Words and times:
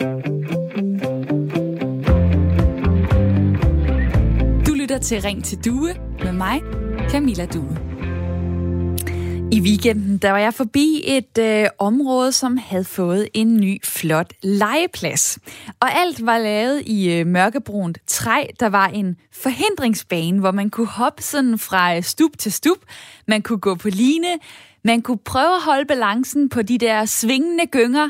Du 0.00 0.04
lytter 4.74 4.98
til 5.02 5.22
Ring 5.22 5.44
til 5.44 5.64
Due 5.64 5.94
med 6.24 6.32
mig, 6.32 6.62
Camilla 7.10 7.46
Due. 7.46 7.78
I 9.52 9.60
weekenden 9.60 10.18
der 10.18 10.30
var 10.30 10.38
jeg 10.38 10.54
forbi 10.54 11.02
et 11.04 11.38
øh, 11.38 11.66
område, 11.78 12.32
som 12.32 12.56
havde 12.56 12.84
fået 12.84 13.28
en 13.34 13.56
ny 13.56 13.84
flot 13.84 14.32
legeplads. 14.42 15.38
Og 15.80 15.98
alt 15.98 16.26
var 16.26 16.38
lavet 16.38 16.82
i 16.86 17.12
øh, 17.12 17.26
mørkebrunt 17.26 17.98
træ. 18.06 18.46
Der 18.60 18.68
var 18.68 18.86
en 18.86 19.16
forhindringsbane, 19.32 20.40
hvor 20.40 20.50
man 20.50 20.70
kunne 20.70 20.86
hoppe 20.86 21.22
sådan 21.22 21.58
fra 21.58 21.96
øh, 21.96 22.02
stup 22.02 22.38
til 22.38 22.52
stup. 22.52 22.78
Man 23.28 23.42
kunne 23.42 23.60
gå 23.60 23.74
på 23.74 23.88
line. 23.88 24.38
Man 24.84 25.02
kunne 25.02 25.18
prøve 25.24 25.54
at 25.54 25.62
holde 25.62 25.86
balancen 25.86 26.48
på 26.48 26.62
de 26.62 26.78
der 26.78 27.04
svingende 27.04 27.66
gynger 27.66 28.08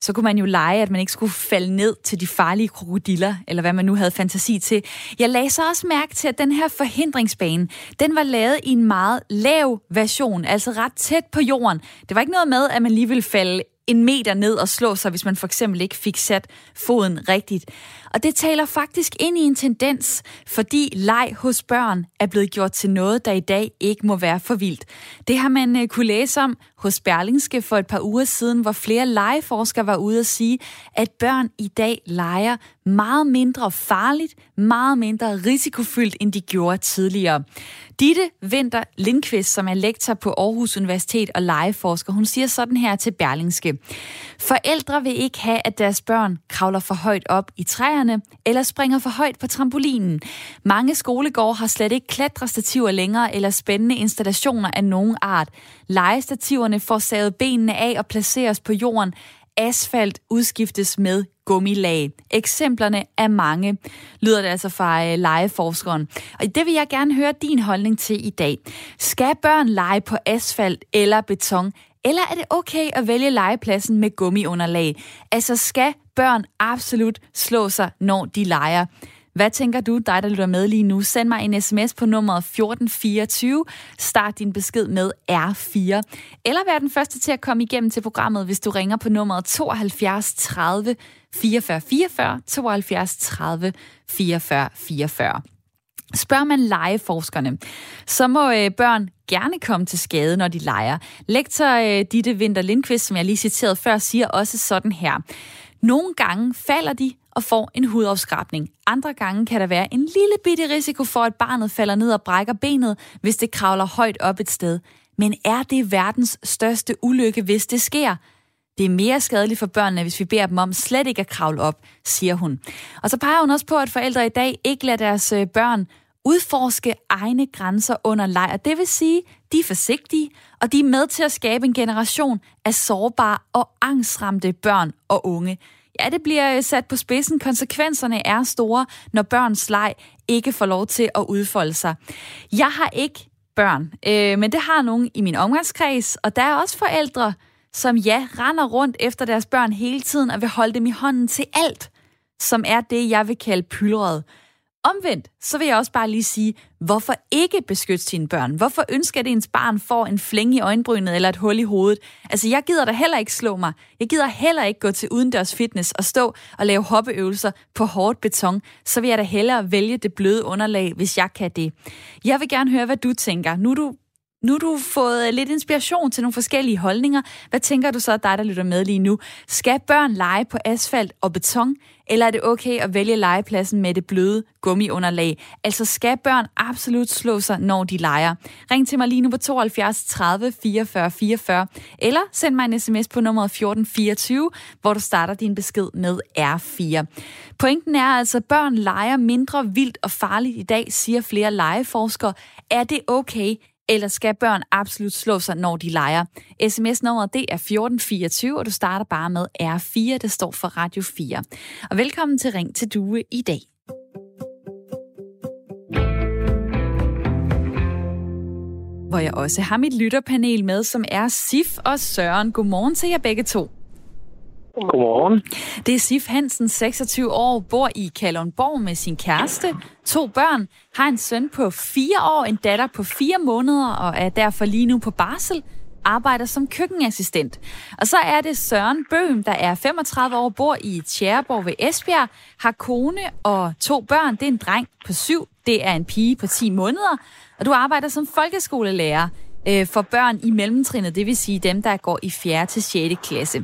så 0.00 0.12
kunne 0.12 0.24
man 0.24 0.38
jo 0.38 0.44
lege, 0.44 0.82
at 0.82 0.90
man 0.90 1.00
ikke 1.00 1.12
skulle 1.12 1.32
falde 1.32 1.76
ned 1.76 1.96
til 2.04 2.20
de 2.20 2.26
farlige 2.26 2.68
krokodiller, 2.68 3.34
eller 3.48 3.60
hvad 3.60 3.72
man 3.72 3.84
nu 3.84 3.94
havde 3.94 4.10
fantasi 4.10 4.58
til. 4.58 4.84
Jeg 5.18 5.28
lagde 5.28 5.50
så 5.50 5.68
også 5.68 5.86
mærke 5.86 6.14
til, 6.14 6.28
at 6.28 6.38
den 6.38 6.52
her 6.52 6.68
forhindringsbane, 6.68 7.68
den 8.00 8.14
var 8.14 8.22
lavet 8.22 8.60
i 8.62 8.70
en 8.70 8.84
meget 8.84 9.22
lav 9.30 9.80
version, 9.90 10.44
altså 10.44 10.70
ret 10.70 10.92
tæt 10.92 11.24
på 11.32 11.40
jorden. 11.40 11.80
Det 12.08 12.14
var 12.14 12.20
ikke 12.20 12.32
noget 12.32 12.48
med, 12.48 12.68
at 12.70 12.82
man 12.82 12.92
lige 12.92 13.08
ville 13.08 13.22
falde 13.22 13.62
en 13.90 14.04
meter 14.04 14.34
ned 14.34 14.54
og 14.54 14.68
slå 14.68 14.94
sig, 14.94 15.10
hvis 15.10 15.24
man 15.24 15.36
for 15.36 15.46
eksempel 15.46 15.80
ikke 15.80 15.96
fik 15.96 16.16
sat 16.16 16.46
foden 16.74 17.28
rigtigt. 17.28 17.64
Og 18.14 18.22
det 18.22 18.34
taler 18.34 18.64
faktisk 18.64 19.16
ind 19.20 19.38
i 19.38 19.40
en 19.40 19.54
tendens, 19.54 20.22
fordi 20.46 20.92
leg 20.92 21.34
hos 21.38 21.62
børn 21.62 22.06
er 22.20 22.26
blevet 22.26 22.50
gjort 22.50 22.72
til 22.72 22.90
noget, 22.90 23.24
der 23.24 23.32
i 23.32 23.40
dag 23.40 23.70
ikke 23.80 24.06
må 24.06 24.16
være 24.16 24.40
for 24.40 24.54
vildt. 24.54 24.84
Det 25.28 25.38
har 25.38 25.48
man 25.48 25.76
øh, 25.76 25.88
kunne 25.88 26.06
læse 26.06 26.40
om 26.40 26.56
hos 26.80 27.00
Berlingske 27.00 27.62
for 27.62 27.76
et 27.76 27.86
par 27.86 28.00
uger 28.00 28.24
siden, 28.24 28.60
hvor 28.60 28.72
flere 28.72 29.06
legeforskere 29.06 29.86
var 29.86 29.96
ude 29.96 30.18
at 30.18 30.26
sige, 30.26 30.58
at 30.96 31.10
børn 31.10 31.48
i 31.58 31.68
dag 31.68 32.02
leger 32.06 32.56
meget 32.86 33.26
mindre 33.26 33.70
farligt, 33.70 34.34
meget 34.56 34.98
mindre 34.98 35.36
risikofyldt, 35.36 36.16
end 36.20 36.32
de 36.32 36.40
gjorde 36.40 36.78
tidligere. 36.78 37.42
Ditte 38.00 38.30
Vinter 38.42 38.82
Lindqvist, 38.96 39.52
som 39.52 39.68
er 39.68 39.74
lektor 39.74 40.14
på 40.14 40.34
Aarhus 40.38 40.76
Universitet 40.76 41.30
og 41.34 41.42
legeforsker, 41.42 42.12
hun 42.12 42.24
siger 42.24 42.46
sådan 42.46 42.76
her 42.76 42.96
til 42.96 43.10
Berlingske. 43.10 43.78
Forældre 44.38 45.02
vil 45.02 45.22
ikke 45.22 45.40
have, 45.40 45.60
at 45.64 45.78
deres 45.78 46.02
børn 46.02 46.38
kravler 46.48 46.78
for 46.78 46.94
højt 46.94 47.22
op 47.28 47.50
i 47.56 47.64
træerne 47.64 48.20
eller 48.46 48.62
springer 48.62 48.98
for 48.98 49.10
højt 49.10 49.38
på 49.38 49.46
trampolinen. 49.46 50.20
Mange 50.64 50.94
skolegårde 50.94 51.54
har 51.54 51.66
slet 51.66 51.92
ikke 51.92 52.06
klatrestativer 52.06 52.90
længere 52.90 53.34
eller 53.34 53.50
spændende 53.50 53.94
installationer 53.94 54.70
af 54.76 54.84
nogen 54.84 55.16
art. 55.22 55.48
Legestativerne 55.88 56.69
får 56.78 56.98
savet 56.98 57.34
benene 57.34 57.76
af 57.76 57.94
og 57.98 58.06
placeres 58.06 58.60
på 58.60 58.72
jorden. 58.72 59.14
Asfalt 59.56 60.20
udskiftes 60.30 60.98
med 60.98 61.24
gummilag. 61.44 62.10
Eksemplerne 62.30 63.04
er 63.18 63.28
mange, 63.28 63.76
lyder 64.20 64.42
det 64.42 64.48
altså 64.48 64.68
fra 64.68 65.06
øh, 65.06 65.18
legeforskeren. 65.18 66.08
Og 66.40 66.54
det 66.54 66.66
vil 66.66 66.74
jeg 66.74 66.86
gerne 66.90 67.14
høre 67.14 67.32
din 67.42 67.58
holdning 67.58 67.98
til 67.98 68.26
i 68.26 68.30
dag. 68.30 68.58
Skal 68.98 69.34
børn 69.42 69.68
lege 69.68 70.00
på 70.00 70.16
asfalt 70.26 70.84
eller 70.92 71.20
beton? 71.20 71.72
Eller 72.04 72.22
er 72.30 72.34
det 72.34 72.44
okay 72.50 72.90
at 72.92 73.06
vælge 73.06 73.30
legepladsen 73.30 73.98
med 73.98 74.16
gummiunderlag? 74.16 75.02
Altså 75.32 75.56
skal 75.56 75.94
børn 76.16 76.44
absolut 76.58 77.18
slå 77.34 77.68
sig, 77.68 77.90
når 78.00 78.24
de 78.24 78.44
leger? 78.44 78.86
Hvad 79.40 79.50
tænker 79.50 79.80
du, 79.80 79.98
dig 79.98 80.22
der 80.22 80.28
lytter 80.28 80.46
med 80.46 80.68
lige 80.68 80.82
nu? 80.82 81.02
Send 81.02 81.28
mig 81.28 81.44
en 81.44 81.60
sms 81.60 81.94
på 81.94 82.06
nummeret 82.06 82.38
1424. 82.38 83.64
Start 83.98 84.38
din 84.38 84.52
besked 84.52 84.88
med 84.88 85.10
R4. 85.30 85.78
Eller 86.44 86.60
vær 86.72 86.78
den 86.78 86.90
første 86.90 87.20
til 87.20 87.32
at 87.32 87.40
komme 87.40 87.62
igennem 87.62 87.90
til 87.90 88.00
programmet, 88.00 88.44
hvis 88.44 88.60
du 88.60 88.70
ringer 88.70 88.96
på 88.96 89.08
nummeret 89.08 89.44
72 89.44 90.34
30 90.34 90.96
44 91.34 91.80
44 91.80 92.40
72 92.46 93.16
30 93.16 93.72
44 94.08 94.68
44. 94.74 95.40
Spørger 96.14 96.44
man 96.44 96.60
legeforskerne, 96.60 97.58
så 98.06 98.28
må 98.28 98.50
øh, 98.50 98.70
børn 98.70 99.08
gerne 99.28 99.58
komme 99.62 99.86
til 99.86 99.98
skade, 99.98 100.36
når 100.36 100.48
de 100.48 100.58
leger. 100.58 100.98
Lektor 101.28 101.98
øh, 101.98 102.04
Ditte 102.12 102.32
Winter 102.32 102.62
Lindqvist, 102.62 103.06
som 103.06 103.16
jeg 103.16 103.24
lige 103.24 103.36
citerede 103.36 103.76
før, 103.76 103.98
siger 103.98 104.28
også 104.28 104.58
sådan 104.58 104.92
her. 104.92 105.18
Nogle 105.82 106.14
gange 106.14 106.54
falder 106.54 106.92
de 106.92 107.12
og 107.30 107.42
får 107.42 107.70
en 107.74 107.84
hudafskrabning. 107.84 108.70
Andre 108.86 109.14
gange 109.14 109.46
kan 109.46 109.60
der 109.60 109.66
være 109.66 109.94
en 109.94 110.00
lille 110.00 110.34
bitte 110.44 110.74
risiko 110.74 111.04
for, 111.04 111.24
at 111.24 111.34
barnet 111.34 111.70
falder 111.70 111.94
ned 111.94 112.12
og 112.12 112.22
brækker 112.22 112.52
benet, 112.52 112.98
hvis 113.20 113.36
det 113.36 113.50
kravler 113.50 113.84
højt 113.84 114.16
op 114.20 114.40
et 114.40 114.50
sted. 114.50 114.78
Men 115.18 115.34
er 115.44 115.62
det 115.62 115.92
verdens 115.92 116.38
største 116.42 116.94
ulykke, 117.02 117.42
hvis 117.42 117.66
det 117.66 117.80
sker? 117.80 118.16
Det 118.78 118.86
er 118.86 118.90
mere 118.90 119.20
skadeligt 119.20 119.58
for 119.58 119.66
børnene, 119.66 120.02
hvis 120.02 120.20
vi 120.20 120.24
beder 120.24 120.46
dem 120.46 120.58
om 120.58 120.72
slet 120.72 121.06
ikke 121.06 121.20
at 121.20 121.28
kravle 121.28 121.62
op, 121.62 121.82
siger 122.04 122.34
hun. 122.34 122.60
Og 123.02 123.10
så 123.10 123.16
peger 123.16 123.40
hun 123.40 123.50
også 123.50 123.66
på, 123.66 123.76
at 123.76 123.90
forældre 123.90 124.26
i 124.26 124.28
dag 124.28 124.58
ikke 124.64 124.86
lader 124.86 124.96
deres 124.96 125.32
øh, 125.32 125.46
børn 125.46 125.86
udforske 126.24 126.94
egne 127.08 127.46
grænser 127.46 127.96
under 128.04 128.26
leg. 128.26 128.50
Og 128.52 128.64
det 128.64 128.78
vil 128.78 128.86
sige, 128.86 129.22
de 129.52 129.58
er 129.60 129.64
forsigtige, 129.64 130.30
og 130.60 130.72
de 130.72 130.80
er 130.80 130.84
med 130.84 131.06
til 131.06 131.22
at 131.22 131.32
skabe 131.32 131.66
en 131.66 131.74
generation 131.74 132.40
af 132.64 132.74
sårbare 132.74 133.38
og 133.52 133.70
angstramte 133.82 134.52
børn 134.52 134.92
og 135.08 135.26
unge. 135.26 135.58
Ja, 136.04 136.08
det 136.08 136.22
bliver 136.22 136.56
øh, 136.56 136.62
sat 136.62 136.86
på 136.86 136.96
spidsen. 136.96 137.38
Konsekvenserne 137.38 138.26
er 138.26 138.42
store, 138.42 138.86
når 139.12 139.22
børns 139.22 139.70
leg 139.70 139.94
ikke 140.28 140.52
får 140.52 140.66
lov 140.66 140.86
til 140.86 141.08
at 141.14 141.24
udfolde 141.28 141.74
sig. 141.74 141.94
Jeg 142.52 142.66
har 142.70 142.90
ikke 142.92 143.30
børn, 143.56 143.92
øh, 144.06 144.38
men 144.38 144.52
det 144.52 144.60
har 144.60 144.82
nogen 144.82 145.10
i 145.14 145.20
min 145.20 145.34
omgangskreds, 145.34 146.16
og 146.16 146.36
der 146.36 146.42
er 146.42 146.54
også 146.54 146.78
forældre, 146.78 147.34
som 147.72 147.96
ja, 147.96 148.28
render 148.38 148.64
rundt 148.64 148.96
efter 149.00 149.24
deres 149.24 149.46
børn 149.46 149.72
hele 149.72 150.00
tiden 150.00 150.30
og 150.30 150.40
vil 150.40 150.48
holde 150.48 150.72
dem 150.72 150.86
i 150.86 150.90
hånden 150.90 151.28
til 151.28 151.44
alt, 151.52 151.90
som 152.40 152.64
er 152.66 152.80
det, 152.80 153.10
jeg 153.10 153.28
vil 153.28 153.36
kalde 153.36 153.62
pyldret. 153.62 154.24
Omvendt, 154.84 155.28
så 155.40 155.58
vil 155.58 155.66
jeg 155.66 155.76
også 155.76 155.92
bare 155.92 156.10
lige 156.10 156.22
sige, 156.22 156.54
hvorfor 156.80 157.14
ikke 157.30 157.62
beskytte 157.68 158.04
sine 158.04 158.28
børn? 158.28 158.54
Hvorfor 158.54 158.84
ønsker 158.88 159.22
det, 159.22 159.30
at 159.30 159.32
ens 159.32 159.48
barn 159.48 159.80
får 159.80 160.06
en 160.06 160.18
flænge 160.18 160.56
i 160.56 160.60
øjenbrynet 160.60 161.14
eller 161.14 161.28
et 161.28 161.36
hul 161.36 161.58
i 161.58 161.62
hovedet? 161.62 161.98
Altså, 162.30 162.48
jeg 162.48 162.62
gider 162.66 162.84
da 162.84 162.92
heller 162.92 163.18
ikke 163.18 163.32
slå 163.32 163.56
mig. 163.56 163.72
Jeg 164.00 164.08
gider 164.08 164.26
heller 164.26 164.64
ikke 164.64 164.80
gå 164.80 164.90
til 164.90 165.08
udendørs 165.12 165.54
fitness 165.54 165.92
og 165.92 166.04
stå 166.04 166.34
og 166.58 166.66
lave 166.66 166.82
hoppeøvelser 166.82 167.50
på 167.74 167.84
hårdt 167.84 168.20
beton. 168.20 168.62
Så 168.84 169.00
vil 169.00 169.08
jeg 169.08 169.18
da 169.18 169.22
hellere 169.22 169.72
vælge 169.72 169.96
det 169.96 170.14
bløde 170.14 170.44
underlag, 170.44 170.92
hvis 170.96 171.18
jeg 171.18 171.28
kan 171.34 171.50
det. 171.50 171.72
Jeg 172.24 172.40
vil 172.40 172.48
gerne 172.48 172.70
høre, 172.70 172.86
hvad 172.86 172.96
du 172.96 173.12
tænker. 173.12 173.56
Nu 173.56 173.70
er 173.70 173.74
du 173.74 173.94
nu 174.42 174.52
har 174.52 174.58
du 174.58 174.78
fået 174.78 175.34
lidt 175.34 175.48
inspiration 175.48 176.10
til 176.10 176.22
nogle 176.22 176.32
forskellige 176.32 176.78
holdninger. 176.78 177.22
Hvad 177.50 177.60
tænker 177.60 177.90
du 177.90 178.00
så, 178.00 178.16
dig 178.16 178.38
der 178.38 178.44
lytter 178.44 178.62
med 178.62 178.84
lige 178.84 178.98
nu? 178.98 179.18
Skal 179.48 179.80
børn 179.86 180.12
lege 180.12 180.44
på 180.44 180.58
asfalt 180.64 181.12
og 181.20 181.32
beton, 181.32 181.76
eller 182.10 182.26
er 182.26 182.30
det 182.30 182.44
okay 182.44 182.78
at 182.78 182.94
vælge 182.94 183.16
legepladsen 183.16 183.82
med 183.82 183.94
det 183.94 184.06
bløde 184.06 184.44
gummiunderlag? 184.60 185.42
Altså 185.64 185.84
skal 185.84 186.16
børn 186.24 186.46
absolut 186.56 187.10
slå 187.10 187.40
sig, 187.40 187.58
når 187.58 187.84
de 187.84 187.96
leger? 187.96 188.34
Ring 188.70 188.88
til 188.88 188.98
mig 188.98 189.08
lige 189.08 189.20
nu 189.20 189.30
på 189.30 189.36
72 189.36 190.04
30 190.04 190.52
44 190.62 191.10
44, 191.10 191.66
eller 191.98 192.20
send 192.32 192.54
mig 192.54 192.64
en 192.64 192.80
sms 192.80 193.08
på 193.08 193.20
nummeret 193.20 193.44
1424, 193.44 194.50
hvor 194.80 194.94
du 194.94 195.00
starter 195.00 195.34
din 195.34 195.54
besked 195.54 195.88
med 195.94 196.20
R4. 196.38 197.06
Pointen 197.58 197.94
er 197.96 198.04
altså, 198.04 198.38
at 198.38 198.44
børn 198.44 198.74
leger 198.74 199.16
mindre 199.16 199.66
vildt 199.66 199.98
og 200.02 200.10
farligt 200.10 200.58
i 200.58 200.62
dag, 200.62 200.92
siger 200.92 201.20
flere 201.20 201.50
legeforskere. 201.50 202.32
Er 202.70 202.84
det 202.84 203.00
okay, 203.06 203.54
eller 203.90 204.08
skal 204.08 204.34
børn 204.34 204.62
absolut 204.70 205.12
slå 205.12 205.38
sig, 205.38 205.56
når 205.56 205.76
de 205.76 205.88
leger? 205.88 206.24
SMS-nummeret 206.68 207.34
det 207.34 207.44
er 207.48 207.54
1424, 207.54 208.58
og 208.58 208.66
du 208.66 208.70
starter 208.70 209.04
bare 209.04 209.30
med 209.30 209.46
R4, 209.62 210.18
det 210.18 210.30
står 210.30 210.50
for 210.50 210.68
Radio 210.68 211.02
4. 211.02 211.42
Og 211.90 211.96
velkommen 211.98 212.38
til 212.38 212.52
Ring 212.52 212.74
til 212.74 212.88
Due 212.88 213.22
i 213.30 213.42
dag. 213.42 213.60
Hvor 219.08 219.18
jeg 219.18 219.34
også 219.34 219.62
har 219.62 219.76
mit 219.76 219.94
lytterpanel 219.94 220.64
med, 220.64 220.84
som 220.84 221.04
er 221.08 221.28
Sif 221.28 221.78
og 221.78 222.00
Søren. 222.00 222.52
Godmorgen 222.52 222.94
til 222.94 223.08
jer 223.08 223.18
begge 223.18 223.42
to. 223.42 223.79
Godmorgen. 224.88 225.42
Det 225.86 225.94
er 225.94 225.98
Sif 225.98 226.26
Hansen, 226.26 226.68
26 226.68 227.32
år, 227.32 227.60
bor 227.60 227.88
i 227.94 228.10
Kalundborg 228.20 228.80
med 228.80 228.94
sin 228.94 229.16
kæreste, 229.16 229.74
to 230.04 230.26
børn, 230.26 230.68
har 230.96 231.08
en 231.08 231.18
søn 231.18 231.48
på 231.48 231.70
4 231.70 232.04
år, 232.22 232.44
en 232.44 232.56
datter 232.56 232.86
på 232.86 233.02
4 233.02 233.34
måneder 233.44 233.92
og 233.92 234.14
er 234.16 234.28
derfor 234.28 234.64
lige 234.64 234.86
nu 234.86 234.98
på 234.98 235.10
barsel, 235.10 235.62
arbejder 236.04 236.44
som 236.44 236.66
køkkenassistent. 236.66 237.60
Og 237.98 238.06
så 238.06 238.16
er 238.16 238.40
det 238.40 238.56
Søren 238.56 239.04
Bøhm, 239.10 239.44
der 239.44 239.52
er 239.52 239.74
35 239.74 240.36
år, 240.36 240.48
bor 240.48 240.76
i 240.80 241.02
Tjæreborg 241.06 241.66
ved 241.66 241.72
Esbjerg, 241.78 242.28
har 242.60 242.72
kone 242.72 243.20
og 243.42 243.72
to 243.80 244.00
børn. 244.00 244.36
Det 244.36 244.42
er 244.42 244.48
en 244.48 244.56
dreng 244.56 244.88
på 245.06 245.12
7, 245.12 245.48
det 245.66 245.86
er 245.86 245.92
en 245.92 246.04
pige 246.04 246.36
på 246.36 246.46
10 246.46 246.70
måneder, 246.70 247.16
og 247.58 247.66
du 247.66 247.72
arbejder 247.72 248.08
som 248.08 248.26
folkeskolelærer 248.26 249.28
øh, 249.68 249.86
for 249.94 250.02
børn 250.02 250.36
i 250.48 250.50
mellemtrinnet, 250.50 251.16
det 251.16 251.26
vil 251.26 251.36
sige 251.36 251.58
dem, 251.58 251.82
der 251.82 251.96
går 251.96 252.18
i 252.22 252.30
4. 252.30 252.66
til 252.66 252.82
6. 252.82 253.28
klasse. 253.28 253.58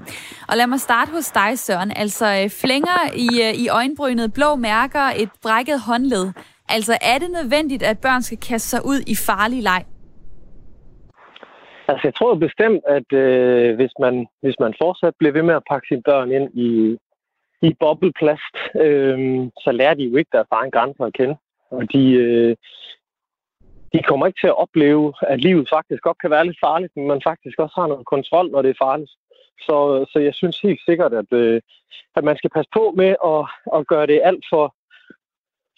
Og 0.49 0.57
lad 0.57 0.67
mig 0.67 0.81
starte 0.81 1.11
hos 1.11 1.31
dig, 1.31 1.59
Søren. 1.59 1.93
Altså 1.97 2.27
øh, 2.27 2.51
flænger 2.63 2.99
i, 3.27 3.29
øh, 3.47 3.55
i 3.65 3.69
øjenbrynet, 3.69 4.33
blå 4.33 4.55
mærker, 4.55 5.05
et 5.23 5.31
brækket 5.43 5.81
håndled. 5.81 6.27
Altså 6.69 6.99
er 7.03 7.19
det 7.19 7.31
nødvendigt, 7.31 7.83
at 7.83 7.99
børn 7.99 8.23
skal 8.23 8.39
kaste 8.39 8.69
sig 8.69 8.81
ud 8.85 9.01
i 9.07 9.15
farlig 9.27 9.63
leg? 9.63 9.85
Altså 11.89 12.07
jeg 12.09 12.15
tror 12.15 12.35
bestemt, 12.35 12.83
at 12.97 13.13
øh, 13.13 13.77
hvis, 13.77 13.93
man, 14.01 14.27
hvis 14.43 14.57
man 14.61 14.75
fortsat 14.83 15.15
bliver 15.19 15.33
ved 15.33 15.43
med 15.43 15.55
at 15.55 15.69
pakke 15.71 15.87
sine 15.89 16.03
børn 16.03 16.31
ind 16.33 16.49
i, 16.55 16.97
i 17.63 17.75
bobleplast, 17.81 18.55
øh, 18.85 19.19
så 19.65 19.71
lærer 19.73 19.95
de 19.95 20.05
jo 20.05 20.17
ikke 20.17 20.31
deres 20.33 20.49
egen 20.51 20.71
grænser 20.71 21.05
at 21.05 21.13
kende. 21.13 21.37
Og 21.71 21.93
de, 21.93 22.13
øh, 22.13 22.57
de 23.97 24.03
kommer 24.03 24.27
ikke 24.27 24.41
til 24.41 24.53
at 24.53 24.59
opleve, 24.65 25.15
at 25.33 25.41
livet 25.41 25.69
faktisk 25.69 26.03
godt 26.03 26.19
kan 26.21 26.31
være 26.31 26.47
lidt 26.47 26.61
farligt, 26.67 26.93
men 26.97 27.07
man 27.07 27.21
faktisk 27.25 27.59
også 27.59 27.75
har 27.81 27.87
noget 27.87 28.07
kontrol, 28.07 28.51
når 28.51 28.63
det 28.63 28.71
er 28.71 28.85
farligt. 28.87 29.13
Så, 29.67 30.07
så 30.13 30.19
jeg 30.19 30.35
synes 30.35 30.61
helt 30.61 30.81
sikkert, 30.89 31.13
at, 31.15 31.33
øh, 31.33 31.61
at 32.17 32.25
man 32.25 32.37
skal 32.37 32.51
passe 32.51 32.71
på 32.75 32.95
med 32.97 33.11
at, 33.33 33.43
at 33.77 33.87
gøre 33.87 34.07
det 34.07 34.21
alt 34.25 34.45
for, 34.53 34.75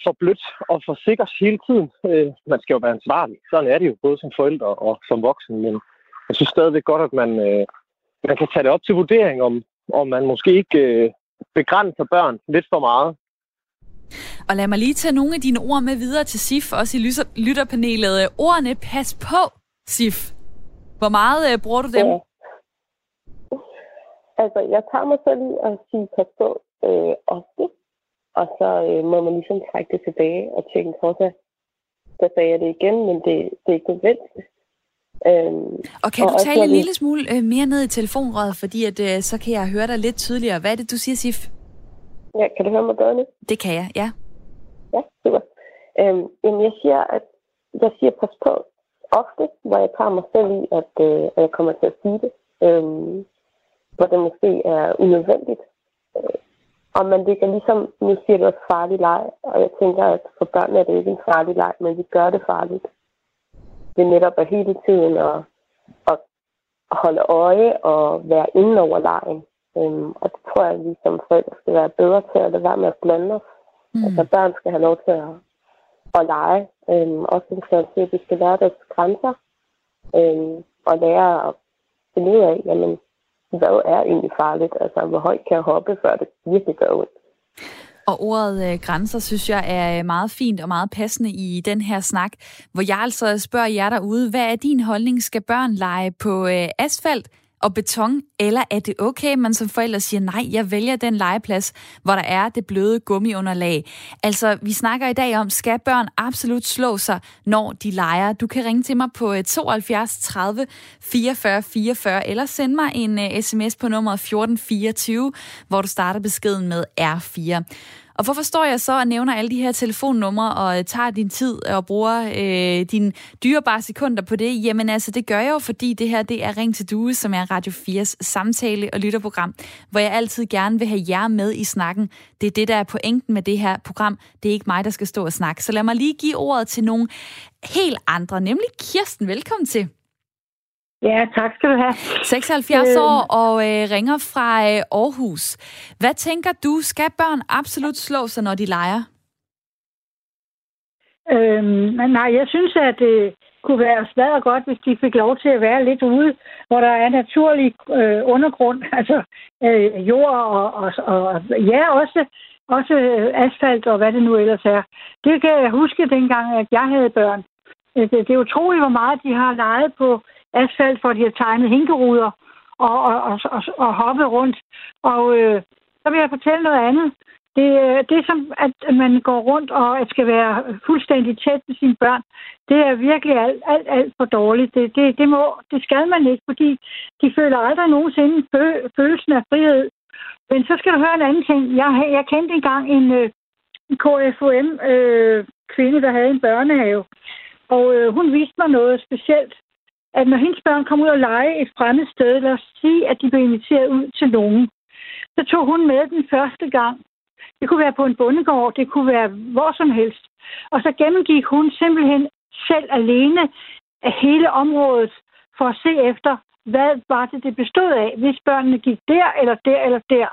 for 0.04 0.12
blødt 0.20 0.44
og 0.68 0.82
for 0.86 0.94
sikkert 1.06 1.30
hele 1.40 1.58
tiden. 1.66 1.90
Øh, 2.10 2.28
man 2.46 2.60
skal 2.60 2.74
jo 2.74 2.80
være 2.82 2.98
ansvarlig. 2.98 3.38
Sådan 3.50 3.70
er 3.70 3.78
det 3.78 3.86
jo, 3.86 3.96
både 4.02 4.18
som 4.18 4.30
forældre 4.36 4.66
og 4.66 5.00
som 5.08 5.22
voksen. 5.22 5.56
Men 5.62 5.74
jeg 6.28 6.36
synes 6.36 6.48
stadigvæk 6.48 6.84
godt, 6.84 7.02
at 7.02 7.12
man, 7.12 7.30
øh, 7.48 7.66
man 8.28 8.36
kan 8.36 8.48
tage 8.52 8.62
det 8.62 8.70
op 8.70 8.82
til 8.82 8.94
vurdering, 8.94 9.42
om, 9.42 9.62
om 9.92 10.08
man 10.08 10.26
måske 10.26 10.52
ikke 10.52 10.78
øh, 10.78 11.10
begrænser 11.54 12.04
børn 12.10 12.38
lidt 12.48 12.66
for 12.72 12.80
meget. 12.80 13.16
Og 14.48 14.56
lad 14.56 14.66
mig 14.68 14.78
lige 14.78 14.94
tage 14.94 15.14
nogle 15.14 15.34
af 15.34 15.40
dine 15.40 15.60
ord 15.60 15.82
med 15.82 15.96
videre 15.96 16.24
til 16.24 16.40
SIF, 16.40 16.72
også 16.72 16.92
i 16.96 17.00
lytterpanelet. 17.46 18.28
Ordene 18.38 18.74
pas 18.74 19.14
på, 19.14 19.42
SIF. 19.88 20.18
Hvor 20.98 21.08
meget 21.08 21.42
øh, 21.52 21.58
bruger 21.64 21.82
du 21.82 21.90
dem? 21.98 22.06
Ja. 22.06 22.18
Altså, 24.42 24.60
jeg 24.74 24.82
tager 24.90 25.06
mig 25.12 25.18
selv 25.26 25.40
i 25.50 25.52
at 25.66 25.72
sige 25.90 26.06
pas 26.16 26.30
på 26.40 26.48
øh, 26.88 27.14
ofte, 27.36 27.64
og 28.40 28.46
så 28.58 28.68
øh, 28.90 29.02
må 29.12 29.16
man 29.26 29.34
ligesom 29.38 29.60
trække 29.70 29.90
det 29.94 30.00
tilbage 30.06 30.42
og 30.56 30.62
tænke, 30.74 30.92
så 31.02 31.08
der 32.20 32.28
sagde 32.34 32.50
jeg 32.50 32.60
det 32.60 32.70
igen, 32.76 32.96
men 33.08 33.16
det, 33.26 33.36
det 33.62 33.70
er 33.70 33.78
ikke 33.78 33.92
nødvendigt. 33.94 34.38
Øhm, 35.30 35.76
og 36.04 36.10
kan 36.12 36.24
og 36.24 36.30
du 36.32 36.36
tale 36.44 36.64
en 36.64 36.70
lille 36.70 36.94
smule 36.94 37.22
øh, 37.34 37.42
mere 37.44 37.66
ned 37.66 37.82
i 37.84 37.88
telefonrøret, 37.88 38.56
fordi 38.56 38.84
at, 38.84 39.00
øh, 39.00 39.22
så 39.22 39.38
kan 39.42 39.52
jeg 39.52 39.70
høre 39.74 39.86
dig 39.86 39.98
lidt 39.98 40.16
tydeligere. 40.16 40.60
Hvad 40.60 40.72
er 40.72 40.76
det, 40.76 40.90
du 40.90 40.96
siger, 40.96 41.16
Sif? 41.16 41.38
Ja, 42.38 42.48
kan 42.56 42.64
du 42.64 42.70
høre 42.70 42.82
mig 42.82 42.96
bedre 42.96 43.14
nu? 43.14 43.26
Det 43.48 43.58
kan 43.58 43.74
jeg, 43.74 43.88
ja. 43.96 44.08
Ja, 44.94 45.02
super. 45.22 45.40
Øhm, 46.00 46.26
jamen, 46.44 46.60
jeg 46.62 46.72
siger, 46.82 47.00
at 47.16 47.22
jeg 47.82 47.90
siger 47.98 48.10
pas 48.20 48.34
på 48.46 48.64
ofte, 49.20 49.48
hvor 49.62 49.78
jeg 49.78 49.90
tager 49.98 50.10
mig 50.10 50.24
selv 50.34 50.50
i, 50.58 50.62
at, 50.78 50.92
øh, 51.06 51.24
at 51.36 51.40
jeg 51.44 51.50
kommer 51.50 51.72
til 51.72 51.86
at 51.86 51.98
sige 52.02 52.18
det. 52.24 52.32
Øhm, 52.62 53.26
hvor 53.96 54.06
det 54.06 54.18
måske 54.18 54.50
er 54.66 54.94
unødvendigt. 54.98 55.62
Øh, 56.16 56.38
og 56.98 57.06
man 57.06 57.24
ligger 57.24 57.46
ligesom, 57.46 57.78
nu 58.00 58.16
siger 58.26 58.38
du 58.38 58.44
også 58.46 58.64
farlig 58.72 58.98
leg, 58.98 59.22
og 59.42 59.60
jeg 59.60 59.70
tænker, 59.80 60.04
at 60.04 60.20
for 60.38 60.44
børn 60.44 60.76
er 60.76 60.84
det 60.84 60.98
ikke 60.98 61.10
en 61.10 61.26
farlig 61.28 61.54
leg, 61.56 61.74
men 61.80 61.96
vi 61.96 62.02
gør 62.02 62.30
det 62.30 62.42
farligt. 62.46 62.86
Det 63.96 64.02
er 64.04 64.10
netop 64.10 64.32
at 64.36 64.48
hele 64.48 64.74
tiden 64.86 65.16
at, 65.16 65.36
at 66.10 66.18
holde 66.90 67.22
øje 67.28 67.76
og 67.76 68.28
være 68.28 68.46
inde 68.54 68.80
over 68.80 68.98
lejen. 68.98 69.42
Øhm, 69.78 70.10
og 70.22 70.26
det 70.32 70.40
tror 70.48 70.62
jeg, 70.64 70.74
at 70.74 70.84
vi 70.84 70.92
som 71.02 71.20
forældre 71.28 71.54
skal 71.60 71.74
være 71.80 71.96
bedre 72.00 72.20
til 72.30 72.38
at 72.44 72.52
lade 72.52 72.66
være 72.68 72.80
med 72.82 72.88
at 72.92 73.00
blande 73.02 73.34
os. 73.38 73.48
Mm. 73.94 74.04
Altså 74.06 74.22
børn 74.34 74.52
skal 74.58 74.70
have 74.74 74.86
lov 74.88 74.96
til 75.04 75.14
at, 75.22 75.30
at 76.18 76.26
lege. 76.34 76.62
Øhm, 76.92 77.22
også 77.34 77.46
en 77.50 77.62
til, 77.70 78.02
at 78.06 78.12
vi 78.12 78.18
skal 78.24 78.38
lære 78.38 78.62
deres 78.62 78.78
grænser. 78.94 79.32
Øhm, 80.18 80.56
og 80.88 80.94
lære 81.04 81.48
at 81.48 81.54
finde 82.14 82.28
ud 82.34 82.40
af, 82.50 82.56
jamen, 82.68 82.92
hvad 83.58 83.74
er 83.94 84.00
egentlig 84.10 84.32
farligt? 84.40 84.74
Altså, 84.80 85.00
hvor 85.10 85.18
højt 85.18 85.42
kan 85.48 85.54
jeg 85.54 85.68
hoppe, 85.72 85.96
før 86.02 86.16
det 86.16 86.28
virkelig 86.46 86.76
gør 86.76 86.92
ondt? 87.00 87.16
Og 88.10 88.16
ordet 88.20 88.72
øh, 88.72 88.78
grænser, 88.86 89.18
synes 89.18 89.50
jeg, 89.50 89.62
er 89.68 90.02
meget 90.02 90.30
fint 90.30 90.60
og 90.60 90.68
meget 90.68 90.90
passende 90.90 91.30
i 91.30 91.60
den 91.64 91.80
her 91.80 92.00
snak, 92.00 92.32
hvor 92.72 92.82
jeg 92.88 92.98
altså 92.98 93.38
spørger 93.38 93.66
jer 93.66 93.90
derude, 93.90 94.30
hvad 94.30 94.52
er 94.52 94.56
din 94.56 94.80
holdning? 94.80 95.22
Skal 95.22 95.42
børn 95.42 95.72
lege 95.72 96.10
på 96.10 96.46
øh, 96.46 96.68
asfalt 96.78 97.28
og 97.62 97.74
beton, 97.74 98.22
eller 98.38 98.62
er 98.70 98.80
det 98.80 98.94
okay, 98.98 99.34
man 99.34 99.54
som 99.54 99.68
forældre 99.68 100.00
siger, 100.00 100.20
nej, 100.20 100.46
jeg 100.50 100.70
vælger 100.70 100.96
den 100.96 101.16
legeplads, 101.16 101.72
hvor 102.02 102.12
der 102.12 102.22
er 102.22 102.48
det 102.48 102.66
bløde 102.66 103.00
gummiunderlag. 103.00 103.84
Altså, 104.22 104.58
vi 104.62 104.72
snakker 104.72 105.08
i 105.08 105.12
dag 105.12 105.38
om, 105.38 105.50
skal 105.50 105.78
børn 105.78 106.08
absolut 106.16 106.66
slå 106.66 106.98
sig, 106.98 107.20
når 107.46 107.72
de 107.72 107.90
leger? 107.90 108.32
Du 108.32 108.46
kan 108.46 108.64
ringe 108.64 108.82
til 108.82 108.96
mig 108.96 109.08
på 109.14 109.42
72 109.42 110.18
30 110.18 110.66
44 111.00 111.62
44, 111.62 112.28
eller 112.28 112.46
sende 112.46 112.74
mig 112.74 112.92
en 112.94 113.18
øh, 113.18 113.30
uh, 113.36 113.40
sms 113.40 113.76
på 113.76 113.88
nummer 113.88 114.12
1424, 114.12 115.32
hvor 115.68 115.82
du 115.82 115.88
starter 115.88 116.20
beskeden 116.20 116.68
med 116.68 116.84
R4. 117.00 117.62
Og 118.18 118.24
hvorfor 118.24 118.42
står 118.42 118.64
jeg 118.64 118.80
så 118.80 118.98
og 118.98 119.06
nævner 119.06 119.34
alle 119.34 119.50
de 119.50 119.56
her 119.56 119.72
telefonnumre 119.72 120.54
og 120.54 120.78
øh, 120.78 120.84
tager 120.84 121.10
din 121.10 121.28
tid 121.28 121.66
og 121.66 121.86
bruger 121.86 122.32
øh, 122.36 122.86
dine 122.86 123.12
dyrebare 123.44 123.82
sekunder 123.82 124.22
på 124.22 124.36
det? 124.36 124.64
Jamen 124.64 124.88
altså, 124.88 125.10
det 125.10 125.26
gør 125.26 125.40
jeg 125.40 125.50
jo, 125.50 125.58
fordi 125.58 125.94
det 125.94 126.08
her 126.08 126.22
det 126.22 126.44
er 126.44 126.56
Ring 126.56 126.74
til 126.74 126.90
Due, 126.90 127.14
som 127.14 127.34
er 127.34 127.50
Radio 127.50 127.72
4's 127.72 128.14
samtale- 128.20 128.90
og 128.92 129.00
lytterprogram, 129.00 129.54
hvor 129.90 130.00
jeg 130.00 130.12
altid 130.12 130.46
gerne 130.46 130.78
vil 130.78 130.88
have 130.88 131.02
jer 131.08 131.28
med 131.28 131.54
i 131.54 131.64
snakken. 131.64 132.10
Det 132.40 132.46
er 132.46 132.50
det, 132.50 132.68
der 132.68 132.76
er 132.76 132.84
pointen 132.84 133.34
med 133.34 133.42
det 133.42 133.58
her 133.58 133.76
program. 133.84 134.18
Det 134.42 134.48
er 134.48 134.52
ikke 134.52 134.64
mig, 134.66 134.84
der 134.84 134.90
skal 134.90 135.06
stå 135.06 135.24
og 135.24 135.32
snakke. 135.32 135.64
Så 135.64 135.72
lad 135.72 135.82
mig 135.82 135.96
lige 135.96 136.14
give 136.14 136.36
ordet 136.36 136.68
til 136.68 136.84
nogle 136.84 137.08
helt 137.64 137.98
andre, 138.06 138.40
nemlig 138.40 138.66
Kirsten. 138.78 139.28
Velkommen 139.28 139.66
til. 139.66 139.88
Ja, 141.02 141.26
tak 141.34 141.54
skal 141.54 141.70
du 141.70 141.76
have. 141.76 141.92
76 142.22 142.96
øh, 142.96 143.02
år 143.02 143.18
og 143.30 143.54
øh, 143.68 143.82
ringer 143.94 144.18
fra 144.32 144.48
øh, 144.70 144.82
Aarhus. 144.92 145.44
Hvad 146.00 146.14
tænker 146.14 146.50
du, 146.64 146.80
skal 146.80 147.10
børn 147.18 147.40
absolut 147.48 147.96
slå 147.96 148.26
sig, 148.26 148.42
når 148.44 148.54
de 148.54 148.66
leger? 148.66 149.02
Øhm, 151.32 152.10
nej, 152.18 152.28
jeg 152.38 152.46
synes, 152.48 152.76
at 152.76 152.94
det 152.98 153.34
kunne 153.62 153.78
være 153.78 154.06
svært 154.14 154.42
godt, 154.42 154.64
hvis 154.64 154.78
de 154.84 154.96
fik 155.00 155.14
lov 155.14 155.36
til 155.36 155.48
at 155.48 155.60
være 155.60 155.84
lidt 155.84 156.02
ude, 156.02 156.34
hvor 156.68 156.80
der 156.80 156.94
er 157.04 157.08
naturlig 157.08 157.74
øh, 157.90 158.20
undergrund, 158.24 158.82
altså 158.98 159.22
øh, 159.66 160.08
jord 160.08 160.30
og, 160.30 160.74
og, 160.74 160.92
og 161.14 161.42
ja, 161.72 161.82
også, 162.00 162.24
også 162.68 162.94
asfalt 163.34 163.86
og 163.86 163.98
hvad 163.98 164.12
det 164.12 164.22
nu 164.22 164.36
ellers 164.36 164.64
er. 164.64 164.82
Det 165.24 165.40
kan 165.42 165.54
jeg 165.62 165.70
huske 165.70 166.08
dengang, 166.08 166.58
at 166.60 166.66
jeg 166.70 166.86
havde 166.94 167.10
børn. 167.10 167.42
Det, 167.96 168.10
det 168.10 168.30
er 168.30 168.44
utroligt, 168.46 168.82
hvor 168.82 168.96
meget 169.00 169.20
de 169.24 169.34
har 169.34 169.54
leget 169.54 169.92
på 169.98 170.22
asfalt, 170.54 171.00
hvor 171.00 171.12
de 171.12 171.22
har 171.22 171.34
tegnet 171.36 171.70
hinkeruder 171.70 172.30
og, 172.78 173.02
og, 173.02 173.22
og, 173.22 173.40
og, 173.44 173.62
og 173.78 173.94
hoppet 173.94 174.26
rundt. 174.26 174.56
Og 175.02 175.38
øh, 175.38 175.62
så 176.02 176.10
vil 176.10 176.20
jeg 176.20 176.30
fortælle 176.30 176.62
noget 176.62 176.82
andet. 176.88 177.12
Det, 177.56 177.70
øh, 177.84 178.04
det 178.10 178.26
som, 178.26 178.52
at 178.58 178.94
man 178.94 179.20
går 179.20 179.40
rundt 179.40 179.70
og 179.70 180.00
at 180.00 180.10
skal 180.10 180.26
være 180.26 180.78
fuldstændig 180.86 181.38
tæt 181.38 181.60
med 181.68 181.76
sine 181.76 181.96
børn. 182.00 182.22
Det 182.68 182.76
er 182.76 182.94
virkelig 182.94 183.36
alt, 183.38 183.62
alt, 183.66 183.88
alt 183.88 184.12
for 184.16 184.24
dårligt. 184.24 184.74
Det, 184.74 184.96
det, 184.96 185.18
det, 185.18 185.28
må, 185.28 185.60
det 185.70 185.82
skal 185.82 186.08
man 186.08 186.26
ikke, 186.26 186.42
fordi 186.50 186.78
de 187.22 187.32
føler 187.36 187.58
aldrig 187.58 187.88
nogensinde 187.88 188.46
følelsen 188.96 189.32
af 189.32 189.42
frihed. 189.50 189.90
Men 190.50 190.64
så 190.64 190.76
skal 190.78 190.92
du 190.92 190.98
høre 190.98 191.14
en 191.14 191.28
anden 191.28 191.44
ting. 191.44 191.76
Jeg, 191.76 192.08
jeg 192.16 192.24
kendte 192.32 192.54
engang 192.54 192.90
en, 192.90 193.12
øh, 193.12 193.30
en 193.90 193.96
KFUM-kvinde, 194.04 195.96
øh, 195.98 196.02
der 196.02 196.10
havde 196.10 196.30
en 196.30 196.40
børnehave. 196.40 197.04
Og 197.68 197.94
øh, 197.94 198.14
hun 198.14 198.32
viste 198.32 198.54
mig 198.58 198.68
noget 198.68 199.02
specielt 199.02 199.54
at 200.14 200.28
når 200.28 200.36
hendes 200.36 200.60
børn 200.64 200.84
kom 200.84 201.00
ud 201.00 201.08
og 201.08 201.18
lege 201.18 201.62
et 201.62 201.70
fremmed 201.78 202.06
sted, 202.06 202.40
lad 202.40 202.52
os 202.52 202.72
sige, 202.80 203.08
at 203.08 203.16
de 203.22 203.30
blev 203.30 203.42
inviteret 203.42 203.88
ud 203.88 204.10
til 204.18 204.28
nogen, 204.30 204.68
så 205.38 205.44
tog 205.44 205.66
hun 205.66 205.86
med 205.86 206.06
den 206.06 206.26
første 206.30 206.70
gang. 206.70 207.00
Det 207.60 207.68
kunne 207.68 207.84
være 207.84 207.98
på 207.98 208.04
en 208.04 208.16
bondegård, 208.16 208.74
det 208.74 208.90
kunne 208.90 209.12
være 209.12 209.28
hvor 209.28 209.72
som 209.72 209.90
helst. 209.90 210.24
Og 210.70 210.80
så 210.80 210.92
gennemgik 210.98 211.44
hun 211.44 211.70
simpelthen 211.70 212.28
selv 212.68 212.86
alene 212.90 213.48
af 214.02 214.12
hele 214.12 214.50
området 214.50 215.12
for 215.58 215.64
at 215.64 215.80
se 215.82 215.92
efter, 216.10 216.36
hvad 216.64 217.00
var 217.08 217.26
det, 217.26 217.42
det 217.42 217.56
bestod 217.56 217.92
af, 217.92 218.14
hvis 218.18 218.38
børnene 218.44 218.78
gik 218.78 218.98
der, 219.08 219.26
eller 219.40 219.56
der, 219.64 219.80
eller 219.86 220.00
der. 220.10 220.28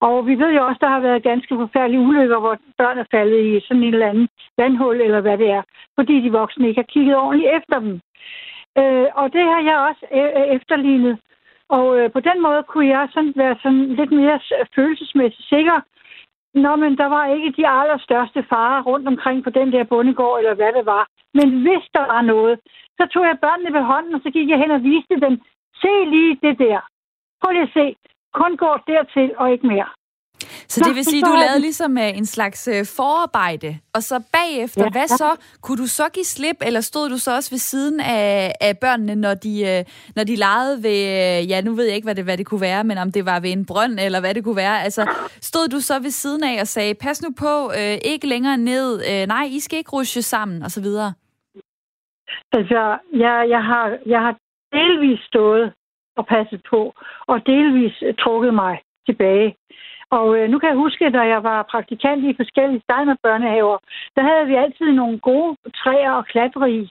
Og 0.00 0.26
vi 0.26 0.34
ved 0.38 0.50
jo 0.54 0.66
også, 0.66 0.78
der 0.80 0.88
har 0.88 1.00
været 1.00 1.22
ganske 1.22 1.54
forfærdelige 1.54 2.00
ulykker, 2.00 2.38
hvor 2.40 2.56
børn 2.78 2.98
er 2.98 3.04
faldet 3.10 3.40
i 3.44 3.60
sådan 3.66 3.82
en 3.82 3.94
eller 3.94 4.08
anden 4.08 4.28
vandhul, 4.58 5.00
eller 5.00 5.20
hvad 5.20 5.38
det 5.38 5.50
er, 5.50 5.62
fordi 5.94 6.20
de 6.20 6.32
voksne 6.32 6.68
ikke 6.68 6.80
har 6.80 6.92
kigget 6.94 7.16
ordentligt 7.16 7.50
efter 7.58 7.78
dem. 7.78 8.00
Øh, 8.80 9.08
og 9.14 9.32
det 9.32 9.44
har 9.52 9.60
jeg 9.70 9.76
også 9.88 10.04
øh, 10.18 10.30
øh, 10.38 10.46
efterlignet. 10.56 11.18
Og 11.68 11.98
øh, 11.98 12.12
på 12.12 12.20
den 12.20 12.42
måde 12.42 12.62
kunne 12.62 12.88
jeg 12.96 13.08
sådan 13.14 13.32
være 13.36 13.56
sådan 13.62 13.86
lidt 13.98 14.12
mere 14.12 14.40
følelsesmæssigt 14.74 15.48
sikker. 15.48 15.80
Nå, 16.54 16.76
men 16.76 16.98
der 16.98 17.06
var 17.06 17.26
ikke 17.26 17.54
de 17.58 17.68
allerstørste 17.68 18.44
farer 18.48 18.82
rundt 18.82 19.08
omkring 19.08 19.44
på 19.44 19.50
den 19.50 19.72
der 19.72 19.84
bondegård, 19.84 20.38
eller 20.38 20.54
hvad 20.54 20.72
det 20.72 20.86
var. 20.86 21.04
Men 21.34 21.48
hvis 21.62 21.84
der 21.94 22.06
var 22.12 22.22
noget, 22.22 22.60
så 22.98 23.06
tog 23.12 23.24
jeg 23.24 23.38
børnene 23.40 23.72
ved 23.76 23.82
hånden, 23.82 24.14
og 24.14 24.20
så 24.24 24.30
gik 24.30 24.48
jeg 24.48 24.58
hen 24.58 24.70
og 24.70 24.82
viste 24.82 25.20
dem, 25.20 25.34
se 25.82 25.92
lige 26.14 26.38
det 26.42 26.58
der. 26.58 26.80
Prøv 27.40 27.52
lige 27.52 27.62
at 27.62 27.76
se. 27.78 27.96
Kun 28.32 28.56
går 28.56 28.76
dertil 28.86 29.32
og 29.36 29.52
ikke 29.52 29.66
mere. 29.66 29.88
Så 30.68 30.80
det 30.86 30.94
vil 30.94 31.04
sige, 31.04 31.22
at 31.24 31.30
du 31.30 31.36
lavede 31.44 31.60
ligesom 31.60 31.98
øh, 31.98 32.18
en 32.18 32.26
slags 32.26 32.68
øh, 32.68 32.86
forarbejde, 32.96 33.78
og 33.94 34.02
så 34.02 34.22
bagefter, 34.32 34.84
ja. 34.84 34.90
hvad 34.90 35.08
så? 35.08 35.30
Kunne 35.62 35.76
du 35.76 35.86
så 35.86 36.08
give 36.08 36.24
slip, 36.24 36.56
eller 36.66 36.80
stod 36.80 37.10
du 37.10 37.18
så 37.18 37.34
også 37.36 37.50
ved 37.50 37.58
siden 37.58 38.00
af, 38.00 38.52
af 38.60 38.78
børnene, 38.78 39.14
når 39.14 39.34
de, 39.34 39.54
øh, 39.70 39.84
når 40.16 40.24
de 40.24 40.36
legede 40.36 40.82
ved, 40.82 41.00
ja, 41.44 41.60
nu 41.60 41.74
ved 41.74 41.84
jeg 41.84 41.94
ikke, 41.94 42.06
hvad 42.06 42.14
det, 42.14 42.24
hvad 42.24 42.36
det 42.36 42.46
kunne 42.46 42.60
være, 42.60 42.84
men 42.84 42.98
om 42.98 43.12
det 43.12 43.26
var 43.26 43.40
ved 43.40 43.50
en 43.50 43.66
brønd, 43.66 44.00
eller 44.00 44.20
hvad 44.20 44.34
det 44.34 44.44
kunne 44.44 44.56
være. 44.56 44.82
Altså, 44.82 45.02
stod 45.40 45.68
du 45.68 45.80
så 45.80 45.98
ved 46.02 46.10
siden 46.10 46.44
af 46.44 46.60
og 46.60 46.66
sagde, 46.66 46.94
pas 46.94 47.22
nu 47.22 47.28
på, 47.38 47.72
øh, 47.78 47.98
ikke 48.04 48.26
længere 48.26 48.56
ned, 48.56 49.02
øh, 49.10 49.26
nej, 49.26 49.44
I 49.50 49.60
skal 49.60 49.78
ikke 49.78 49.90
rushe 49.90 50.22
sammen, 50.22 50.62
og 50.62 50.70
så 50.70 50.80
videre? 50.80 51.12
Altså, 52.52 52.98
jeg, 53.12 53.46
jeg, 53.48 53.64
har, 53.64 53.98
jeg 54.06 54.20
har 54.20 54.34
delvis 54.72 55.20
stået 55.20 55.72
og 56.16 56.26
passet 56.26 56.60
på, 56.70 56.94
og 57.26 57.46
delvis 57.46 57.96
trukket 58.18 58.54
mig 58.54 58.78
tilbage. 59.06 59.56
Og 60.18 60.26
øh, 60.38 60.50
nu 60.50 60.58
kan 60.58 60.68
jeg 60.68 60.82
huske, 60.84 61.10
da 61.10 61.20
jeg 61.34 61.42
var 61.42 61.68
praktikant 61.72 62.24
i 62.24 62.38
forskellige 62.40 62.82
Steiner 62.84 63.16
børnehaver, 63.22 63.78
der 64.16 64.22
havde 64.22 64.46
vi 64.46 64.54
altid 64.54 64.92
nogle 64.92 65.18
gode 65.18 65.56
træer 65.80 66.12
at 66.12 66.26
klatre 66.26 66.70
i, 66.72 66.82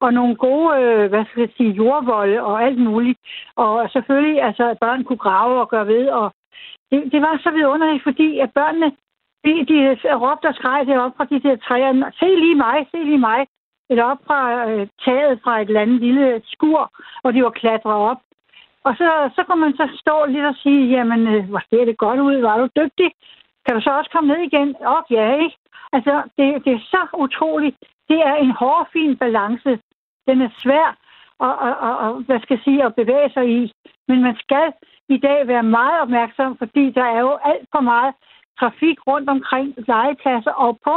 og 0.00 0.14
nogle 0.14 0.34
gode, 0.36 0.68
øh, 0.80 1.08
hvad 1.10 1.24
skal 1.24 1.40
jeg 1.40 1.50
sige, 1.56 1.76
jordvolde 1.80 2.42
og 2.42 2.62
alt 2.62 2.78
muligt. 2.78 3.18
Og 3.56 3.90
selvfølgelig, 3.90 4.42
altså, 4.42 4.64
at 4.70 4.78
børn 4.80 5.04
kunne 5.04 5.24
grave 5.26 5.60
og 5.60 5.68
gøre 5.68 5.86
ved, 5.86 6.08
og 6.08 6.32
det, 6.90 7.12
det 7.12 7.20
var 7.22 7.40
så 7.42 7.50
vidunderligt, 7.50 8.02
fordi 8.02 8.38
at 8.38 8.50
børnene, 8.52 8.90
de, 9.44 9.52
de 9.70 9.78
råbte 10.24 10.46
og 10.46 10.54
skreg 10.54 10.86
deroppe 10.86 11.16
fra 11.16 11.30
de 11.30 11.40
der 11.40 11.56
træer. 11.56 12.10
Se 12.20 12.28
lige 12.44 12.54
mig, 12.54 12.86
se 12.90 12.98
lige 13.04 13.24
mig. 13.30 13.46
Eller 13.90 14.04
op 14.04 14.18
fra 14.26 14.70
øh, 14.70 14.86
taget 15.04 15.40
fra 15.44 15.60
et 15.60 15.68
eller 15.68 15.80
andet 15.80 16.00
lille 16.00 16.42
skur, 16.44 16.90
og 17.24 17.34
de 17.34 17.42
var 17.44 17.50
klatret 17.50 17.94
op. 18.10 18.20
Og 18.86 18.92
så, 19.00 19.08
så 19.36 19.42
kan 19.48 19.58
man 19.58 19.72
så 19.80 19.86
stå 20.02 20.16
lidt 20.24 20.46
og 20.52 20.56
sige, 20.62 20.82
jamen, 20.94 21.20
øh, 21.34 21.48
hvor 21.50 21.62
ser 21.70 21.84
det 21.84 21.98
godt 21.98 22.20
ud, 22.20 22.36
var 22.48 22.56
du 22.58 22.66
dygtig? 22.80 23.10
Kan 23.64 23.74
du 23.74 23.80
så 23.82 23.90
også 23.98 24.10
komme 24.10 24.28
ned 24.28 24.40
igen? 24.48 24.76
Og 24.92 25.00
ja, 25.10 25.26
ikke? 25.44 25.56
Altså, 25.92 26.14
det, 26.36 26.64
det 26.64 26.72
er 26.72 26.82
så 26.94 27.02
utroligt. 27.24 27.76
Det 28.08 28.18
er 28.30 28.34
en 28.34 28.50
hård, 28.50 28.88
fin 28.92 29.16
balance. 29.16 29.70
Den 30.28 30.40
er 30.46 30.50
svær 30.62 30.88
og, 31.38 31.58
og, 31.58 31.72
og, 31.86 31.94
at, 32.06 32.24
hvad 32.26 32.40
skal 32.40 32.54
jeg 32.56 32.64
sige, 32.64 32.84
at 32.84 32.94
bevæge 32.94 33.30
sig 33.32 33.46
i. 33.60 33.72
Men 34.08 34.22
man 34.22 34.36
skal 34.44 34.72
i 35.08 35.18
dag 35.18 35.46
være 35.46 35.62
meget 35.62 36.00
opmærksom, 36.00 36.56
fordi 36.58 36.90
der 36.90 37.04
er 37.04 37.20
jo 37.20 37.38
alt 37.44 37.68
for 37.74 37.80
meget 37.80 38.14
trafik 38.60 38.98
rundt 39.06 39.28
omkring 39.28 39.74
legepladser 39.88 40.50
og 40.50 40.78
på 40.84 40.96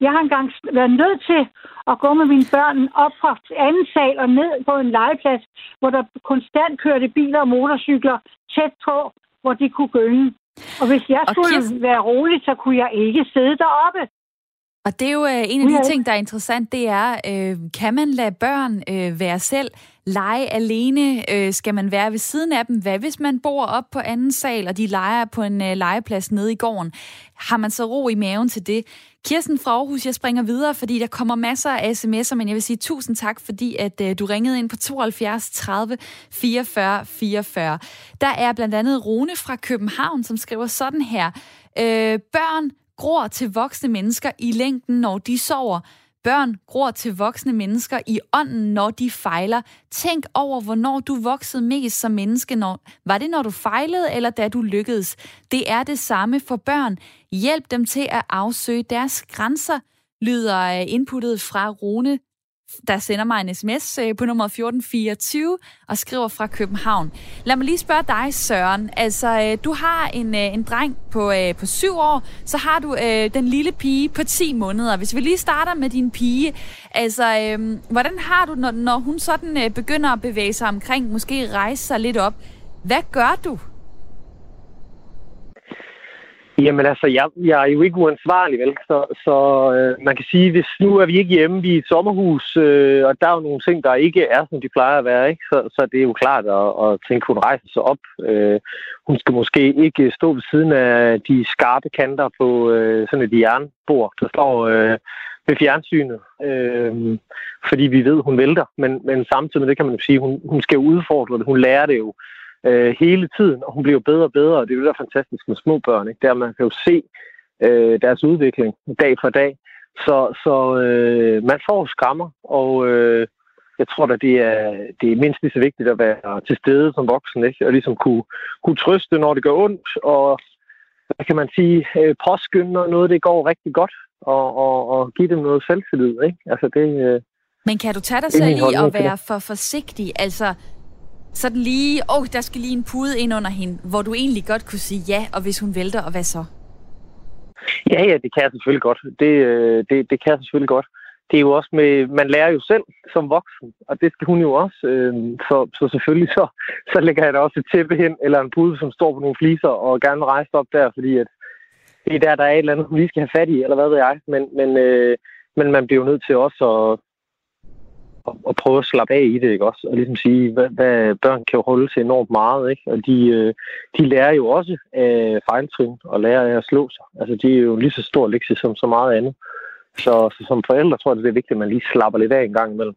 jeg 0.00 0.10
har 0.12 0.20
engang 0.20 0.52
været 0.72 0.90
nødt 0.90 1.20
til 1.30 1.42
at 1.90 1.98
gå 1.98 2.14
med 2.14 2.26
mine 2.26 2.46
børn 2.52 2.88
op 2.94 3.14
fra 3.20 3.32
anden 3.66 3.86
sal 3.94 4.18
og 4.18 4.28
ned 4.30 4.64
på 4.68 4.72
en 4.82 4.90
legeplads, 4.90 5.42
hvor 5.78 5.90
der 5.90 6.02
konstant 6.24 6.80
kørte 6.80 7.08
biler 7.08 7.40
og 7.40 7.48
motorcykler 7.48 8.18
tæt 8.54 8.72
på, 8.84 9.12
hvor 9.42 9.54
de 9.60 9.68
kunne 9.68 9.92
gynge. 9.98 10.34
Og 10.80 10.86
hvis 10.90 11.04
jeg 11.08 11.24
skulle 11.32 11.56
okay. 11.58 11.80
være 11.88 12.00
rolig, 12.10 12.38
så 12.44 12.54
kunne 12.54 12.76
jeg 12.84 12.90
ikke 12.94 13.24
sidde 13.32 13.56
deroppe. 13.64 14.02
Og 14.86 15.00
det 15.00 15.08
er 15.08 15.12
jo 15.12 15.26
øh, 15.26 15.44
en 15.48 15.60
af 15.60 15.82
de 15.82 15.88
ting, 15.88 16.06
der 16.06 16.12
er 16.12 16.16
interessant, 16.16 16.72
det 16.72 16.88
er, 16.88 17.16
øh, 17.26 17.56
kan 17.74 17.94
man 17.94 18.10
lade 18.10 18.32
børn 18.32 18.82
øh, 18.88 19.20
være 19.20 19.38
selv, 19.38 19.70
lege 20.06 20.52
alene? 20.52 21.30
Øh, 21.32 21.52
skal 21.52 21.74
man 21.74 21.90
være 21.90 22.12
ved 22.12 22.18
siden 22.18 22.52
af 22.52 22.66
dem? 22.66 22.82
Hvad 22.82 22.98
hvis 22.98 23.20
man 23.20 23.40
bor 23.40 23.64
op 23.64 23.84
på 23.92 23.98
anden 23.98 24.32
sal, 24.32 24.68
og 24.68 24.76
de 24.76 24.86
leger 24.86 25.24
på 25.24 25.42
en 25.42 25.62
øh, 25.62 25.76
legeplads 25.76 26.32
nede 26.32 26.52
i 26.52 26.56
gården? 26.56 26.92
Har 27.34 27.56
man 27.56 27.70
så 27.70 27.84
ro 27.84 28.08
i 28.08 28.14
maven 28.14 28.48
til 28.48 28.66
det? 28.66 28.84
Kirsten 29.24 29.58
fra 29.58 29.70
Aarhus, 29.70 30.06
jeg 30.06 30.14
springer 30.14 30.42
videre, 30.42 30.74
fordi 30.74 30.98
der 30.98 31.06
kommer 31.06 31.34
masser 31.34 31.70
af 31.70 31.92
sms'er, 31.92 32.34
men 32.34 32.48
jeg 32.48 32.54
vil 32.54 32.62
sige 32.62 32.76
tusind 32.76 33.16
tak, 33.16 33.40
fordi 33.40 33.76
at 33.76 34.00
øh, 34.00 34.18
du 34.18 34.26
ringede 34.26 34.58
ind 34.58 34.68
på 34.68 34.76
72 34.76 35.50
30 35.50 35.96
44 36.30 37.06
44. 37.06 37.78
Der 38.20 38.26
er 38.26 38.52
blandt 38.52 38.74
andet 38.74 39.06
Rune 39.06 39.36
fra 39.36 39.56
København, 39.56 40.24
som 40.24 40.36
skriver 40.36 40.66
sådan 40.66 41.02
her. 41.02 41.26
Øh, 41.78 42.18
børn 42.32 42.70
gror 42.96 43.28
til 43.28 43.52
voksne 43.52 43.88
mennesker 43.88 44.30
i 44.38 44.52
længden, 44.52 45.00
når 45.00 45.18
de 45.18 45.38
sover. 45.38 45.80
Børn 46.24 46.56
gror 46.66 46.90
til 46.90 47.16
voksne 47.16 47.52
mennesker 47.52 48.00
i 48.06 48.20
ånden, 48.32 48.74
når 48.74 48.90
de 48.90 49.10
fejler. 49.10 49.62
Tænk 49.90 50.26
over, 50.34 50.60
hvornår 50.60 51.00
du 51.00 51.20
voksede 51.20 51.62
mest 51.62 52.00
som 52.00 52.12
menneske. 52.12 52.56
Når, 52.56 52.80
var 53.04 53.18
det, 53.18 53.30
når 53.30 53.42
du 53.42 53.50
fejlede, 53.50 54.12
eller 54.12 54.30
da 54.30 54.48
du 54.48 54.62
lykkedes? 54.62 55.16
Det 55.50 55.70
er 55.70 55.82
det 55.82 55.98
samme 55.98 56.40
for 56.40 56.56
børn. 56.56 56.98
Hjælp 57.32 57.70
dem 57.70 57.84
til 57.86 58.08
at 58.10 58.22
afsøge 58.30 58.82
deres 58.82 59.22
grænser, 59.22 59.80
lyder 60.22 60.80
øh, 60.80 60.84
inputtet 60.92 61.40
fra 61.40 61.70
Rune 61.70 62.18
der 62.88 62.98
sender 62.98 63.24
mig 63.24 63.40
en 63.40 63.54
sms 63.54 63.98
øh, 63.98 64.16
på 64.16 64.24
nummer 64.24 64.44
1424 64.44 65.58
og 65.88 65.98
skriver 65.98 66.28
fra 66.28 66.46
København. 66.46 67.12
Lad 67.44 67.56
mig 67.56 67.64
lige 67.64 67.78
spørge 67.78 68.02
dig, 68.08 68.34
Søren. 68.34 68.90
Altså, 68.96 69.40
øh, 69.40 69.58
du 69.64 69.72
har 69.72 70.08
en, 70.08 70.34
øh, 70.34 70.54
en 70.54 70.62
dreng 70.62 70.96
på, 71.10 71.32
på 71.58 71.66
syv 71.66 71.96
år, 71.96 72.22
så 72.44 72.56
har 72.56 72.78
du 72.78 72.94
øh, 72.94 73.34
den 73.34 73.48
lille 73.48 73.72
pige 73.72 74.08
på 74.08 74.24
10 74.24 74.52
måneder. 74.52 74.96
Hvis 74.96 75.14
vi 75.14 75.20
lige 75.20 75.38
starter 75.38 75.74
med 75.74 75.90
din 75.90 76.10
pige, 76.10 76.54
altså, 76.90 77.38
øh, 77.40 77.78
hvordan 77.90 78.18
har 78.18 78.44
du, 78.46 78.54
når, 78.54 78.70
når 78.70 78.98
hun 78.98 79.18
sådan 79.18 79.56
øh, 79.56 79.70
begynder 79.70 80.10
at 80.10 80.20
bevæge 80.20 80.52
sig 80.52 80.68
omkring, 80.68 81.12
måske 81.12 81.52
rejse 81.52 81.86
sig 81.86 82.00
lidt 82.00 82.16
op, 82.16 82.34
hvad 82.84 83.02
gør 83.12 83.40
du? 83.44 83.58
Jamen 86.58 86.86
altså, 86.86 87.06
jeg, 87.06 87.28
jeg 87.36 87.62
er 87.62 87.66
jo 87.66 87.82
ikke 87.82 87.96
uansvarlig, 87.96 88.58
vel? 88.58 88.74
Så, 88.86 89.04
så 89.24 89.36
øh, 89.76 90.04
man 90.04 90.16
kan 90.16 90.24
sige, 90.30 90.50
hvis 90.50 90.66
nu 90.80 90.96
er 90.96 91.06
vi 91.06 91.18
ikke 91.18 91.34
hjemme, 91.34 91.62
vi 91.62 91.70
er 91.70 91.74
i 91.74 91.78
et 91.78 91.88
sommerhus, 91.88 92.56
øh, 92.56 93.06
og 93.06 93.20
der 93.20 93.28
er 93.28 93.34
jo 93.34 93.40
nogle 93.40 93.60
ting, 93.60 93.84
der 93.84 93.94
ikke 93.94 94.22
er, 94.22 94.46
som 94.50 94.60
de 94.60 94.68
plejer 94.68 94.98
at 94.98 95.04
være, 95.04 95.30
ikke? 95.30 95.44
Så, 95.52 95.68
så 95.72 95.88
det 95.92 95.98
er 95.98 96.02
jo 96.02 96.12
klart 96.12 96.46
at, 96.46 96.68
at 96.86 97.00
tænke, 97.08 97.26
hun 97.26 97.38
rejser 97.38 97.68
sig 97.72 97.82
op. 97.82 97.98
Øh, 98.22 98.60
hun 99.06 99.18
skal 99.18 99.34
måske 99.34 99.74
ikke 99.74 100.10
stå 100.10 100.32
ved 100.32 100.42
siden 100.50 100.72
af 100.72 101.20
de 101.20 101.44
skarpe 101.44 101.88
kanter 101.88 102.28
på 102.40 102.70
øh, 102.70 103.08
sådan 103.10 103.24
et 103.24 103.40
jernbord, 103.40 104.12
der 104.20 104.28
står 104.28 104.66
øh, 104.66 104.98
ved 105.46 105.56
fjernsynet, 105.56 106.20
øh, 106.44 107.18
fordi 107.68 107.82
vi 107.82 108.04
ved, 108.04 108.22
hun 108.22 108.38
vælter. 108.38 108.64
Men, 108.78 109.00
men 109.04 109.24
samtidig 109.24 109.60
med 109.60 109.68
det 109.68 109.76
kan 109.76 109.86
man 109.86 109.94
jo 109.94 110.02
sige, 110.02 110.18
hun, 110.18 110.40
hun 110.48 110.62
skal 110.62 110.78
udfordre 110.78 111.38
det. 111.38 111.46
Hun 111.46 111.60
lærer 111.60 111.86
det 111.86 111.98
jo 111.98 112.14
øh, 112.66 112.94
hele 113.00 113.28
tiden, 113.36 113.64
og 113.66 113.72
hun 113.72 113.82
bliver 113.82 114.00
bedre 114.00 114.24
og 114.24 114.32
bedre, 114.32 114.56
og 114.58 114.66
det 114.66 114.74
er 114.74 114.78
jo 114.78 114.86
der 114.86 115.02
fantastisk 115.04 115.48
med 115.48 115.56
små 115.56 115.78
børn, 115.78 116.08
ikke? 116.08 116.20
der 116.22 116.34
man 116.34 116.54
kan 116.54 116.64
jo 116.68 116.72
se 116.86 117.02
øh, 117.66 118.00
deres 118.02 118.24
udvikling 118.24 118.74
dag 119.00 119.14
for 119.20 119.30
dag. 119.30 119.58
Så, 120.04 120.16
så 120.44 120.56
øh, 120.80 121.44
man 121.44 121.60
får 121.68 121.86
skrammer, 121.86 122.28
og 122.44 122.88
øh, 122.88 123.26
jeg 123.78 123.88
tror 123.88 124.06
at 124.06 124.20
det 124.20 124.34
er, 124.40 124.62
det 125.00 125.12
er 125.12 125.22
mindst 125.24 125.42
lige 125.42 125.52
så 125.52 125.60
vigtigt 125.60 125.88
at 125.88 125.98
være 125.98 126.40
til 126.46 126.56
stede 126.56 126.92
som 126.94 127.08
voksen, 127.08 127.44
ikke? 127.44 127.66
og 127.66 127.72
ligesom 127.72 127.96
kunne, 127.96 128.24
kunne 128.64 128.76
trøste, 128.76 129.18
når 129.18 129.34
det 129.34 129.42
gør 129.42 129.56
ondt, 129.66 129.88
og 130.04 130.38
hvad 131.08 131.26
kan 131.26 131.36
man 131.36 131.48
sige, 131.54 131.86
øh, 132.00 132.14
påskynde, 132.26 132.72
når 132.72 132.86
noget 132.86 133.10
det 133.10 133.22
går 133.22 133.48
rigtig 133.48 133.72
godt, 133.74 133.94
og, 134.20 134.56
og, 134.64 134.88
og 134.88 135.12
give 135.16 135.28
dem 135.28 135.38
noget 135.38 135.62
selvtillid. 135.66 136.14
Ikke? 136.28 136.38
Altså 136.46 136.66
det, 136.74 136.88
øh, 137.06 137.20
Men 137.66 137.78
kan 137.78 137.94
du 137.94 138.00
tage 138.00 138.20
dig 138.20 138.32
selv 138.32 138.56
i 138.56 138.74
at 138.84 138.94
være 138.94 139.18
for 139.28 139.38
forsigtig? 139.38 140.12
Altså, 140.18 140.46
sådan 141.42 141.62
lige, 141.70 142.02
åh, 142.12 142.16
oh, 142.16 142.24
der 142.36 142.40
skal 142.40 142.60
lige 142.60 142.76
en 142.80 142.84
pude 142.92 143.12
ind 143.22 143.32
under 143.38 143.52
hende, 143.60 143.74
hvor 143.90 144.02
du 144.02 144.12
egentlig 144.14 144.44
godt 144.52 144.64
kunne 144.70 144.86
sige 144.88 145.02
ja, 145.12 145.20
og 145.34 145.40
hvis 145.42 145.60
hun 145.62 145.74
vælter, 145.74 146.02
og 146.06 146.10
hvad 146.14 146.26
så? 146.34 146.42
Ja, 147.92 148.00
ja, 148.10 148.16
det 148.22 148.30
kan 148.32 148.42
jeg 148.44 148.50
selvfølgelig 148.52 148.86
godt. 148.88 149.00
Det, 149.22 149.32
øh, 149.50 149.78
det, 149.90 150.10
det 150.10 150.18
kan 150.22 150.30
jeg 150.32 150.38
selvfølgelig 150.40 150.74
godt. 150.76 150.86
Det 151.30 151.36
er 151.36 151.46
jo 151.48 151.52
også 151.58 151.70
med, 151.72 152.06
man 152.06 152.28
lærer 152.34 152.50
jo 152.56 152.60
selv 152.60 152.84
som 153.12 153.30
voksen, 153.30 153.68
og 153.88 154.00
det 154.00 154.12
skal 154.12 154.26
hun 154.26 154.40
jo 154.46 154.52
også. 154.52 154.78
Øh, 154.92 155.14
så, 155.48 155.56
så 155.78 155.88
selvfølgelig 155.94 156.30
så, 156.38 156.44
så 156.92 156.98
lægger 157.00 157.24
jeg 157.24 157.34
da 157.34 157.38
også 157.38 157.58
et 157.60 157.70
tæppe 157.72 157.96
hen, 157.96 158.16
eller 158.24 158.40
en 158.40 158.54
pude, 158.54 158.78
som 158.78 158.92
står 158.92 159.12
på 159.12 159.20
nogle 159.20 159.40
fliser, 159.40 159.68
og 159.68 160.00
gerne 160.00 160.20
vil 160.20 160.32
rejse 160.36 160.50
op 160.52 160.66
der, 160.72 160.90
fordi 160.94 161.18
at 161.18 161.28
det 162.04 162.14
er 162.14 162.18
der, 162.18 162.34
der 162.34 162.44
er 162.44 162.52
et 162.52 162.58
eller 162.58 162.72
andet, 162.72 162.86
hun 162.86 162.98
lige 162.98 163.08
skal 163.08 163.22
have 163.22 163.36
fat 163.38 163.48
i, 163.48 163.62
eller 163.62 163.76
hvad 163.76 163.88
ved 163.88 163.96
jeg. 163.96 164.20
Men, 164.28 164.42
men, 164.58 164.76
øh, 164.76 165.16
men 165.56 165.72
man 165.72 165.86
bliver 165.86 166.00
jo 166.02 166.10
nødt 166.10 166.22
til 166.26 166.36
også 166.36 166.60
at, 166.74 166.98
og, 168.26 168.40
og 168.44 168.56
prøve 168.56 168.78
at 168.78 168.84
slappe 168.84 169.14
af 169.14 169.22
i 169.22 169.38
det, 169.38 169.50
ikke 169.50 169.66
også? 169.66 169.86
Og 169.90 169.96
ligesom 169.96 170.16
sige, 170.16 170.52
hvad, 170.52 170.68
hvad 170.68 171.14
børn 171.14 171.44
kan 171.44 171.56
jo 171.58 171.62
holde 171.66 171.88
til 171.88 172.02
enormt 172.02 172.30
meget, 172.30 172.70
ikke? 172.70 172.82
Og 172.86 172.98
de, 173.06 173.26
øh, 173.28 173.54
de 173.98 174.08
lærer 174.08 174.32
jo 174.32 174.46
også 174.46 174.76
af 174.92 175.40
fejltrin 175.50 175.96
og 176.04 176.20
lærer 176.20 176.42
af 176.50 176.56
at 176.56 176.64
slå 176.64 176.88
sig. 176.88 177.04
Altså, 177.20 177.34
de 177.42 177.56
er 177.56 177.60
jo 177.60 177.76
lige 177.76 177.90
så 177.90 178.02
stor 178.02 178.28
lektie 178.28 178.56
som 178.56 178.76
så 178.76 178.86
meget 178.86 179.16
andet. 179.16 179.34
Så, 179.98 180.14
så 180.38 180.44
som 180.48 180.62
forældre 180.66 180.98
tror 180.98 181.10
jeg, 181.10 181.22
det 181.22 181.28
er 181.28 181.40
vigtigt, 181.40 181.56
at 181.56 181.58
man 181.58 181.68
lige 181.68 181.90
slapper 181.92 182.18
lidt 182.18 182.32
af 182.32 182.44
en 182.44 182.52
gang 182.52 182.72
imellem. 182.72 182.96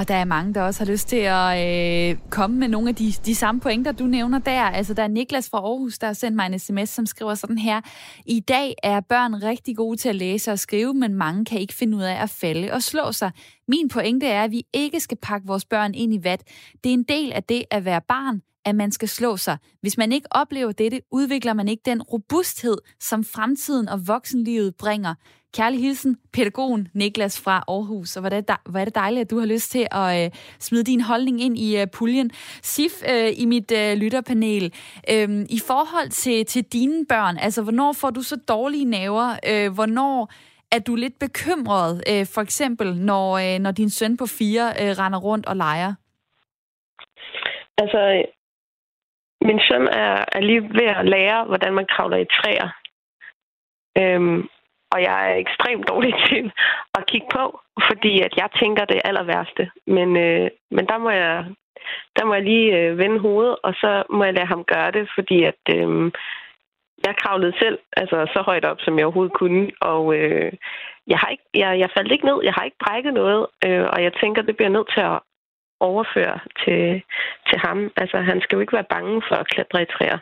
Og 0.00 0.08
der 0.08 0.14
er 0.14 0.24
mange, 0.24 0.54
der 0.54 0.62
også 0.62 0.84
har 0.84 0.92
lyst 0.92 1.08
til 1.08 1.16
at 1.16 2.10
øh, 2.10 2.18
komme 2.30 2.56
med 2.56 2.68
nogle 2.68 2.88
af 2.88 2.94
de, 2.94 3.12
de 3.26 3.34
samme 3.34 3.60
pointer, 3.60 3.92
du 3.92 4.04
nævner 4.04 4.38
der. 4.38 4.62
Altså, 4.62 4.94
der 4.94 5.02
er 5.02 5.08
Niklas 5.08 5.50
fra 5.50 5.58
Aarhus, 5.58 5.98
der 5.98 6.06
har 6.06 6.14
sendt 6.14 6.36
mig 6.36 6.46
en 6.46 6.58
sms, 6.58 6.88
som 6.88 7.06
skriver 7.06 7.34
sådan 7.34 7.58
her. 7.58 7.80
I 8.26 8.40
dag 8.40 8.74
er 8.82 9.00
børn 9.00 9.34
rigtig 9.34 9.76
gode 9.76 9.96
til 9.96 10.08
at 10.08 10.16
læse 10.16 10.52
og 10.52 10.58
skrive, 10.58 10.94
men 10.94 11.14
mange 11.14 11.44
kan 11.44 11.60
ikke 11.60 11.74
finde 11.74 11.96
ud 11.96 12.02
af 12.02 12.22
at 12.22 12.30
falde 12.30 12.72
og 12.72 12.82
slå 12.82 13.12
sig. 13.12 13.30
Min 13.68 13.88
pointe 13.88 14.26
er, 14.26 14.44
at 14.44 14.50
vi 14.50 14.62
ikke 14.72 15.00
skal 15.00 15.18
pakke 15.22 15.46
vores 15.46 15.64
børn 15.64 15.94
ind 15.94 16.14
i 16.14 16.20
vat. 16.22 16.42
Det 16.84 16.90
er 16.90 16.94
en 16.94 17.02
del 17.02 17.32
af 17.32 17.42
det 17.42 17.64
at 17.70 17.84
være 17.84 18.00
barn, 18.08 18.42
at 18.64 18.74
man 18.74 18.92
skal 18.92 19.08
slå 19.08 19.36
sig. 19.36 19.58
Hvis 19.80 19.98
man 19.98 20.12
ikke 20.12 20.26
oplever 20.30 20.72
dette, 20.72 21.00
udvikler 21.10 21.52
man 21.52 21.68
ikke 21.68 21.82
den 21.84 22.02
robusthed, 22.02 22.76
som 23.00 23.24
fremtiden 23.24 23.88
og 23.88 24.08
voksenlivet 24.08 24.74
bringer. 24.74 25.14
Kærlig 25.56 25.80
hilsen, 25.80 26.16
pædagogen 26.32 26.88
Niklas 26.94 27.44
fra 27.44 27.64
Aarhus. 27.68 28.16
Og 28.16 28.20
hvor 28.22 28.30
er 28.30 28.40
det, 28.40 28.56
hvor 28.70 28.80
er 28.80 28.84
det 28.84 28.94
dejligt, 28.94 29.24
at 29.24 29.30
du 29.30 29.38
har 29.38 29.46
lyst 29.46 29.70
til 29.70 29.86
at 29.90 30.24
øh, 30.24 30.30
smide 30.58 30.84
din 30.84 31.00
holdning 31.00 31.40
ind 31.40 31.58
i 31.58 31.80
øh, 31.80 31.86
puljen. 31.98 32.30
Sif, 32.62 32.92
øh, 33.12 33.30
i 33.42 33.44
mit 33.46 33.72
øh, 33.72 33.96
lytterpanel, 33.96 34.64
øh, 35.12 35.28
i 35.56 35.60
forhold 35.66 36.08
til, 36.10 36.46
til 36.46 36.64
dine 36.64 37.06
børn, 37.08 37.36
altså 37.38 37.62
hvornår 37.62 37.92
får 37.92 38.10
du 38.10 38.22
så 38.22 38.36
dårlige 38.48 38.84
naver? 38.84 39.28
Øh, 39.50 39.74
hvornår 39.74 40.32
er 40.72 40.78
du 40.78 40.94
lidt 40.94 41.18
bekymret, 41.18 41.92
øh, 42.10 42.26
for 42.34 42.40
eksempel, 42.40 42.96
når, 42.96 43.26
øh, 43.38 43.58
når 43.58 43.70
din 43.70 43.90
søn 43.90 44.16
på 44.16 44.26
fire 44.38 44.66
øh, 44.80 44.90
render 45.00 45.18
rundt 45.18 45.46
og 45.46 45.56
leger? 45.56 45.94
Altså, 47.82 48.00
min 49.48 49.60
søn 49.68 49.84
er, 50.04 50.24
er 50.36 50.40
lige 50.40 50.62
ved 50.62 50.88
at 51.00 51.08
lære, 51.08 51.44
hvordan 51.44 51.72
man 51.74 51.86
kravler 51.86 52.16
i 52.16 52.32
træer. 52.38 52.68
Øhm, 53.98 54.48
og 54.92 55.02
jeg 55.02 55.30
er 55.30 55.34
ekstremt 55.34 55.88
dårlig 55.88 56.14
til 56.28 56.52
at 56.98 57.06
kigge 57.06 57.26
på, 57.32 57.60
fordi 57.88 58.20
at 58.20 58.36
jeg 58.36 58.48
tænker 58.60 58.84
det 58.84 59.00
aller 59.04 59.22
værste. 59.22 59.70
Men, 59.86 60.16
øh, 60.16 60.50
men 60.70 60.86
der 60.86 60.98
må 60.98 61.10
jeg 61.10 61.44
der 62.16 62.24
må 62.24 62.34
jeg 62.34 62.42
lige 62.42 62.78
øh, 62.78 62.98
vende 62.98 63.18
hovedet, 63.18 63.56
og 63.62 63.74
så 63.74 64.02
må 64.10 64.24
jeg 64.24 64.34
lade 64.34 64.46
ham 64.46 64.64
gøre 64.64 64.90
det, 64.90 65.10
fordi 65.14 65.44
at 65.44 65.62
øh, 65.76 66.12
jeg 67.06 67.16
kravlede 67.16 67.58
selv 67.58 67.78
altså, 67.96 68.26
så 68.34 68.42
højt 68.42 68.64
op, 68.64 68.80
som 68.80 68.98
jeg 68.98 69.06
overhovedet 69.06 69.34
kunne, 69.34 69.70
og 69.80 70.14
øh, 70.14 70.52
jeg, 71.06 71.18
har 71.18 71.28
ikke, 71.28 71.44
jeg, 71.54 71.78
jeg 71.78 71.90
faldt 71.96 72.12
ikke 72.12 72.26
ned, 72.26 72.38
jeg 72.42 72.52
har 72.52 72.64
ikke 72.64 72.82
brækket 72.84 73.14
noget, 73.14 73.46
øh, 73.66 73.86
og 73.92 74.02
jeg 74.02 74.12
tænker, 74.22 74.42
det 74.42 74.56
bliver 74.56 74.74
nødt 74.76 74.90
til 74.94 75.00
at 75.00 75.18
overføre 75.80 76.38
til, 76.64 77.02
til 77.48 77.58
ham. 77.58 77.90
Altså, 77.96 78.16
han 78.18 78.40
skal 78.40 78.56
jo 78.56 78.60
ikke 78.60 78.72
være 78.72 78.92
bange 78.94 79.22
for 79.28 79.36
at 79.36 79.48
klatre 79.48 79.82
i 79.82 79.92
træer. 79.94 80.18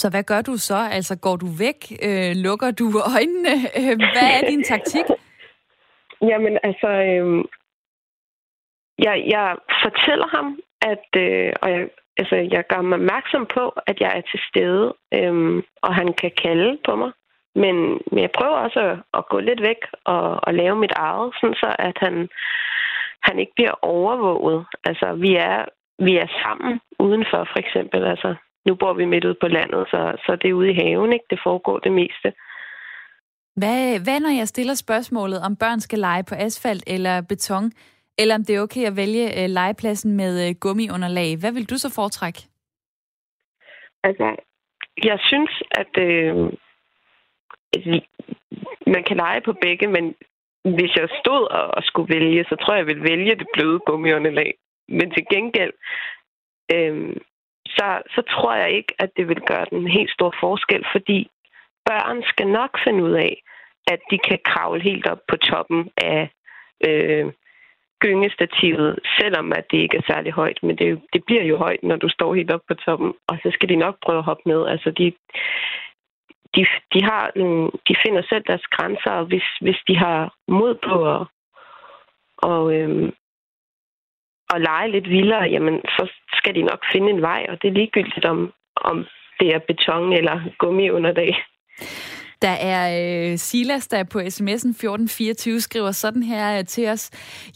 Så 0.00 0.10
hvad 0.10 0.22
gør 0.22 0.42
du 0.42 0.56
så? 0.56 0.78
Altså, 0.96 1.14
går 1.26 1.36
du 1.36 1.46
væk? 1.64 1.80
Øh, 2.08 2.32
lukker 2.46 2.70
du 2.70 2.86
øjnene? 3.16 3.54
Øh, 3.78 3.96
hvad 4.14 4.28
er 4.36 4.42
din 4.50 4.62
taktik? 4.62 5.06
Jamen, 6.30 6.58
altså, 6.62 6.88
øh, 6.88 7.44
jeg, 9.06 9.16
jeg 9.34 9.56
fortæller 9.84 10.28
ham, 10.36 10.58
at, 10.92 11.08
øh, 11.16 11.52
og 11.62 11.70
jeg, 11.70 11.88
altså, 12.16 12.36
jeg 12.54 12.64
gør 12.68 12.80
mig 12.80 12.98
opmærksom 12.98 13.46
på, 13.54 13.64
at 13.86 13.96
jeg 14.00 14.10
er 14.18 14.20
til 14.30 14.40
stede, 14.48 14.94
øh, 15.18 15.62
og 15.82 15.94
han 15.94 16.08
kan 16.20 16.32
kalde 16.44 16.78
på 16.86 16.96
mig. 16.96 17.12
Men, 17.54 17.76
men 18.12 18.20
jeg 18.22 18.30
prøver 18.38 18.56
også 18.66 18.80
at, 18.80 18.98
at 19.18 19.28
gå 19.28 19.38
lidt 19.38 19.62
væk 19.62 19.80
og, 20.04 20.40
og 20.46 20.54
lave 20.54 20.76
mit 20.76 20.92
eget, 20.96 21.34
sådan 21.40 21.56
så 21.62 21.76
at 21.78 21.96
han, 22.00 22.28
han 23.22 23.38
ikke 23.38 23.52
bliver 23.56 23.76
overvåget. 23.82 24.66
Altså, 24.84 25.06
vi 25.24 25.36
er, 25.36 25.64
vi 25.98 26.16
er 26.16 26.28
sammen 26.42 26.80
udenfor, 26.98 27.48
for 27.52 27.58
eksempel. 27.58 28.04
Altså, 28.04 28.34
nu 28.66 28.74
bor 28.74 28.92
vi 28.92 29.04
midt 29.04 29.24
ude 29.24 29.38
på 29.40 29.48
landet, 29.48 29.88
så, 29.90 30.00
så 30.26 30.36
det 30.42 30.48
er 30.50 30.54
ude 30.54 30.70
i 30.70 30.78
haven, 30.82 31.12
ikke? 31.12 31.24
Det 31.30 31.40
foregår 31.42 31.78
det 31.78 31.92
meste. 31.92 32.32
Hvad, 33.56 34.04
hvad 34.04 34.20
når 34.20 34.38
jeg 34.38 34.48
stiller 34.48 34.74
spørgsmålet, 34.74 35.38
om 35.46 35.56
børn 35.56 35.80
skal 35.80 35.98
lege 35.98 36.24
på 36.28 36.34
asfalt 36.38 36.84
eller 36.86 37.22
beton, 37.28 37.72
eller 38.18 38.34
om 38.34 38.44
det 38.44 38.56
er 38.56 38.60
okay 38.60 38.84
at 38.86 38.96
vælge 38.96 39.42
øh, 39.42 39.48
legepladsen 39.48 40.16
med 40.16 40.48
øh, 40.48 40.54
gummiunderlag? 40.60 41.36
Hvad 41.40 41.52
vil 41.52 41.70
du 41.70 41.78
så 41.78 41.94
foretrække? 41.94 42.40
Altså, 44.04 44.36
jeg 45.04 45.18
synes, 45.20 45.62
at 45.70 45.92
øh, 45.98 46.34
man 48.86 49.04
kan 49.08 49.16
lege 49.16 49.40
på 49.40 49.52
begge, 49.62 49.86
men 49.86 50.14
hvis 50.64 50.96
jeg 50.96 51.08
stod 51.20 51.42
og, 51.50 51.66
og 51.76 51.82
skulle 51.82 52.14
vælge, 52.14 52.44
så 52.44 52.56
tror 52.56 52.74
jeg, 52.74 52.78
jeg 52.78 52.86
ville 52.86 53.08
vælge 53.10 53.34
det 53.36 53.46
bløde 53.54 53.80
gummiunderlag. 53.86 54.54
Men 54.88 55.10
til 55.10 55.24
gengæld, 55.32 55.72
øh, 56.74 57.16
så, 57.76 58.02
så 58.14 58.22
tror 58.30 58.54
jeg 58.54 58.70
ikke, 58.70 58.94
at 58.98 59.10
det 59.16 59.28
vil 59.28 59.40
gøre 59.40 59.66
den 59.70 59.86
helt 59.86 60.10
stor 60.10 60.34
forskel, 60.40 60.84
fordi 60.92 61.30
børn 61.86 62.22
skal 62.22 62.48
nok 62.48 62.78
finde 62.84 63.04
ud 63.04 63.12
af, 63.12 63.42
at 63.86 64.00
de 64.10 64.18
kan 64.18 64.38
kravle 64.44 64.82
helt 64.82 65.06
op 65.06 65.20
på 65.28 65.36
toppen 65.36 65.90
af 65.96 66.30
øh, 66.86 67.32
gyngestativet, 68.00 68.98
selvom 69.18 69.52
at 69.52 69.64
det 69.70 69.78
ikke 69.78 69.96
er 69.96 70.12
særlig 70.12 70.32
højt. 70.32 70.58
Men 70.62 70.78
det, 70.78 71.02
det 71.12 71.24
bliver 71.26 71.44
jo 71.44 71.56
højt, 71.56 71.82
når 71.82 71.96
du 71.96 72.08
står 72.08 72.34
helt 72.34 72.50
op 72.50 72.60
på 72.68 72.74
toppen, 72.74 73.14
og 73.28 73.38
så 73.42 73.50
skal 73.52 73.68
de 73.68 73.76
nok 73.76 73.96
prøve 74.04 74.18
at 74.18 74.24
hoppe 74.24 74.42
med. 74.46 74.66
Altså, 74.66 74.90
de, 74.90 75.12
de, 76.54 76.66
de, 76.94 77.00
har 77.02 77.30
nogle, 77.36 77.70
de 77.88 77.94
finder 78.06 78.22
selv 78.28 78.44
deres 78.46 78.66
grænser, 78.66 79.10
og 79.10 79.24
hvis, 79.26 79.46
hvis 79.60 79.80
de 79.88 79.96
har 79.96 80.34
mod 80.48 80.74
på 80.74 80.96
at, 81.14 81.26
og, 82.38 82.74
øhm, 82.74 83.12
at 84.54 84.60
lege 84.60 84.90
lidt 84.90 85.08
vildere, 85.08 85.42
jamen, 85.42 85.80
så 85.96 86.12
skal 86.46 86.54
de 86.54 86.62
nok 86.62 86.82
finde 86.92 87.10
en 87.10 87.22
vej, 87.22 87.46
og 87.48 87.62
det 87.62 87.68
er 87.68 87.72
ligegyldigt, 87.72 88.24
om, 88.24 88.52
om 88.76 89.04
det 89.40 89.48
er 89.54 89.60
beton 89.68 90.12
eller 90.12 90.40
gummi 90.58 90.90
under 90.90 91.12
dag. 91.12 91.32
Der 92.42 92.56
er 92.72 92.82
øh, 93.00 93.38
Silas, 93.38 93.86
der 93.88 94.04
på 94.04 94.18
sms'en 94.18 94.72
1424 94.72 95.60
skriver 95.60 95.90
sådan 95.90 96.22
her 96.22 96.58
øh, 96.58 96.64
til 96.64 96.88
os. 96.88 97.10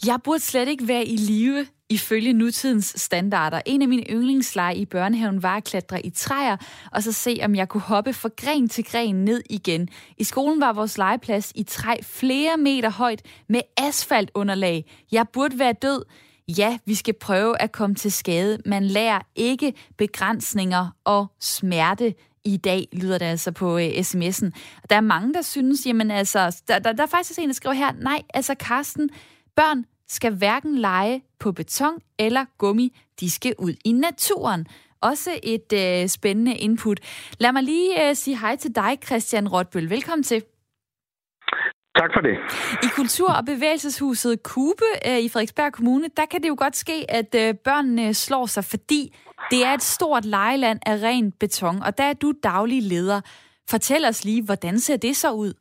Jeg 0.07 0.19
burde 0.23 0.39
slet 0.39 0.67
ikke 0.67 0.87
være 0.87 1.05
i 1.05 1.15
live 1.15 1.65
ifølge 1.89 2.33
nutidens 2.33 2.93
standarder. 2.97 3.61
En 3.65 3.81
af 3.81 3.87
mine 3.87 4.03
yndlingsleje 4.09 4.75
i 4.75 4.85
børnehaven 4.85 5.43
var 5.43 5.57
at 5.57 5.63
klatre 5.63 6.05
i 6.05 6.09
træer, 6.09 6.57
og 6.91 7.03
så 7.03 7.11
se, 7.11 7.37
om 7.43 7.55
jeg 7.55 7.69
kunne 7.69 7.81
hoppe 7.81 8.13
fra 8.13 8.29
gren 8.37 8.69
til 8.69 8.85
gren 8.91 9.15
ned 9.15 9.41
igen. 9.49 9.89
I 10.17 10.23
skolen 10.23 10.61
var 10.61 10.73
vores 10.73 10.97
legeplads 10.97 11.51
i 11.55 11.63
træ 11.63 11.95
flere 12.03 12.57
meter 12.57 12.91
højt 12.91 13.21
med 13.49 13.61
asfaltunderlag. 13.77 14.85
Jeg 15.11 15.25
burde 15.33 15.59
være 15.59 15.73
død. 15.73 16.05
Ja, 16.47 16.77
vi 16.85 16.95
skal 16.95 17.13
prøve 17.13 17.61
at 17.61 17.71
komme 17.71 17.95
til 17.95 18.11
skade. 18.11 18.57
Man 18.65 18.83
lærer 18.83 19.19
ikke 19.35 19.73
begrænsninger 19.97 20.87
og 21.03 21.27
smerte 21.39 22.13
i 22.45 22.57
dag, 22.57 22.87
lyder 22.93 23.17
det 23.17 23.25
altså 23.25 23.51
på 23.51 23.77
øh, 23.77 23.87
sms'en. 23.87 24.49
Der 24.89 24.95
er 24.95 25.01
mange, 25.01 25.33
der 25.33 25.41
synes, 25.41 25.85
jamen 25.85 26.11
altså, 26.11 26.61
der, 26.67 26.79
der, 26.79 26.91
der 26.91 27.03
er 27.03 27.07
faktisk 27.07 27.39
en, 27.39 27.47
der 27.47 27.53
skriver 27.53 27.73
her, 27.73 27.91
nej, 27.91 28.21
altså 28.33 28.55
Karsten, 28.55 29.09
børn 29.55 29.85
skal 30.07 30.35
hverken 30.35 30.77
lege 30.77 31.23
på 31.39 31.51
beton 31.51 31.99
eller 32.19 32.45
gummi, 32.57 32.97
de 33.19 33.29
skal 33.31 33.55
ud 33.59 33.73
i 33.85 33.91
naturen. 33.91 34.67
Også 35.01 35.39
et 35.43 35.73
øh, 35.73 36.07
spændende 36.07 36.55
input. 36.55 36.99
Lad 37.39 37.51
mig 37.51 37.63
lige 37.63 38.09
øh, 38.09 38.15
sige 38.15 38.39
hej 38.39 38.55
til 38.55 38.75
dig, 38.75 38.97
Christian 39.05 39.47
Rotbøl. 39.47 39.89
Velkommen 39.89 40.23
til. 40.23 40.43
Tak 41.95 42.09
for 42.13 42.21
det. 42.21 42.35
I 42.83 42.87
Kultur- 42.95 43.33
og 43.33 43.45
Bevægelseshuset 43.45 44.43
Kube 44.43 44.83
øh, 45.07 45.19
i 45.19 45.29
Frederiksberg 45.29 45.73
Kommune, 45.73 46.07
der 46.17 46.25
kan 46.25 46.41
det 46.43 46.49
jo 46.49 46.55
godt 46.57 46.75
ske, 46.75 47.05
at 47.09 47.35
øh, 47.35 47.53
børnene 47.53 48.13
slår 48.13 48.45
sig, 48.45 48.65
fordi 48.65 49.15
det 49.51 49.65
er 49.65 49.73
et 49.73 49.83
stort 49.83 50.25
lejeland 50.25 50.79
af 50.85 50.95
ren 51.03 51.31
beton, 51.31 51.83
og 51.83 51.97
der 51.97 52.03
er 52.03 52.13
du 52.13 52.33
daglig 52.43 52.83
leder. 52.83 53.21
Fortæl 53.69 54.05
os 54.05 54.25
lige, 54.25 54.43
hvordan 54.43 54.79
ser 54.79 54.97
det 54.97 55.15
så 55.15 55.31
ud? 55.31 55.53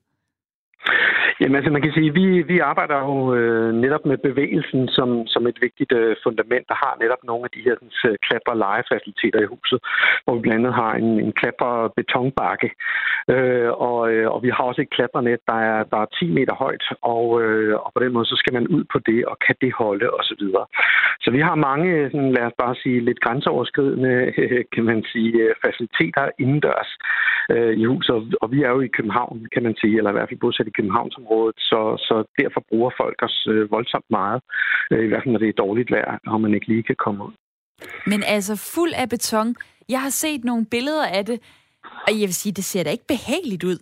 Jamen 1.40 1.56
altså, 1.56 1.70
man 1.72 1.82
kan 1.82 1.92
sige, 1.92 2.08
at 2.08 2.14
vi, 2.14 2.26
vi 2.52 2.58
arbejder 2.58 2.98
jo 3.08 3.34
øh, 3.34 3.72
netop 3.84 4.04
med 4.06 4.18
bevægelsen 4.18 4.88
som, 4.88 5.26
som 5.26 5.46
et 5.46 5.58
vigtigt 5.60 5.92
øh, 5.92 6.16
fundament, 6.24 6.64
der 6.68 6.74
har 6.84 6.96
netop 7.02 7.22
nogle 7.24 7.44
af 7.44 7.50
de 7.54 7.64
her 7.66 7.74
sådan, 7.80 8.12
øh, 8.12 8.16
klatre 8.26 8.58
legefaciliteter 8.64 9.40
i 9.42 9.50
huset, 9.54 9.78
hvor 10.24 10.34
vi 10.34 10.40
blandt 10.40 10.60
andet 10.60 10.74
har 10.82 10.92
en, 11.02 11.10
en 11.26 11.32
klatre 11.32 11.90
betonbakke, 11.96 12.68
øh, 13.34 13.70
og, 13.88 13.98
øh, 14.12 14.26
og 14.34 14.38
vi 14.44 14.50
har 14.56 14.64
også 14.64 14.82
et 14.82 14.94
klatrenet, 14.96 15.40
der 15.50 15.58
er, 15.70 15.78
der 15.92 15.98
er 16.04 16.14
10 16.18 16.30
meter 16.38 16.54
højt, 16.64 16.84
og, 17.16 17.24
øh, 17.42 17.74
og 17.84 17.90
på 17.94 18.00
den 18.04 18.12
måde 18.12 18.26
så 18.26 18.36
skal 18.36 18.54
man 18.54 18.68
ud 18.68 18.84
på 18.92 18.98
det, 19.08 19.20
og 19.30 19.36
kan 19.46 19.56
det 19.60 19.72
holde 19.82 20.06
osv. 20.18 20.42
Så, 20.54 20.62
så 21.24 21.28
vi 21.36 21.40
har 21.48 21.54
mange, 21.68 22.10
sådan, 22.12 22.32
lad 22.32 22.44
os 22.50 22.60
bare 22.62 22.74
sige, 22.82 23.00
lidt 23.08 23.20
grænseoverskridende, 23.20 24.14
øh, 24.38 24.64
kan 24.74 24.84
man 24.84 25.04
sige, 25.12 25.32
øh, 25.44 25.54
faciliteter 25.64 26.24
indendørs 26.38 26.90
øh, 27.52 27.72
i 27.82 27.84
huset, 27.84 28.34
og 28.42 28.52
vi 28.52 28.62
er 28.62 28.70
jo 28.70 28.80
i 28.80 28.94
København, 28.96 29.46
kan 29.54 29.62
man 29.62 29.74
sige, 29.80 29.96
eller 29.96 30.10
i 30.10 30.16
hvert 30.16 30.28
fald 30.28 30.44
bosat 30.44 30.66
i 30.66 30.76
København 30.78 31.10
som 31.10 31.29
området, 31.30 31.56
så, 31.58 31.80
så 32.08 32.14
derfor 32.40 32.60
bruger 32.68 32.90
folk 33.00 33.18
os 33.22 33.46
øh, 33.50 33.70
voldsomt 33.70 34.10
meget, 34.10 34.40
øh, 34.92 35.04
i 35.04 35.08
hvert 35.08 35.22
fald 35.22 35.32
når 35.32 35.38
det 35.38 35.48
er 35.48 35.62
dårligt 35.64 35.90
vejr, 35.90 36.18
og 36.26 36.40
man 36.40 36.54
ikke 36.54 36.68
lige 36.68 36.82
kan 36.82 36.96
komme 37.04 37.24
ud. 37.24 37.32
Men 38.06 38.22
altså 38.26 38.54
fuld 38.74 38.92
af 39.02 39.08
beton. 39.08 39.54
Jeg 39.88 40.00
har 40.02 40.10
set 40.10 40.44
nogle 40.44 40.66
billeder 40.70 41.06
af 41.06 41.24
det, 41.26 41.38
og 41.84 42.12
jeg 42.20 42.26
vil 42.30 42.34
sige, 42.34 42.52
det 42.52 42.64
ser 42.64 42.84
da 42.84 42.90
ikke 42.90 43.10
behageligt 43.14 43.64
ud. 43.64 43.78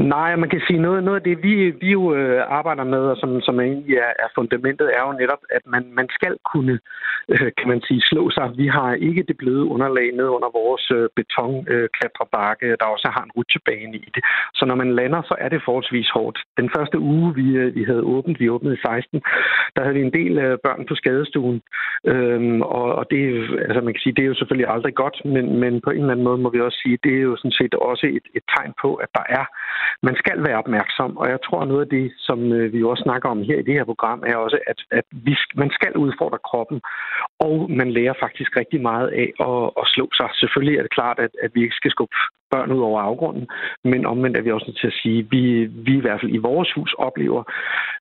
Nej, 0.00 0.36
man 0.36 0.48
kan 0.48 0.62
sige 0.66 0.78
noget, 0.78 1.04
noget 1.04 1.18
af 1.20 1.22
det, 1.22 1.42
vi, 1.42 1.70
vi 1.70 1.90
jo 1.90 2.14
øh, 2.14 2.42
arbejder 2.48 2.84
med, 2.84 2.98
og 2.98 3.16
som, 3.16 3.40
som 3.40 3.60
egentlig 3.60 3.96
er, 3.96 4.12
er 4.24 4.28
fundamentet, 4.34 4.86
er 4.98 5.02
jo 5.06 5.12
netop, 5.12 5.42
at 5.50 5.62
man, 5.66 5.84
man 5.92 6.08
skal 6.10 6.36
kunne, 6.52 6.78
øh, 7.28 7.50
kan 7.58 7.68
man 7.68 7.80
sige, 7.88 8.00
slå 8.00 8.30
sig. 8.30 8.50
Vi 8.56 8.66
har 8.66 8.94
ikke 8.94 9.22
det 9.28 9.36
bløde 9.36 9.64
underlag 9.64 10.12
ned 10.12 10.28
under 10.36 10.50
vores 10.60 10.90
øh, 10.90 11.08
betonklatrebakke, 11.16 12.66
øh, 12.66 12.76
der 12.80 12.86
også 12.86 13.08
har 13.14 13.22
en 13.24 13.34
rutsjebane 13.36 13.96
i 13.96 14.08
det. 14.14 14.24
Så 14.54 14.64
når 14.66 14.74
man 14.74 14.94
lander, 14.94 15.22
så 15.22 15.34
er 15.38 15.48
det 15.48 15.62
forholdsvis 15.64 16.10
hårdt. 16.14 16.38
Den 16.56 16.70
første 16.76 16.98
uge, 16.98 17.34
vi, 17.34 17.46
øh, 17.56 17.74
vi 17.74 17.84
havde 17.84 18.02
åbent, 18.14 18.40
vi 18.40 18.50
åbnede 18.50 18.74
i 18.74 18.82
16, 18.82 19.22
der 19.76 19.82
havde 19.82 19.94
vi 19.94 20.02
en 20.02 20.12
del 20.12 20.38
øh, 20.38 20.58
børn 20.64 20.86
på 20.88 20.94
skadestuen. 20.94 21.62
Øhm, 22.06 22.62
og, 22.62 22.94
og 22.98 23.04
det, 23.10 23.22
altså 23.66 23.80
man 23.80 23.94
kan 23.94 24.00
sige, 24.02 24.14
det 24.16 24.22
er 24.22 24.32
jo 24.32 24.40
selvfølgelig 24.40 24.68
aldrig 24.74 24.94
godt, 24.94 25.16
men, 25.24 25.60
men 25.62 25.80
på 25.80 25.90
en 25.90 26.00
eller 26.00 26.12
anden 26.12 26.28
måde 26.28 26.38
må 26.38 26.50
vi 26.50 26.60
også 26.60 26.78
sige, 26.82 26.98
det 27.04 27.12
er 27.16 27.22
jo 27.30 27.36
sådan 27.36 27.58
set 27.60 27.74
også 27.74 28.06
et, 28.06 28.26
et 28.36 28.44
tegn 28.56 28.72
på, 28.82 28.94
at 28.94 29.08
der 29.14 29.24
er 29.28 29.44
man 30.02 30.16
skal 30.22 30.38
være 30.46 30.58
opmærksom, 30.62 31.16
og 31.16 31.26
jeg 31.28 31.38
tror, 31.46 31.64
noget 31.64 31.84
af 31.86 31.90
det, 31.98 32.12
som 32.18 32.52
øh, 32.52 32.72
vi 32.72 32.78
jo 32.78 32.90
også 32.90 33.02
snakker 33.02 33.28
om 33.28 33.42
her 33.42 33.58
i 33.58 33.66
det 33.68 33.74
her 33.74 33.84
program, 33.84 34.24
er 34.26 34.36
også, 34.36 34.58
at, 34.66 34.78
at 34.90 35.04
vi, 35.12 35.36
man 35.54 35.70
skal 35.70 35.92
udfordre 35.96 36.38
kroppen, 36.50 36.80
og 37.46 37.70
man 37.70 37.90
lærer 37.90 38.14
faktisk 38.24 38.56
rigtig 38.56 38.80
meget 38.90 39.08
af 39.22 39.28
at, 39.48 39.70
at 39.80 39.84
slå 39.94 40.06
sig. 40.18 40.28
Selvfølgelig 40.42 40.76
er 40.78 40.82
det 40.82 40.94
klart, 40.98 41.18
at, 41.18 41.32
at 41.44 41.50
vi 41.54 41.62
ikke 41.62 41.80
skal 41.80 41.90
skubbe 41.90 42.16
børn 42.50 42.72
ud 42.72 42.82
over 42.90 43.00
afgrunden, 43.00 43.48
men 43.84 44.06
omvendt 44.06 44.36
er 44.36 44.42
vi 44.42 44.52
også 44.52 44.66
nødt 44.68 44.80
til 44.80 44.92
at 44.92 45.00
sige, 45.02 45.18
at 45.18 45.26
vi, 45.30 45.64
vi 45.64 45.94
i 45.96 46.04
hvert 46.04 46.20
fald 46.20 46.34
i 46.34 46.44
vores 46.50 46.72
hus 46.72 46.92
oplever 46.98 47.42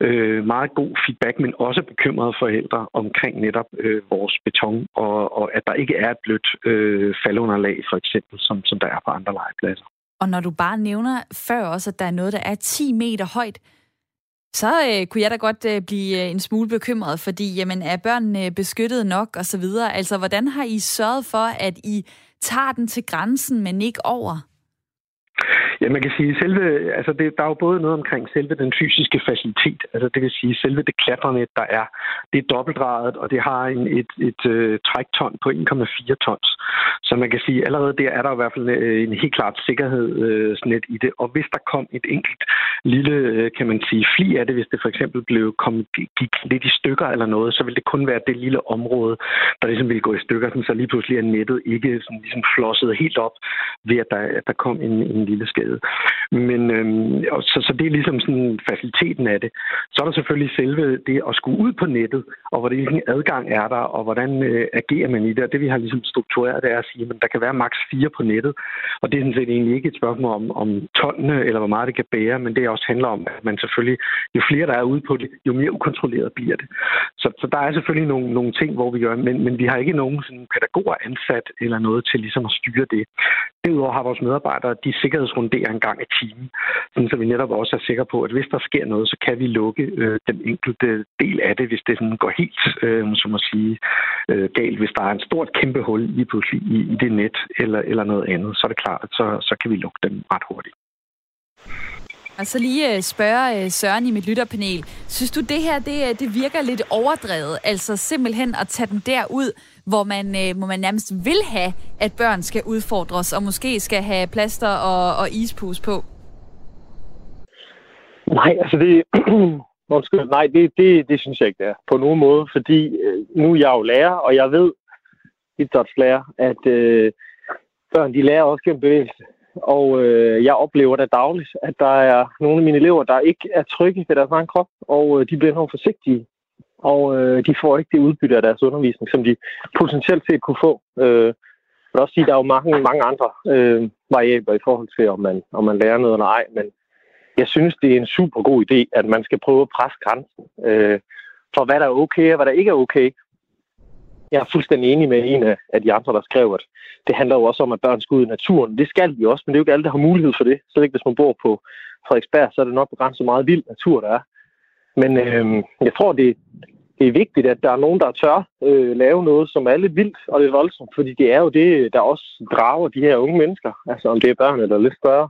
øh, 0.01 0.45
meget 0.45 0.71
god 0.73 0.91
feedback, 1.05 1.39
men 1.39 1.53
også 1.59 1.81
bekymrede 1.91 2.33
forældre 2.39 2.87
omkring 2.93 3.39
netop 3.39 3.69
øh, 3.79 4.01
vores 4.09 4.35
beton, 4.45 4.85
og, 4.95 5.37
og 5.39 5.45
at 5.55 5.63
der 5.67 5.73
ikke 5.73 5.95
er 5.95 6.11
et 6.11 6.21
blødt 6.23 6.47
øh, 6.65 7.15
faldunderlag, 7.23 7.77
for 7.89 7.97
eksempel, 7.97 8.39
som, 8.39 8.65
som 8.65 8.79
der 8.79 8.87
er 8.87 8.99
på 9.05 9.11
andre 9.11 9.33
legepladser. 9.39 9.85
Og 10.19 10.29
når 10.29 10.39
du 10.39 10.51
bare 10.51 10.77
nævner 10.77 11.23
før 11.33 11.65
også, 11.65 11.89
at 11.89 11.99
der 11.99 12.05
er 12.05 12.11
noget, 12.11 12.33
der 12.33 12.39
er 12.39 12.55
10 12.55 12.93
meter 12.93 13.25
højt, 13.25 13.59
så 14.55 14.87
øh, 14.87 15.07
kunne 15.07 15.21
jeg 15.21 15.31
da 15.31 15.35
godt 15.35 15.65
øh, 15.65 15.81
blive 15.81 16.23
øh, 16.23 16.31
en 16.31 16.39
smule 16.39 16.69
bekymret, 16.69 17.19
fordi 17.19 17.53
jamen, 17.53 17.81
er 17.81 17.97
børnene 17.97 18.45
øh, 18.45 18.51
beskyttet 18.51 19.05
nok 19.05 19.35
og 19.35 19.45
så 19.45 19.57
videre? 19.57 19.93
Altså, 19.93 20.17
hvordan 20.17 20.47
har 20.47 20.63
I 20.63 20.79
sørget 20.79 21.25
for, 21.25 21.45
at 21.45 21.77
I 21.83 22.05
tager 22.41 22.71
den 22.71 22.87
til 22.87 23.05
grænsen, 23.05 23.59
men 23.59 23.81
ikke 23.81 24.05
over? 24.05 24.48
Ja, 25.81 25.89
man 25.89 26.01
kan 26.01 26.11
sige, 26.17 26.39
selve, 26.39 26.93
altså 26.99 27.13
det, 27.13 27.33
der 27.37 27.43
er 27.43 27.47
jo 27.47 27.63
både 27.65 27.81
noget 27.81 27.99
omkring 27.99 28.27
selve 28.33 28.55
den 28.55 28.71
fysiske 28.79 29.19
facilitet, 29.27 29.81
altså 29.93 30.09
det 30.13 30.21
vil 30.21 30.31
sige 30.31 30.55
selve 30.55 30.81
det 30.87 30.97
klatrenet, 30.97 31.49
der 31.55 31.65
er, 31.69 31.85
det 32.33 32.37
er 32.39 32.51
dobbeltdraget, 32.55 33.17
og 33.17 33.31
det 33.31 33.41
har 33.41 33.63
en, 33.65 33.87
et, 33.87 34.11
et, 34.17 34.39
et 34.45 34.51
øh, 34.51 34.79
trækton 34.87 35.33
på 35.43 35.49
1,4 35.49 36.15
tons. 36.25 36.47
Så 37.03 37.15
man 37.15 37.29
kan 37.31 37.41
sige, 37.45 37.65
allerede 37.65 37.93
der 38.01 38.09
er 38.09 38.21
der 38.21 38.31
i 38.33 38.39
hvert 38.39 38.53
fald 38.55 38.69
øh, 38.69 39.03
en 39.03 39.13
helt 39.21 39.35
klart 39.35 39.55
sikkerhedsnet 39.65 40.83
øh, 40.87 40.95
i 40.95 40.97
det. 41.03 41.11
Og 41.21 41.27
hvis 41.33 41.47
der 41.53 41.59
kom 41.71 41.85
et 41.97 42.05
enkelt 42.15 42.43
lille, 42.83 43.15
øh, 43.33 43.51
kan 43.57 43.67
man 43.67 43.79
sige, 43.89 44.05
fli 44.15 44.37
af 44.37 44.45
det, 44.45 44.55
hvis 44.55 44.71
det 44.71 44.79
for 44.81 44.89
eksempel 44.89 45.21
blev 45.31 45.55
kom, 45.63 45.85
gik 46.19 46.33
lidt 46.51 46.65
i 46.65 46.77
stykker 46.79 47.07
eller 47.07 47.25
noget, 47.25 47.53
så 47.53 47.63
ville 47.63 47.75
det 47.75 47.91
kun 47.93 48.07
være 48.07 48.21
det 48.27 48.37
lille 48.37 48.61
område, 48.75 49.17
der 49.61 49.67
ligesom 49.67 49.87
ville 49.87 50.01
gå 50.07 50.13
i 50.13 50.25
stykker, 50.25 50.63
så 50.65 50.73
lige 50.73 50.87
pludselig 50.87 51.17
er 51.17 51.21
nettet 51.21 51.61
ikke 51.65 52.01
sådan, 52.03 52.21
ligesom 52.21 52.43
flosset 52.55 52.97
helt 52.97 53.17
op 53.17 53.35
ved, 53.85 53.97
at 53.97 54.09
der, 54.11 54.21
at 54.39 54.43
der 54.47 54.53
kom 54.53 54.81
en, 54.81 54.95
en 55.15 55.25
lille 55.29 55.47
skade. 55.47 55.79
Men 56.31 56.61
øhm, 56.77 57.23
og 57.31 57.41
så, 57.43 57.57
så 57.67 57.73
det 57.79 57.85
er 57.87 57.97
ligesom 57.97 58.19
sådan 58.19 58.59
faciliteten 58.69 59.27
af 59.27 59.39
det. 59.41 59.51
Så 59.91 59.97
er 60.01 60.05
der 60.05 60.17
selvfølgelig 60.17 60.51
selve 60.55 60.85
det 61.09 61.21
at 61.29 61.35
skulle 61.35 61.59
ud 61.65 61.73
på 61.73 61.85
nettet, 61.85 62.23
og 62.51 62.67
hvilken 62.67 63.01
adgang 63.07 63.45
er 63.59 63.67
der, 63.67 63.83
og 63.95 64.03
hvordan 64.03 64.43
øh, 64.43 64.67
agerer 64.73 65.09
man 65.09 65.23
i 65.25 65.33
det. 65.33 65.43
Og 65.43 65.51
det 65.51 65.61
vi 65.61 65.67
har 65.67 65.77
ligesom 65.77 66.03
struktureret, 66.03 66.63
det 66.63 66.71
er 66.71 66.79
at 66.79 66.89
sige, 66.91 67.05
at 67.05 67.21
der 67.21 67.27
kan 67.27 67.41
være 67.41 67.53
maks 67.53 67.77
4 67.91 68.09
på 68.17 68.23
nettet. 68.23 68.53
Og 69.01 69.11
det 69.11 69.17
er 69.17 69.21
sådan 69.21 69.39
set 69.39 69.49
egentlig 69.49 69.75
ikke 69.75 69.87
et 69.87 69.99
spørgsmål 70.01 70.31
om, 70.39 70.51
om 70.51 70.69
tonnene, 71.01 71.45
eller 71.47 71.59
hvor 71.59 71.73
meget 71.75 71.87
det 71.87 71.95
kan 71.95 72.11
bære, 72.11 72.39
men 72.39 72.55
det 72.55 72.69
også 72.69 72.85
handler 72.87 73.07
om, 73.07 73.21
at 73.27 73.43
man 73.43 73.57
selvfølgelig, 73.57 73.97
jo 74.35 74.41
flere 74.49 74.67
der 74.67 74.77
er 74.77 74.91
ude 74.91 75.01
på 75.07 75.17
det, 75.17 75.29
jo 75.47 75.53
mere 75.53 75.71
ukontrolleret 75.71 76.33
bliver 76.33 76.55
det. 76.55 76.67
Så, 77.17 77.27
så 77.41 77.47
der 77.51 77.57
er 77.57 77.71
selvfølgelig 77.73 78.07
nogle, 78.07 78.33
nogle 78.33 78.51
ting, 78.51 78.73
hvor 78.73 78.91
vi 78.91 78.99
gør, 78.99 79.15
men, 79.15 79.43
men 79.45 79.59
vi 79.59 79.65
har 79.65 79.77
ikke 79.77 79.99
nogen 80.01 80.23
sådan 80.23 80.47
pædagoger 80.53 80.95
ansat 81.07 81.47
eller 81.61 81.79
noget 81.79 82.01
til 82.11 82.19
ligesom 82.19 82.45
at 82.45 82.51
styre 82.59 82.85
det. 82.95 83.03
Derudover 83.65 83.93
har 83.93 84.03
vores 84.03 84.21
medarbejdere, 84.21 84.75
de 84.85 84.93
sikkerhedsrundere 85.19 85.71
en 85.71 85.79
gang 85.79 85.99
i 86.01 86.07
timen, 86.17 86.49
så 87.09 87.15
vi 87.17 87.25
netop 87.25 87.51
også 87.51 87.75
er 87.75 87.85
sikre 87.87 88.05
på, 88.05 88.17
at 88.23 88.31
hvis 88.31 88.49
der 88.51 88.59
sker 88.59 88.85
noget, 88.85 89.09
så 89.09 89.17
kan 89.25 89.39
vi 89.39 89.47
lukke 89.47 89.83
øh, 89.83 90.19
den 90.27 90.41
enkelte 90.51 91.05
del 91.19 91.37
af 91.41 91.55
det, 91.57 91.67
hvis 91.67 91.83
det 91.87 91.97
sådan 91.97 92.17
går 92.23 92.31
helt, 92.41 92.61
øh, 92.83 93.03
som 93.15 93.35
at 93.35 93.41
sige, 93.51 93.77
øh, 94.31 94.49
galt. 94.59 94.77
Hvis 94.79 94.95
der 94.97 95.03
er 95.03 95.11
en 95.11 95.27
stort 95.29 95.49
kæmpe 95.59 95.81
hul 95.81 96.19
i, 96.19 96.23
pludselig 96.25 96.61
i, 96.61 96.77
i 96.93 96.95
det 97.01 97.11
net 97.11 97.37
eller, 97.59 97.81
eller 97.91 98.03
noget 98.03 98.25
andet, 98.33 98.51
så 98.57 98.61
er 98.65 98.71
det 98.71 98.83
klart, 98.85 99.01
at 99.03 99.11
så, 99.11 99.25
så 99.41 99.53
kan 99.61 99.71
vi 99.71 99.75
lukke 99.75 99.99
dem 100.03 100.15
ret 100.33 100.45
hurtigt. 100.49 100.75
Og 102.39 102.47
så 102.47 102.59
lige 102.59 102.95
øh, 102.95 103.01
spørge 103.01 103.63
øh, 103.63 103.71
Søren 103.71 104.05
i 104.05 104.11
mit 104.11 104.27
lytterpanel. 104.27 104.85
Synes 105.07 105.31
du, 105.31 105.41
det 105.41 105.61
her 105.61 105.79
det, 105.79 105.99
øh, 106.09 106.19
det 106.19 106.29
virker 106.41 106.61
lidt 106.61 106.81
overdrevet? 106.89 107.57
Altså 107.63 107.97
simpelthen 107.97 108.55
at 108.61 108.67
tage 108.67 108.87
den 108.87 109.01
derud, 109.05 109.51
hvor 109.91 110.03
man, 110.13 110.25
øh, 110.41 110.57
hvor 110.57 110.67
man 110.67 110.79
nærmest 110.79 111.13
vil 111.27 111.41
have, 111.55 111.71
at 111.99 112.11
børn 112.17 112.41
skal 112.41 112.63
udfordres, 112.65 113.33
og 113.33 113.43
måske 113.43 113.79
skal 113.79 114.01
have 114.01 114.27
plaster 114.27 114.73
og, 114.91 115.03
og 115.21 115.27
ispus 115.43 115.79
på? 115.79 115.95
Nej, 118.39 118.57
altså 118.61 118.77
det... 118.77 119.03
Undskyld, 119.91 120.25
nej, 120.25 120.47
det, 120.47 120.71
det, 120.77 121.09
det 121.09 121.19
synes 121.19 121.39
jeg 121.39 121.47
ikke, 121.47 121.63
det 121.63 121.69
er 121.69 121.73
på 121.91 121.97
nogen 121.97 122.19
måde, 122.19 122.47
fordi 122.51 122.79
øh, 122.87 123.25
nu 123.35 123.53
er 123.53 123.57
jeg 123.57 123.71
jo 123.77 123.81
lærer, 123.81 124.11
og 124.11 124.35
jeg 124.35 124.51
ved, 124.51 124.71
idrætslærer, 125.57 126.21
at 126.37 126.65
øh, 126.65 127.11
børn 127.93 128.13
de 128.13 128.21
lærer 128.21 128.43
også 128.43 128.63
gennem 128.63 128.81
bevægelse. 128.81 129.23
Og 129.55 130.03
øh, 130.03 130.43
jeg 130.43 130.55
oplever 130.55 130.95
da 130.95 131.05
dagligt, 131.05 131.49
at 131.63 131.73
der 131.79 131.95
er 132.13 132.25
nogle 132.39 132.57
af 132.57 132.63
mine 132.63 132.77
elever, 132.77 133.03
der 133.03 133.19
ikke 133.19 133.49
er 133.53 133.63
trygge 133.63 134.05
ved 134.07 134.15
deres 134.15 134.31
egen 134.31 134.47
krop, 134.47 134.67
og 134.81 135.21
øh, 135.21 135.27
de 135.29 135.37
bliver 135.37 135.53
nogle 135.53 135.69
forsigtige. 135.71 136.25
Og 136.79 137.17
øh, 137.17 137.45
de 137.45 137.55
får 137.61 137.77
ikke 137.77 137.89
det 137.91 138.05
udbytte 138.07 138.35
af 138.35 138.41
deres 138.41 138.63
undervisning, 138.63 139.09
som 139.09 139.23
de 139.23 139.35
potentielt 139.79 140.23
set 140.29 140.41
kunne 140.41 140.61
få. 140.61 140.81
Øh, 140.99 141.25
jeg 141.25 141.93
vil 141.93 142.01
også 142.01 142.13
sige, 142.13 142.23
at 142.23 142.27
der 142.27 142.33
er 142.33 142.43
jo 142.43 142.53
mange, 142.55 142.71
mange 142.79 143.03
andre 143.03 143.29
øh, 143.47 143.89
variabler 144.09 144.53
i 144.53 144.63
forhold 144.63 144.87
til, 144.97 145.09
om 145.09 145.19
man, 145.19 145.43
om 145.51 145.63
man 145.63 145.79
lærer 145.79 145.97
noget 145.97 146.13
eller 146.13 146.25
ej. 146.25 146.45
Men 146.55 146.65
jeg 147.37 147.47
synes, 147.47 147.75
det 147.81 147.91
er 147.91 147.97
en 147.97 148.05
super 148.05 148.41
god 148.41 148.65
idé, 148.65 148.79
at 148.99 149.05
man 149.05 149.23
skal 149.23 149.39
prøve 149.39 149.61
at 149.61 149.73
presse 149.75 149.97
grænsen 150.05 150.43
øh, 150.65 150.99
for, 151.55 151.65
hvad 151.65 151.79
der 151.79 151.85
er 151.85 151.99
okay 152.03 152.31
og 152.31 152.35
hvad 152.35 152.45
der 152.45 152.59
ikke 152.59 152.69
er 152.69 152.81
okay. 152.85 153.11
Jeg 154.31 154.39
er 154.39 154.51
fuldstændig 154.51 154.91
enig 154.91 155.09
med 155.09 155.21
en 155.25 155.43
af 155.73 155.81
de 155.81 155.93
andre, 155.93 156.13
der 156.13 156.21
skrev, 156.21 156.53
at 156.53 156.63
det 157.07 157.15
handler 157.15 157.35
jo 157.35 157.43
også 157.43 157.63
om, 157.63 157.71
at 157.71 157.81
børn 157.81 158.01
skal 158.01 158.15
ud 158.15 158.25
i 158.25 158.33
naturen. 158.35 158.77
Det 158.77 158.87
skal 158.89 159.17
de 159.17 159.27
også, 159.27 159.43
men 159.45 159.53
det 159.53 159.57
er 159.57 159.59
jo 159.59 159.63
ikke 159.63 159.73
alle, 159.73 159.83
der 159.83 159.91
har 159.91 160.07
mulighed 160.09 160.33
for 160.37 160.43
det. 160.43 160.59
Så 160.69 160.81
ikke 160.81 160.93
hvis 160.93 161.05
man 161.05 161.15
bor 161.15 161.35
på 161.43 161.61
Frederiksberg, 162.07 162.49
så 162.51 162.61
er 162.61 162.65
det 162.65 162.73
nok 162.73 162.89
begrænset 162.89 163.25
meget 163.25 163.47
vild 163.47 163.63
natur, 163.69 164.01
der 164.01 164.09
er. 164.09 164.19
Men 165.01 165.17
øh, 165.17 165.63
jeg 165.81 165.93
tror, 165.97 166.11
det, 166.13 166.37
det 166.99 167.07
er 167.07 167.11
vigtigt, 167.11 167.47
at 167.47 167.63
der 167.63 167.71
er 167.71 167.83
nogen, 167.85 167.99
der 167.99 168.11
tør 168.11 168.47
øh, 168.63 168.97
lave 168.97 169.23
noget, 169.23 169.49
som 169.49 169.67
er 169.67 169.77
lidt 169.77 169.95
vildt 169.95 170.17
og 170.27 170.41
lidt 170.41 170.53
voldsomt, 170.53 170.89
fordi 170.95 171.13
det 171.13 171.33
er 171.33 171.39
jo 171.39 171.49
det, 171.49 171.93
der 171.93 171.99
også 171.99 172.47
drager 172.51 172.87
de 172.87 172.99
her 172.99 173.15
unge 173.17 173.37
mennesker, 173.37 173.71
altså 173.89 174.09
om 174.09 174.19
det 174.19 174.29
er 174.29 174.41
børn 174.43 174.59
eller 174.59 174.77
lidt 174.77 174.97
større. 174.97 175.29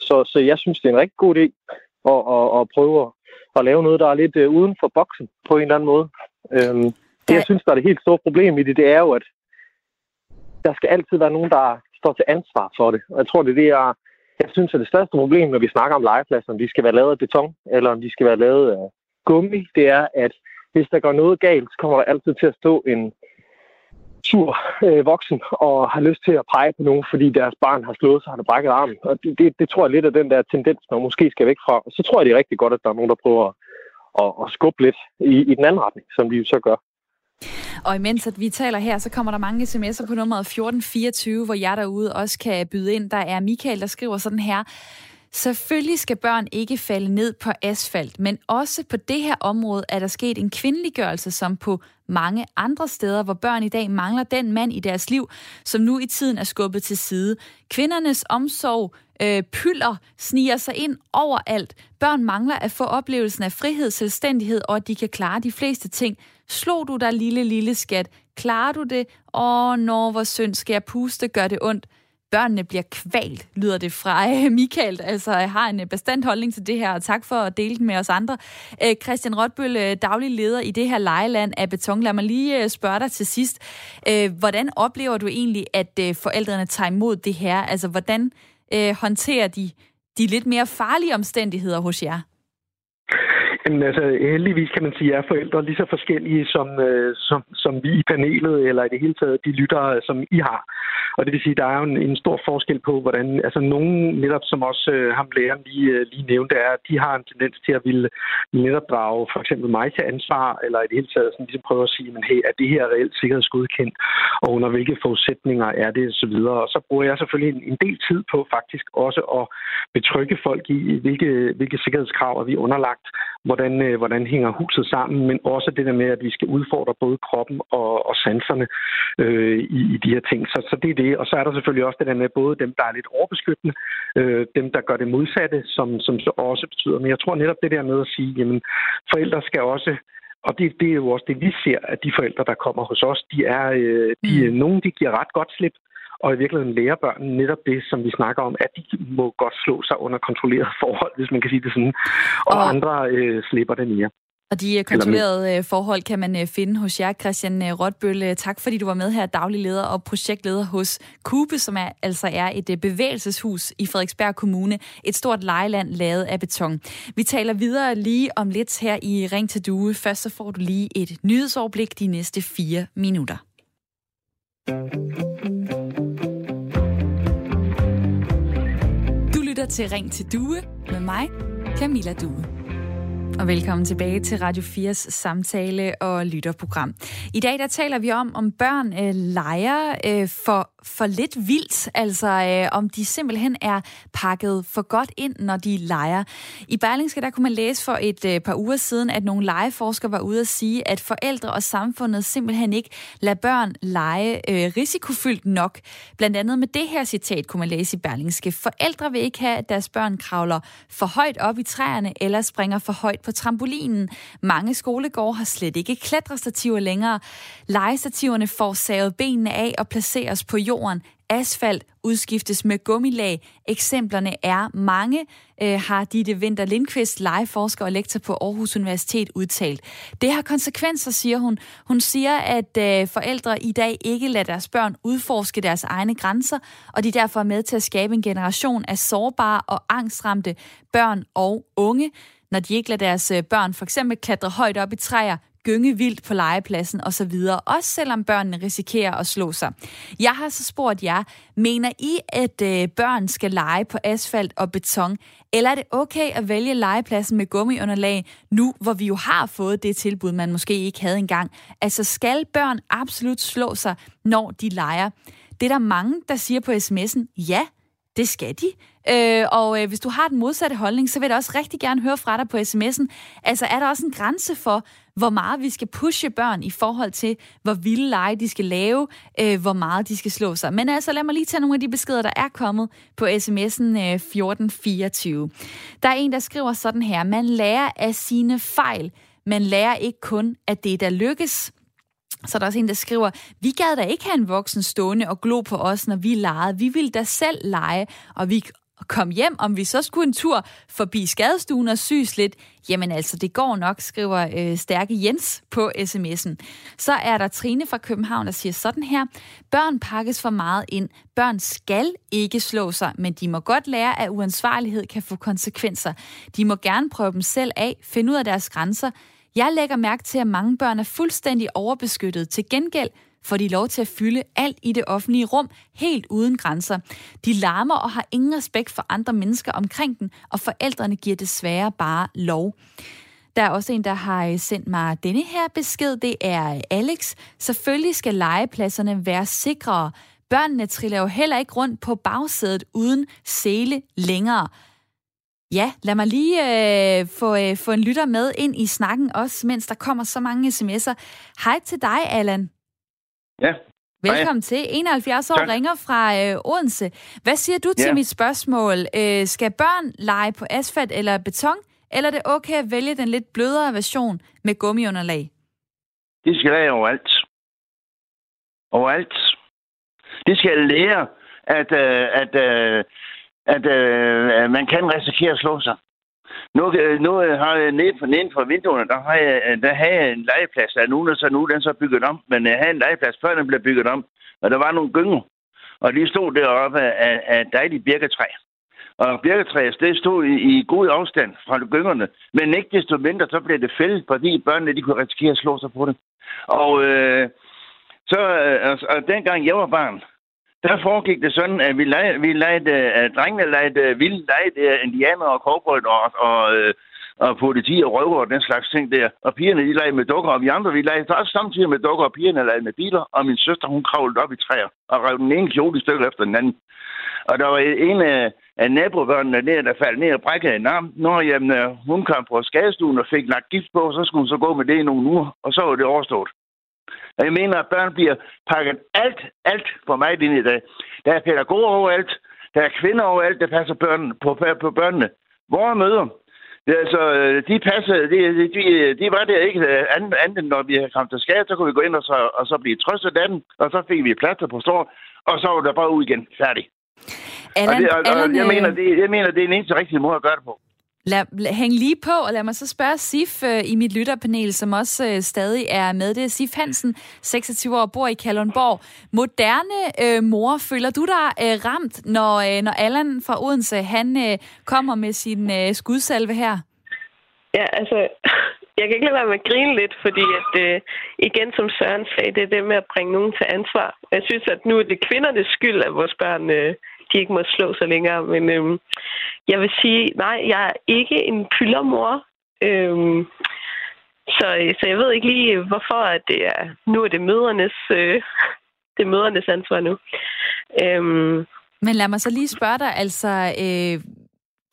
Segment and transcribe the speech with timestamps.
[0.00, 1.46] Så, så jeg synes, det er en rigtig god idé
[2.12, 3.08] at, at, at prøve at,
[3.56, 6.08] at lave noget, der er lidt øh, uden for boksen på en eller anden måde.
[6.52, 6.74] Øh,
[7.26, 9.26] det, jeg synes, der er det helt store problem i det, det er jo, at
[10.64, 13.00] der skal altid være nogen, der står til ansvar for det.
[13.10, 13.94] Og jeg tror, det er det, jeg,
[14.40, 16.98] jeg synes er det største problem, når vi snakker om legepladser, om de skal være
[16.98, 18.88] lavet af beton, eller om de skal være lavet af
[19.24, 20.32] gummi, det er, at
[20.72, 23.12] hvis der går noget galt, så kommer der altid til at stå en
[24.24, 24.56] sur
[24.86, 28.22] øh, voksen og har lyst til at pege på nogen, fordi deres barn har slået
[28.22, 28.96] sig og har brækket armen.
[29.02, 31.60] Og det, det, det tror jeg lidt af den der tendens, man måske skal væk
[31.66, 31.76] fra.
[31.86, 33.54] Og så tror jeg, det er rigtig godt, at der er nogen, der prøver at,
[34.22, 36.76] at, at skubbe lidt i, i den anden retning, som de jo så gør.
[37.84, 41.54] Og imens at vi taler her, så kommer der mange sms'er på nummeret 1424, hvor
[41.54, 43.10] jeg derude også kan byde ind.
[43.10, 44.64] Der er Michael, der skriver sådan her.
[45.32, 49.98] Selvfølgelig skal børn ikke falde ned på asfalt, men også på det her område er
[49.98, 54.52] der sket en kvindeliggørelse, som på mange andre steder, hvor børn i dag mangler den
[54.52, 55.30] mand i deres liv,
[55.64, 57.36] som nu i tiden er skubbet til side.
[57.68, 61.74] Kvindernes omsorg øh, pylder sniger sig ind overalt.
[61.98, 65.88] Børn mangler at få oplevelsen af frihed, selvstændighed og at de kan klare de fleste
[65.88, 66.16] ting.
[66.48, 68.08] Slog du dig, lille, lille skat?
[68.36, 69.06] Klarer du det?
[69.34, 71.86] Åh, når hvor synd skal jeg puste, gør det ondt
[72.30, 76.66] børnene bliver kvalt, lyder det fra øh, Michael, altså har en øh, bestandt holdning til
[76.66, 78.38] det her, og tak for at dele den med os andre.
[78.84, 82.02] Øh, Christian Rotbøl, øh, daglig leder i det her lejeland af beton.
[82.02, 83.58] Lad mig lige spørge dig til sidst.
[84.38, 87.56] Hvordan oplever du egentlig, at forældrene tager imod det her?
[87.56, 88.30] Altså, hvordan
[88.94, 89.70] håndterer de
[90.18, 92.20] de lidt mere farlige omstændigheder hos jer?
[93.66, 97.74] Jamen altså, heldigvis kan man sige, at forældre lige så forskellige som, øh, som, som
[97.84, 100.60] vi i panelet, eller i det hele taget de lyttere, som I har.
[101.16, 103.60] Og det vil sige, at der er jo en, en stor forskel på, hvordan, altså
[103.60, 107.14] nogen netop, som også øh, ham læreren lige, øh, lige nævnte, er, at de har
[107.16, 108.08] en tendens til at ville,
[108.52, 111.82] netop drage for eksempel mig til ansvar, eller i det hele taget sådan, ligesom prøve
[111.82, 113.94] at sige, men hey, er det her reelt sikkerhedsgodkendt,
[114.42, 116.26] og under hvilke forudsætninger er det, og så.
[116.64, 119.44] Og så bruger jeg selvfølgelig en, en del tid på faktisk også at
[119.94, 123.06] betrygge folk i, hvilke, hvilke sikkerhedskrav er vi underlagt,
[123.50, 126.94] hvordan, øh, hvordan hænger huset sammen, men også det der med, at vi skal udfordre
[127.04, 128.66] både kroppen og, og sanserne
[129.22, 130.40] øh, i, i de her ting.
[130.52, 131.12] Så, så det er det.
[131.20, 133.74] Og så er der selvfølgelig også det der med både dem, der er lidt overbeskyttende,
[134.20, 136.98] øh, dem, der gør det modsatte, som, som så også betyder.
[136.98, 138.60] Men jeg tror netop det der med at sige, jamen
[139.12, 139.92] forældre skal også
[140.48, 143.02] og det, det er jo også det, vi ser, at de forældre, der kommer hos
[143.02, 144.56] os, de er, øh, de, mm.
[144.56, 145.76] nogen de giver ret godt slip,
[146.24, 148.82] og i virkeligheden lære børn netop det, som vi snakker om, at de
[149.18, 151.94] må godt slå sig under kontrolleret forhold, hvis man kan sige det sådan,
[152.46, 154.10] og, og andre øh, slipper det mere.
[154.52, 158.36] Og de kontrollerede øh, forhold kan man øh, finde hos jer, Christian øh, Rotbøl.
[158.36, 162.28] Tak fordi du var med her, daglig leder og projektleder hos Kube, som er, altså
[162.32, 164.78] er et bevægelseshus i Frederiksberg Kommune.
[165.04, 166.80] Et stort lejeland lavet af beton.
[167.16, 169.94] Vi taler videre lige om lidt her i Ring til Due.
[169.94, 173.36] Først så får du lige et nyhedsoverblik de næste fire minutter.
[179.60, 181.28] Lytter til Ring til Due med mig,
[181.76, 182.59] Camilla Due
[183.38, 186.94] og velkommen tilbage til Radio 4's samtale- og lytterprogram.
[187.34, 191.88] I dag der taler vi om, om børn øh, leger øh, for, for lidt vildt,
[191.94, 193.80] altså øh, om de simpelthen er
[194.12, 196.24] pakket for godt ind, når de leger.
[196.68, 200.12] I Berlingske der kunne man læse for et øh, par uger siden, at nogle legeforskere
[200.12, 202.90] var ude at sige, at forældre og samfundet simpelthen ikke
[203.20, 205.80] lader børn lege øh, risikofyldt nok.
[206.16, 208.52] Blandt andet med det her citat kunne man læse i Berlingske.
[208.52, 212.78] Forældre vil ikke have, at deres børn kravler for højt op i træerne eller springer
[212.78, 214.08] for højt på på trampolinen.
[214.42, 217.20] Mange skolegårde har slet ikke klatrestativer længere.
[217.66, 221.02] Legestativerne får savet benene af og placeres på jorden.
[221.28, 223.48] Asfalt udskiftes med gummilag.
[223.68, 225.26] Eksemplerne er mange,
[225.62, 229.80] øh, har Ditte Winter Lindqvist, legeforsker og lektor på Aarhus Universitet, udtalt.
[230.20, 231.58] Det har konsekvenser, siger hun.
[231.84, 236.58] Hun siger, at øh, forældre i dag ikke lader deres børn udforske deres egne grænser,
[236.92, 240.56] og de er derfor med til at skabe en generation af sårbare og angstramte
[240.92, 242.10] børn og unge
[242.50, 245.96] når de ikke lader deres øh, børn for eksempel klatre højt op i træer, gynge
[245.96, 247.32] vildt på legepladsen osv.,
[247.66, 249.72] også selvom børnene risikerer at slå sig.
[250.20, 251.22] Jeg har så spurgt jer,
[251.56, 255.16] mener I, at øh, børn skal lege på asfalt og beton,
[255.52, 259.82] eller er det okay at vælge legepladsen med gummiunderlag, nu hvor vi jo har fået
[259.82, 261.50] det tilbud, man måske ikke havde engang?
[261.80, 265.10] Altså skal børn absolut slå sig, når de leger?
[265.60, 267.66] Det er der mange, der siger på sms'en, ja,
[268.20, 268.66] det skal de.
[269.08, 272.02] Øh, og øh, hvis du har den modsatte holdning, så vil jeg også rigtig gerne
[272.02, 273.06] høre fra dig på sms'en.
[273.44, 277.10] Altså, er der også en grænse for, hvor meget vi skal pushe børn i forhold
[277.10, 279.06] til, hvor vilde lege de skal lave,
[279.40, 280.72] øh, hvor meget de skal slå sig.
[280.74, 283.98] Men altså, lad mig lige tage nogle af de beskeder, der er kommet på sms'en
[283.98, 285.50] øh, 1424.
[286.02, 287.22] Der er en, der skriver sådan her.
[287.22, 289.12] Man lærer af sine fejl.
[289.46, 291.72] Man lærer ikke kun, at det der lykkes.
[292.46, 295.40] Så der også en, der skriver, vi gad da ikke have en voksen stående og
[295.40, 296.78] glo på os, når vi legede.
[296.78, 298.64] Vi ville da selv lege, og vi
[299.08, 302.56] kom hjem, om vi så skulle en tur forbi skadestuen og syes lidt.
[302.88, 306.54] Jamen altså, det går nok, skriver øh, Stærke Jens på sms'en.
[306.98, 309.26] Så er der Trine fra København, der siger sådan her.
[309.70, 311.08] Børn pakkes for meget ind.
[311.36, 316.12] Børn skal ikke slå sig, men de må godt lære, at uansvarlighed kan få konsekvenser.
[316.56, 319.10] De må gerne prøve dem selv af, finde ud af deres grænser,
[319.56, 322.48] jeg lægger mærke til, at mange børn er fuldstændig overbeskyttet.
[322.48, 323.10] Til gengæld
[323.42, 326.98] får de lov til at fylde alt i det offentlige rum, helt uden grænser.
[327.44, 331.92] De larmer og har ingen respekt for andre mennesker omkring dem, og forældrene giver desværre
[331.92, 332.74] bare lov.
[333.56, 336.16] Der er også en, der har øh, sendt mig denne her besked.
[336.16, 337.34] Det er øh, Alex.
[337.58, 340.10] Selvfølgelig skal legepladserne være sikrere.
[340.50, 344.68] Børnene triller jo heller ikke rundt på bagsædet uden sele længere.
[345.74, 349.66] Ja, lad mig lige øh, få, øh, få en lytter med ind i snakken også,
[349.66, 351.14] mens der kommer så mange sms'er.
[351.64, 352.70] Hej til dig, Allan.
[353.60, 353.74] Ja.
[354.22, 354.70] Velkommen Hej.
[354.70, 354.86] til.
[354.88, 355.68] 71 år tak.
[355.68, 357.10] ringer fra øh, Odense.
[357.42, 358.02] Hvad siger du ja.
[358.02, 358.96] til mit spørgsmål?
[359.20, 361.78] Øh, skal børn lege på asfalt eller beton,
[362.12, 365.50] eller er det okay at vælge den lidt blødere version med gummiunderlag?
[366.44, 367.30] De skal lege overalt.
[368.92, 369.34] Overalt.
[370.46, 371.26] De skal lære,
[371.78, 373.04] at, øh, at øh,
[373.74, 375.96] at øh, man kan risikere at slå sig.
[376.74, 379.82] Nu, øh, nu øh, har jeg nede for, nede for vinduerne, der har jeg, øh,
[379.82, 382.40] der har jeg en legeplads, der er nu, der så nu den så bygget om,
[382.48, 384.24] men jeg havde en legeplads, før den blev bygget om,
[384.62, 385.40] og der var nogle gynger,
[386.00, 388.44] og de stod deroppe af, af dejlige birketræ.
[389.18, 393.60] Og birketræet, det stod i, i god afstand fra gyngerne, men ikke desto mindre, så
[393.60, 396.16] blev det fældet, fordi børnene de kunne risikere at slå sig på det.
[396.66, 397.48] Og øh,
[398.26, 400.22] så, øh, og, og dengang jeg var barn,
[400.82, 404.20] der foregik det sådan, at vi legede, vi legede øh, at drengene legede uh, øh,
[404.20, 406.94] vilde legede indianer og kobold og, og, øh,
[407.46, 409.28] og politi og røver og den slags ting der.
[409.42, 412.24] Og pigerne, de legede med dukker, og vi andre, vi legede også samtidig med dukker,
[412.24, 415.38] og pigerne legede med biler, og min søster, hun kravlede op i træer og rev
[415.38, 416.76] den ene kjole i stykker efter den anden.
[417.50, 417.78] Og der var
[418.10, 421.12] en af, af nabobørnene der, der faldt ned og brækkede en arm.
[421.16, 424.56] Når jamen, hun kom på skadestuen og fik lagt gift på, så skulle hun så
[424.56, 426.50] gå med det i nogle uger, og så var det overstået.
[427.40, 428.34] Og jeg mener, at børn bliver
[428.72, 430.80] pakket alt, alt for meget ind i dag.
[431.24, 432.32] Der er pædagoger overalt.
[432.74, 434.50] Der er kvinder overalt, der passer børn, på,
[434.80, 435.28] på børnene.
[435.68, 436.24] Vores møder,
[436.86, 437.20] altså,
[437.68, 438.38] de passer, de,
[438.74, 438.82] de,
[439.20, 439.80] de var der ikke
[440.16, 442.66] andet, andet når vi kom til skade, så kunne vi gå ind og så, og
[442.66, 445.00] så blive trøstet af dem, og så fik vi plads på stor,
[445.50, 446.46] og så var der bare ud igen.
[446.62, 446.84] Færdig.
[447.76, 449.76] Allan, og det, og, Allan, og jeg, øh, mener, det, jeg mener, det er den
[449.78, 450.80] eneste rigtige måde at gøre det på.
[451.26, 454.72] Lad, lad, hæng lige på, og lad mig så spørge Sif øh, i mit lytterpanel,
[454.72, 456.34] som også øh, stadig er med.
[456.34, 459.00] Det er Sif Hansen, 26 år, bor i Kalundborg.
[459.32, 464.28] Moderne øh, mor, føler du dig øh, ramt, når, øh, når Allan fra Odense, han
[464.46, 466.74] øh, kommer med sin øh, skudsalve her?
[467.74, 468.18] Ja, altså,
[468.98, 471.00] jeg kan ikke lade være med at grine lidt, fordi at, øh,
[471.48, 474.08] igen, som Søren sagde, det er det med at bringe nogen til ansvar.
[474.36, 476.94] Jeg synes, at nu er det kvindernes skyld, at vores børn øh,
[477.32, 478.42] de ikke må slå sig længere.
[478.42, 478.98] Men øhm,
[479.68, 482.44] jeg vil sige, nej, jeg er ikke en pyldermor.
[482.82, 483.46] Øhm,
[484.56, 484.66] så,
[484.98, 488.42] så jeg ved ikke lige, hvorfor at det er, nu er det mødernes, øh,
[489.16, 490.18] det er mødernes ansvar nu.
[491.02, 491.66] Øhm,
[492.02, 493.48] Men lad mig så lige spørge dig, altså,
[493.84, 494.16] øh,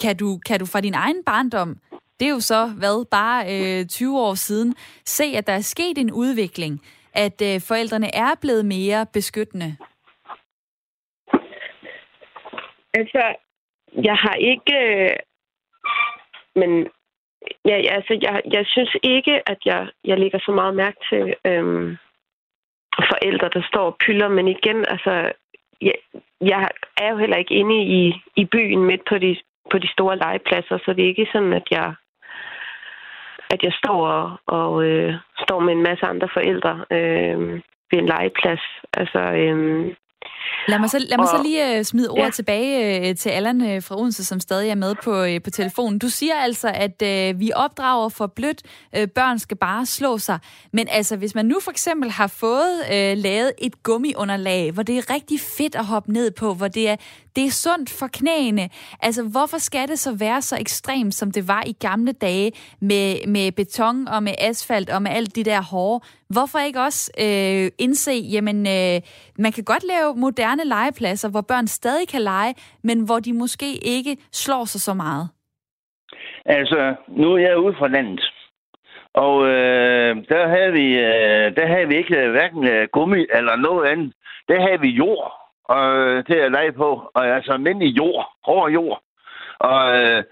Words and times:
kan, 0.01 0.17
du, 0.17 0.39
kan 0.45 0.59
du 0.59 0.65
fra 0.65 0.81
din 0.81 0.93
egen 0.93 1.23
barndom, 1.25 1.77
det 2.19 2.25
er 2.27 2.31
jo 2.31 2.39
så, 2.39 2.65
hvad, 2.67 3.05
bare 3.11 3.39
øh, 3.53 3.85
20 3.85 4.19
år 4.19 4.33
siden, 4.33 4.75
se, 5.05 5.23
at 5.23 5.47
der 5.47 5.53
er 5.53 5.61
sket 5.61 5.97
en 5.97 6.11
udvikling, 6.11 6.81
at 7.13 7.41
øh, 7.41 7.61
forældrene 7.61 8.15
er 8.15 8.31
blevet 8.41 8.65
mere 8.65 9.05
beskyttende? 9.13 9.77
Altså, 12.93 13.35
jeg 14.03 14.15
har 14.15 14.33
ikke... 14.33 14.75
Øh, 14.85 15.15
men 16.55 16.87
ja, 17.65 17.75
altså, 17.97 18.19
jeg, 18.21 18.41
jeg 18.51 18.65
synes 18.65 18.95
ikke, 19.03 19.49
at 19.49 19.57
jeg, 19.65 19.87
jeg 20.03 20.19
lægger 20.19 20.39
så 20.39 20.51
meget 20.51 20.75
mærke 20.75 20.97
til 21.09 21.35
øhm, 21.45 21.97
forældre, 23.11 23.49
der 23.53 23.63
står 23.67 23.85
og 23.85 23.97
pyller. 24.05 24.27
Men 24.27 24.47
igen, 24.47 24.85
altså, 24.87 25.31
jeg, 25.81 25.95
jeg 26.41 26.69
er 26.97 27.09
jo 27.11 27.17
heller 27.17 27.37
ikke 27.37 27.53
inde 27.53 27.77
i, 27.83 28.13
i 28.35 28.45
byen 28.45 28.83
midt 28.83 29.01
på 29.09 29.17
de, 29.17 29.37
på 29.71 29.77
de 29.77 29.91
store 29.91 30.17
legepladser, 30.17 30.77
så 30.85 30.93
det 30.93 31.03
er 31.03 31.07
ikke 31.07 31.29
sådan, 31.33 31.53
at 31.53 31.67
jeg 31.71 31.95
at 33.49 33.63
jeg 33.63 33.73
står 33.83 34.07
og, 34.07 34.37
og 34.45 34.83
øh, 34.83 35.13
står 35.43 35.59
med 35.59 35.73
en 35.73 35.83
masse 35.83 36.05
andre 36.05 36.29
forældre 36.33 36.85
øh, 36.91 37.39
ved 37.89 37.99
en 37.99 38.05
legeplads. 38.05 38.63
Altså, 38.93 39.19
øh, 39.19 39.95
Lad 40.67 40.79
mig 40.79 40.89
så, 40.89 40.99
lad 40.99 41.17
mig 41.17 41.31
Og- 41.31 41.37
så 41.37 41.43
lige 41.43 41.79
uh, 41.79 41.85
smide 41.85 42.09
ordet 42.09 42.23
ja. 42.23 42.29
Tilbage 42.29 43.09
uh, 43.09 43.15
til 43.15 43.29
Allan 43.29 43.61
uh, 43.61 43.83
fra 43.83 43.99
Odense, 43.99 44.25
som 44.25 44.39
stadig 44.39 44.69
er 44.69 44.75
med 44.75 44.95
på, 45.03 45.25
på 45.43 45.49
telefonen. 45.49 45.99
Du 45.99 46.09
siger 46.09 46.35
altså, 46.35 46.71
at 46.73 47.31
uh, 47.33 47.39
vi 47.39 47.51
opdrager 47.55 48.09
for 48.09 48.27
blødt. 48.27 48.61
Uh, 48.97 49.05
børn 49.15 49.39
skal 49.39 49.57
bare 49.57 49.85
slå 49.85 50.17
sig. 50.17 50.39
Men 50.73 50.87
altså, 50.91 51.15
hvis 51.15 51.35
man 51.35 51.45
nu 51.45 51.59
for 51.63 51.71
eksempel 51.71 52.11
har 52.11 52.27
fået 52.27 52.79
uh, 52.89 53.17
lavet 53.23 53.51
et 53.57 53.83
gummiunderlag, 53.83 54.71
hvor 54.71 54.83
det 54.83 54.97
er 54.97 55.13
rigtig 55.13 55.39
fedt 55.57 55.75
at 55.75 55.85
hoppe 55.85 56.13
ned 56.13 56.31
på, 56.31 56.53
hvor 56.53 56.67
det 56.67 56.89
er, 56.89 56.95
det 57.35 57.45
er 57.45 57.51
sundt 57.51 57.89
for 57.89 58.07
knæene. 58.13 58.69
Altså, 58.99 59.23
hvorfor 59.23 59.57
skal 59.57 59.87
det 59.87 59.99
så 59.99 60.11
være 60.11 60.41
så 60.41 60.57
ekstremt, 60.59 61.15
som 61.15 61.31
det 61.31 61.47
var 61.47 61.63
i 61.65 61.71
gamle 61.79 62.11
dage 62.11 62.51
med, 62.81 63.27
med 63.27 63.51
beton 63.51 64.07
og 64.07 64.23
med 64.23 64.33
asfalt 64.39 64.89
og 64.89 65.01
med 65.01 65.11
alt 65.11 65.35
det 65.35 65.45
der 65.45 65.61
hårde? 65.61 66.05
Hvorfor 66.29 66.59
ikke 66.59 66.79
også 66.79 67.11
øh, 67.25 67.71
indse, 67.85 68.11
jamen, 68.33 68.57
øh, 68.67 69.01
man 69.39 69.51
kan 69.51 69.63
godt 69.63 69.85
lave 69.93 70.15
moderne 70.15 70.65
legepladser, 70.65 71.29
hvor 71.31 71.41
børn 71.41 71.67
stadig 71.67 72.07
kan 72.07 72.21
lege, 72.21 72.53
men 72.83 73.05
hvor 73.05 73.19
de 73.19 73.33
måske 73.33 73.69
ikke 73.95 74.17
slår 74.31 74.65
sig 74.65 74.81
så 74.81 74.93
meget? 74.93 75.29
Altså, 76.45 76.95
nu 77.07 77.33
er 77.33 77.37
jeg 77.37 77.57
ude 77.57 77.75
fra 77.79 77.87
landet. 77.87 78.21
Og 79.13 79.47
øh, 79.47 80.15
der, 80.29 80.47
havde 80.47 80.71
vi, 80.71 80.87
øh, 81.09 81.55
der 81.57 81.67
havde 81.67 81.87
vi 81.87 81.95
ikke 81.95 82.17
øh, 82.17 82.31
hverken 82.31 82.67
øh, 82.67 82.87
gummi 82.93 83.25
eller 83.37 83.55
noget 83.55 83.87
andet. 83.87 84.13
Der 84.49 84.61
havde 84.61 84.79
vi 84.81 84.89
jord 84.89 85.25
øh, 85.71 86.25
til 86.25 86.35
at 86.45 86.51
lege 86.51 86.71
på. 86.71 87.11
Og 87.15 87.27
altså 87.27 87.51
almindelig 87.51 87.97
jord. 87.97 88.25
Hård 88.45 88.71
jord. 88.71 89.01
Og 89.59 89.79
øh, 89.97 90.23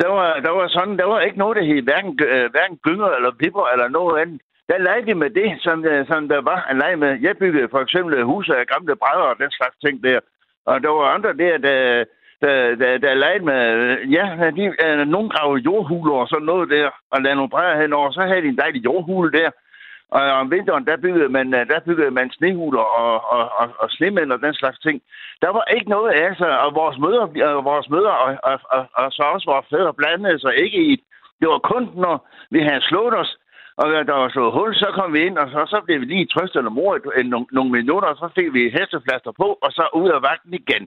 der, 0.00 0.08
var, 0.08 0.40
der 0.40 0.50
var 0.50 0.68
sådan, 0.68 0.98
der 0.98 1.04
var 1.04 1.20
ikke 1.20 1.38
noget, 1.38 1.56
der 1.56 1.64
hed 1.64 1.82
hverken, 1.82 2.18
øh, 2.28 2.50
hverken 2.50 2.76
gynger 2.76 3.08
eller 3.08 3.30
pipper 3.40 3.66
eller 3.72 3.88
noget 3.88 4.20
andet. 4.22 4.40
Der 4.68 4.78
legede 4.78 5.06
vi 5.06 5.12
med 5.12 5.30
det, 5.30 5.50
som, 5.60 5.84
øh, 5.84 6.06
som 6.06 6.28
der 6.28 6.40
var 6.40 6.66
at 6.70 6.76
lege 6.76 6.96
med. 6.96 7.20
Jeg 7.20 7.38
byggede 7.38 7.68
for 7.70 7.80
eksempel 7.80 8.24
huse 8.24 8.56
af 8.56 8.66
gamle 8.66 8.96
brædder 8.96 9.26
og 9.32 9.38
den 9.38 9.50
slags 9.50 9.76
ting 9.84 10.04
der. 10.04 10.20
Og 10.66 10.82
der 10.82 10.88
var 10.88 11.14
andre 11.14 11.32
der, 11.42 11.58
der, 11.58 12.04
der, 12.42 12.74
der, 12.74 12.98
der 12.98 13.14
legede 13.14 13.44
med, 13.44 13.60
øh, 13.74 14.12
ja, 14.12 14.50
de, 14.56 14.64
øh, 14.84 15.06
nogle 15.14 15.30
gravede 15.30 15.62
jordhuler 15.62 16.14
og 16.14 16.28
sådan 16.28 16.46
noget 16.46 16.70
der, 16.70 16.90
og 17.10 17.22
lavede 17.22 17.36
nogle 17.36 17.50
brædder 17.50 17.80
henover, 17.80 18.10
så 18.10 18.20
havde 18.20 18.42
de 18.42 18.48
en 18.48 18.62
dejlig 18.62 18.84
jordhule 18.84 19.32
der. 19.32 19.50
Og 20.10 20.22
om 20.22 20.50
vinteren, 20.50 20.86
der 20.86 20.96
byggede 20.96 21.28
man, 21.28 21.54
øh, 21.54 21.66
der 21.68 21.80
byggede 21.80 22.10
man 22.10 22.30
snehuler 22.30 22.84
og, 23.02 23.32
og, 23.32 23.44
og, 23.60 23.68
og 23.78 23.90
snemænd 23.90 24.32
og 24.32 24.40
den 24.40 24.54
slags 24.54 24.78
ting. 24.78 25.02
Der 25.42 25.50
var 25.50 25.64
ikke 25.76 25.90
noget 25.90 26.12
af 26.12 26.24
altså, 26.28 26.48
og 26.64 26.74
vores 26.74 26.98
møder, 26.98 27.26
og 27.56 27.64
vores 27.64 27.88
møder 27.90 28.14
og, 28.24 28.38
og, 28.42 28.60
og, 28.70 28.86
og, 28.94 29.12
så 29.12 29.22
også 29.22 29.46
vores 29.50 29.66
fædre 29.70 29.94
blandede 29.94 30.40
sig 30.40 30.54
ikke 30.64 30.78
i. 30.92 31.04
Det 31.40 31.48
var 31.48 31.58
kun, 31.58 31.90
når 31.94 32.28
vi 32.50 32.60
havde 32.60 32.80
slået 32.80 33.14
os, 33.18 33.36
og 33.80 33.86
der 34.08 34.16
var 34.22 34.28
slået 34.28 34.52
hul, 34.56 34.74
så 34.74 34.88
kom 34.98 35.12
vi 35.12 35.20
ind, 35.28 35.36
og 35.42 35.48
så, 35.54 35.60
så 35.72 35.78
blev 35.86 36.00
vi 36.00 36.06
lige 36.06 36.26
trøstet 36.34 36.58
eller 36.60 36.70
mor 36.80 36.92
nogle, 37.24 37.46
nogle 37.52 37.70
minutter, 37.78 38.08
og 38.08 38.16
så 38.22 38.28
fik 38.38 38.48
vi 38.56 38.62
hesteflaster 38.76 39.32
på, 39.42 39.48
og 39.64 39.70
så 39.78 39.84
ud 40.00 40.08
af 40.16 40.20
vagten 40.28 40.54
igen. 40.62 40.84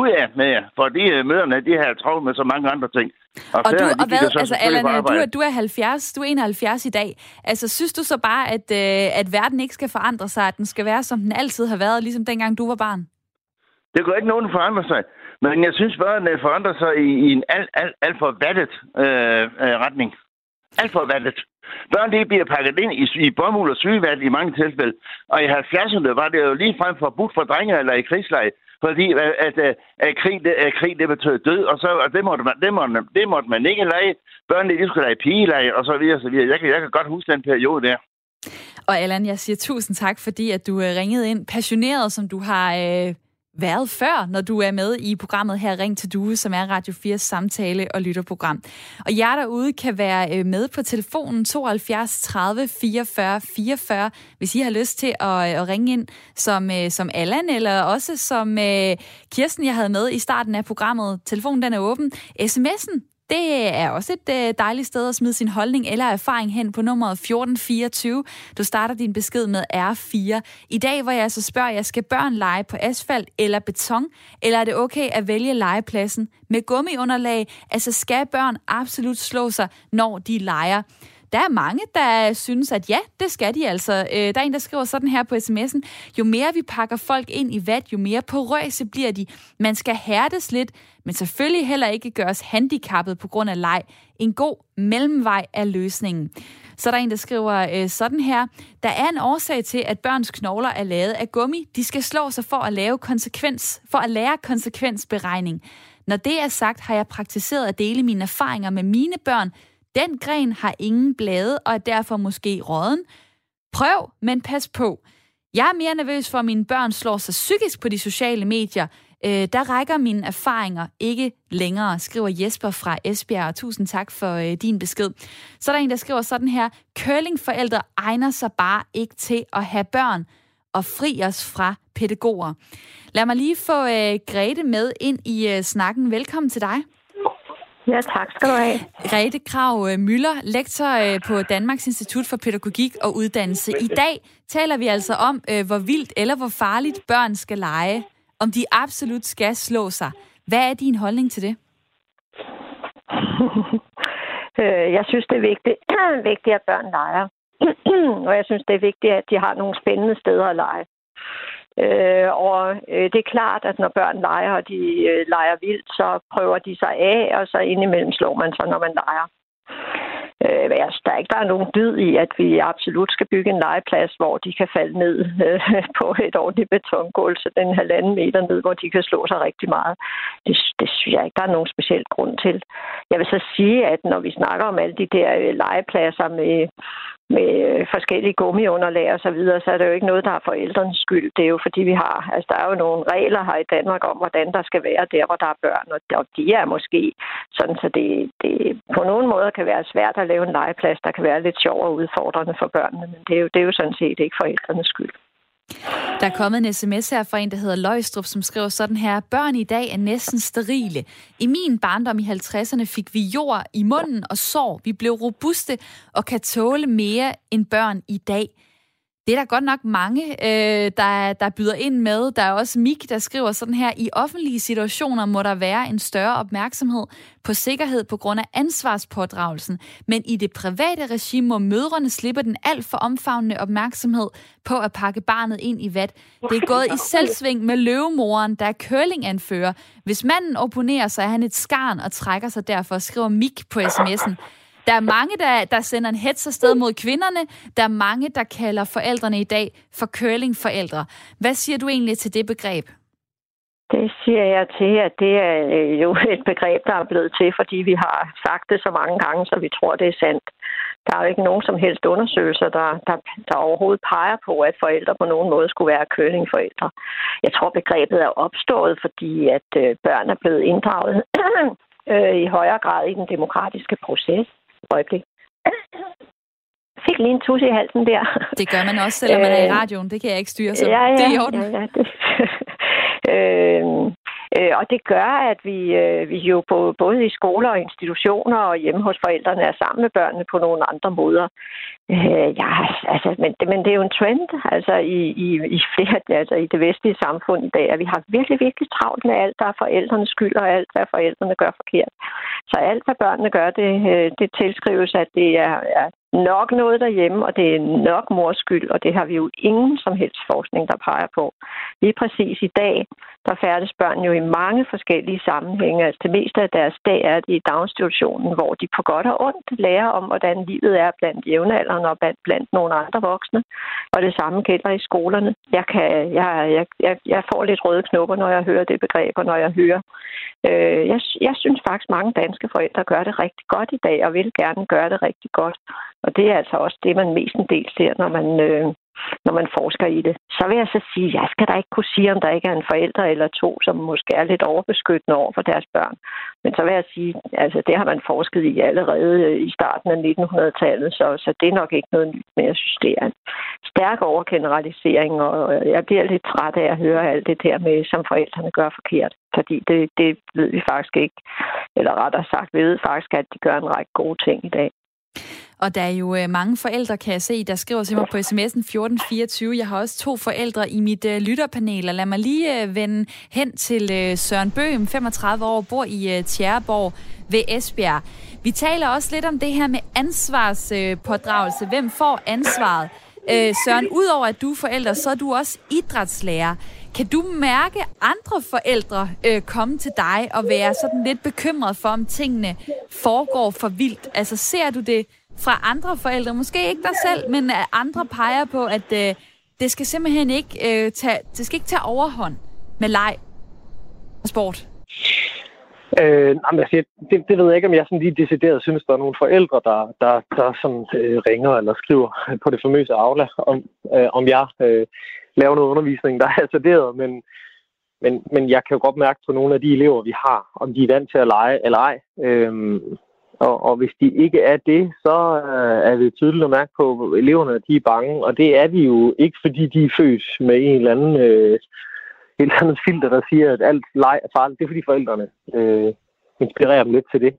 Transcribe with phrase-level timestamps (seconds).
[0.00, 3.08] Ud af med jer, fordi øh, møderne, de har travlt med så mange andre ting.
[3.54, 6.12] Og, du, fædrene, de og hvad, så altså Allan, på du, er- du er 70,
[6.12, 7.08] du er 71 i dag.
[7.44, 10.66] Altså, synes du så bare, at, øh, at verden ikke skal forandre sig, at den
[10.66, 13.00] skal være, som den altid har været, ligesom dengang du var barn?
[13.94, 15.02] Det går ikke nogen forandre sig.
[15.44, 18.30] Men jeg synes bare, at den forandrer sig i, i en alt, alt, alt for
[18.46, 20.10] vattet øh, øh, retning.
[20.78, 21.38] Alt for vandet.
[21.92, 24.94] Børn de bliver pakket ind i, i bomuld og sygevand i mange tilfælde.
[25.28, 28.50] Og i 70'erne var det jo lige frem forbudt for drenge eller i krigsleje.
[28.84, 29.74] Fordi øh, at, at, at,
[30.06, 32.72] at, krig, det, at krig det betød død, og så og det, måtte man, det,
[32.74, 34.14] måtte, det måtte man ikke lege.
[34.48, 36.48] Børnene de skulle lege pigeleje, og så videre, og så videre.
[36.52, 37.96] Jeg kan, jeg kan godt huske den periode der.
[38.86, 42.38] Og Allan, jeg siger tusind tak, fordi at du øh, ringede ind, passioneret som du
[42.38, 43.14] har øh,
[43.58, 46.94] været før, når du er med i programmet her Ring til Due, som er Radio
[47.06, 48.62] 4's samtale- og lytterprogram.
[49.06, 54.60] Og jer derude kan være øh, med på telefonen 72 30 44 44, hvis I
[54.60, 58.48] har lyst til at, øh, at ringe ind som, øh, som Allan, eller også som
[58.50, 58.92] uh,
[59.32, 61.20] Kirsten, jeg havde med i starten af programmet.
[61.24, 62.12] Telefonen den er åben.
[62.42, 66.72] SMS'en, det er også et øh, dejligt sted at smide sin holdning eller erfaring hen
[66.72, 68.24] på nummeret 1424.
[68.58, 70.40] Du starter din besked med R4.
[70.70, 74.06] I dag, hvor jeg altså spørger jeg skal børn lege på asfalt eller beton?
[74.42, 77.48] Eller er det okay at vælge legepladsen med gummiunderlag?
[77.70, 80.82] Altså skal børn absolut slå sig, når de leger?
[81.32, 84.06] Der er mange, der synes, at ja, det skal de altså.
[84.12, 85.80] Øh, der er en, der skriver sådan her på sms'en.
[86.18, 89.26] Jo mere vi pakker folk ind i vat, jo mere porøse bliver de.
[89.58, 90.72] Man skal hærdes lidt,
[91.04, 93.82] men selvfølgelig heller ikke gøres handicappet på grund af leg.
[94.18, 96.30] En god mellemvej er løsningen.
[96.76, 98.46] Så er der en, der skriver øh, sådan her.
[98.82, 101.68] Der er en årsag til, at børns knogler er lavet af gummi.
[101.76, 105.62] De skal slå sig for at, lave konsekvens, for at lære konsekvensberegning.
[106.06, 109.50] Når det er sagt, har jeg praktiseret at dele mine erfaringer med mine børn.
[109.94, 113.04] Den gren har ingen blade og er derfor måske råden.
[113.72, 115.00] Prøv, men pas på.
[115.54, 118.86] Jeg er mere nervøs for, at mine børn slår sig psykisk på de sociale medier.
[119.24, 123.48] Øh, der rækker mine erfaringer ikke længere, skriver Jesper fra Esbjerg.
[123.48, 125.10] Og tusind tak for øh, din besked.
[125.60, 126.68] Så er der en, der skriver sådan her.
[126.98, 130.26] Curlingforældre egner sig bare ikke til at have børn
[130.72, 132.54] og fri os fra pædagoger.
[133.14, 136.10] Lad mig lige få øh, Grete med ind i øh, snakken.
[136.10, 136.76] Velkommen til dig.
[137.86, 138.78] Ja, tak skal du have.
[139.10, 143.72] Grete Krav øh, Møller, lektor øh, på Danmarks Institut for Pædagogik og Uddannelse.
[143.80, 144.14] I dag
[144.48, 148.04] taler vi altså om, øh, hvor vildt eller hvor farligt børn skal lege.
[148.40, 150.10] Om de absolut skal slå sig.
[150.46, 151.56] Hvad er din holdning til det?
[154.96, 155.76] Jeg synes, det er vigtigt,
[156.30, 157.28] vigtigt at børn leger.
[158.28, 160.84] og jeg synes, det er vigtigt, at de har nogle spændende steder at lege.
[161.78, 165.88] Øh, og øh, det er klart, at når børn leger, og de øh, leger vildt,
[165.98, 169.26] så prøver de sig af, og så indimellem slår man sig, når man leger.
[170.44, 173.26] Øh, jeg altså, der er ikke, der er nogen dyd i, at vi absolut skal
[173.34, 175.16] bygge en legeplads, hvor de kan falde ned
[175.46, 175.60] øh,
[176.00, 179.68] på et ordentligt betongulv, så den halvanden meter ned, hvor de kan slå sig rigtig
[179.68, 179.94] meget.
[180.46, 182.56] Det, det synes jeg ikke, der er nogen speciel grund til.
[183.10, 186.68] Jeg vil så sige, at når vi snakker om alle de der øh, legepladser med,
[187.38, 190.46] med øh, forskellige gummiunderlag og så videre, så er det jo ikke noget, der er
[190.48, 191.28] forældrenes skyld.
[191.36, 194.02] Det er jo fordi, vi har, altså der er jo nogle regler her i Danmark
[194.10, 197.12] om, hvordan der skal være der, hvor der er børn, og de er måske
[197.58, 201.12] sådan, så det, det på nogen måde kan være svært at lave en legeplads, der
[201.12, 203.78] kan være lidt sjov og udfordrende for børnene, men det er jo, det er jo
[203.80, 205.14] sådan set ikke forældrenes skyld.
[206.20, 209.20] Der er kommet en sms her fra en, der hedder Løjstrup, som skriver sådan her.
[209.20, 211.04] Børn i dag er næsten sterile.
[211.38, 214.80] I min barndom i 50'erne fik vi jord i munden og sår.
[214.84, 215.78] Vi blev robuste
[216.12, 218.48] og kan tåle mere end børn i dag.
[219.26, 222.32] Det er der godt nok mange, øh, der, der byder ind med.
[222.32, 225.98] Der er også Mik, der skriver sådan her, i offentlige situationer må der være en
[225.98, 227.04] større opmærksomhed
[227.44, 232.56] på sikkerhed på grund af ansvarspådragelsen, men i det private regime må mødrene slippe den
[232.62, 234.28] alt for omfavnende opmærksomhed
[234.64, 236.16] på at pakke barnet ind i vat.
[236.50, 239.72] Det er gået i selvsving med løvemoren, der er curlinganfører.
[240.04, 243.80] Hvis manden opponerer så er han et skarn og trækker sig derfor, skriver Mik på
[243.80, 244.34] sms'en.
[244.86, 247.42] Der er mange, der, der sender en hets afsted mod kvinderne.
[247.76, 249.66] Der er mange, der kalder forældrene i dag
[249.98, 251.04] for curlingforældre.
[251.40, 252.86] Hvad siger du egentlig til det begreb?
[253.94, 257.52] Det siger jeg til, at det er øh, jo et begreb, der er blevet til,
[257.58, 260.44] fordi vi har sagt det så mange gange, så vi tror, det er sandt.
[261.06, 263.16] Der er jo ikke nogen som helst undersøgelser, der, der,
[263.48, 266.90] der overhovedet peger på, at forældre på nogen måde skulle være curlingforældre.
[267.42, 271.22] Jeg tror, begrebet er opstået, fordi at øh, børn er blevet inddraget
[272.12, 274.46] øh, i højere grad i den demokratiske proces
[274.90, 275.22] øjeblik.
[277.06, 278.22] fik lige en tusse i halsen der.
[278.58, 280.10] Det gør man også, selvom man er i øh, radioen.
[280.10, 281.60] Det kan jeg ikke styre, så ja, ja, det er i orden.
[281.62, 282.06] Ja, ja, det.
[283.34, 284.12] øh,
[284.58, 288.56] øh, og det gør, at vi, øh, vi jo på, både i skoler og institutioner
[288.56, 291.46] og hjemme hos forældrene er sammen med børnene på nogle andre måder.
[292.10, 292.72] Øh, ja,
[293.14, 296.66] altså, men, men det er jo en trend altså, i, i, i flere, altså i
[296.66, 299.80] det vestlige samfund i dag, at vi har virkelig, virkelig travlt med alt, der er
[299.82, 302.12] forældrenes skyld og alt, hvad forældrene gør forkert.
[302.70, 307.00] Så alt, hvad børnene gør, det, øh, det tilskrives, at det er, er nok noget
[307.00, 310.40] derhjemme, og det er nok mors skyld, og det har vi jo ingen som helst
[310.52, 311.54] forskning, der peger på.
[312.02, 313.06] Lige præcis i dag,
[313.46, 316.04] der færdes børn jo i mange forskellige sammenhænge.
[316.06, 319.40] Altså det meste af deres dag er det i daginstitutionen, hvor de på godt og
[319.46, 323.62] ondt lærer om, hvordan livet er blandt jævnaldrende og blandt, blandt nogle andre voksne.
[324.14, 325.54] Og det samme gælder i skolerne.
[325.72, 326.08] Jeg, kan,
[326.38, 329.56] jeg, jeg, jeg, jeg får lidt røde knopper, når jeg hører det begreb, og når
[329.56, 330.00] jeg hører.
[330.68, 334.32] Øh, jeg, jeg synes faktisk, mange danske forældre gør det rigtig godt i dag, og
[334.34, 335.76] vil gerne gøre det rigtig godt.
[336.24, 338.86] Og det er altså også det, man mest en del ser, når man, øh,
[339.46, 340.34] når man forsker i det.
[340.56, 342.76] Så vil jeg så sige, jeg skal da ikke kunne sige, om der ikke er
[342.76, 346.16] en forælder eller to, som måske er lidt overbeskyttende over for deres børn.
[346.64, 350.08] Men så vil jeg sige, altså det har man forsket i allerede øh, i starten
[350.14, 353.26] af 1900-tallet, så, så det er nok ikke noget nyt, men jeg synes, det er
[353.26, 353.38] en
[353.92, 358.24] stærk overgeneralisering, og jeg bliver lidt træt af at høre alt det der med, som
[358.28, 359.34] forældrene gør forkert.
[359.54, 361.38] Fordi det, det ved vi faktisk ikke,
[361.96, 364.90] eller rettere sagt, vi ved faktisk, at de gør en række gode ting i dag.
[365.82, 368.36] Og der er jo øh, mange forældre, kan jeg se, der skriver til mig på
[368.36, 369.76] sms'en 1424.
[369.76, 373.26] Jeg har også to forældre i mit øh, lytterpanel, og lad mig lige øh, vende
[373.50, 377.12] hen til øh, Søren Bøhm, 35 år, bor i øh, Tjæreborg
[377.48, 378.22] ved Esbjerg.
[378.62, 381.84] Vi taler også lidt om det her med ansvarspådragelse.
[381.84, 383.08] Øh, Hvem får ansvaret?
[383.50, 386.74] Øh, Søren, udover at du er forælder, så er du også idrætslærer.
[387.14, 392.08] Kan du mærke andre forældre øh, komme til dig og være sådan lidt bekymret for,
[392.08, 392.76] om tingene
[393.10, 394.28] foregår for vildt?
[394.34, 395.26] Altså ser du det
[395.64, 399.34] fra andre forældre, måske ikke dig selv, men at andre peger på, at øh,
[399.80, 402.56] det skal simpelthen ikke øh, tage, det skal ikke tage overhånd
[403.00, 403.34] med leg
[404.42, 404.88] og sport?
[406.20, 409.12] Øh, jamen, altså, det, det ved jeg ikke, om jeg sådan lige decideret synes, der
[409.12, 412.28] er nogle forældre, der, der, der sådan, øh, ringer eller skriver
[412.64, 413.76] på det famøse Aula, om,
[414.16, 415.06] øh, om jeg øh,
[415.56, 417.42] laver noget undervisning, der er assorderet, men,
[418.22, 420.94] men, men jeg kan jo godt mærke på nogle af de elever, vi har, om
[420.94, 422.16] de er vant til at lege eller ej.
[422.46, 423.00] Øh,
[423.66, 425.36] og, og hvis de ikke er det, så
[425.66, 428.44] øh, er det tydeligt at mærke på, at eleverne de er bange.
[428.46, 431.74] Og det er de jo ikke, fordi de er født med en eller anden, øh,
[431.74, 431.80] et
[432.58, 434.78] eller andet filter, der siger, at alt leg er farligt.
[434.78, 436.12] Det er fordi forældrene øh,
[436.60, 437.54] inspirerer dem lidt til det.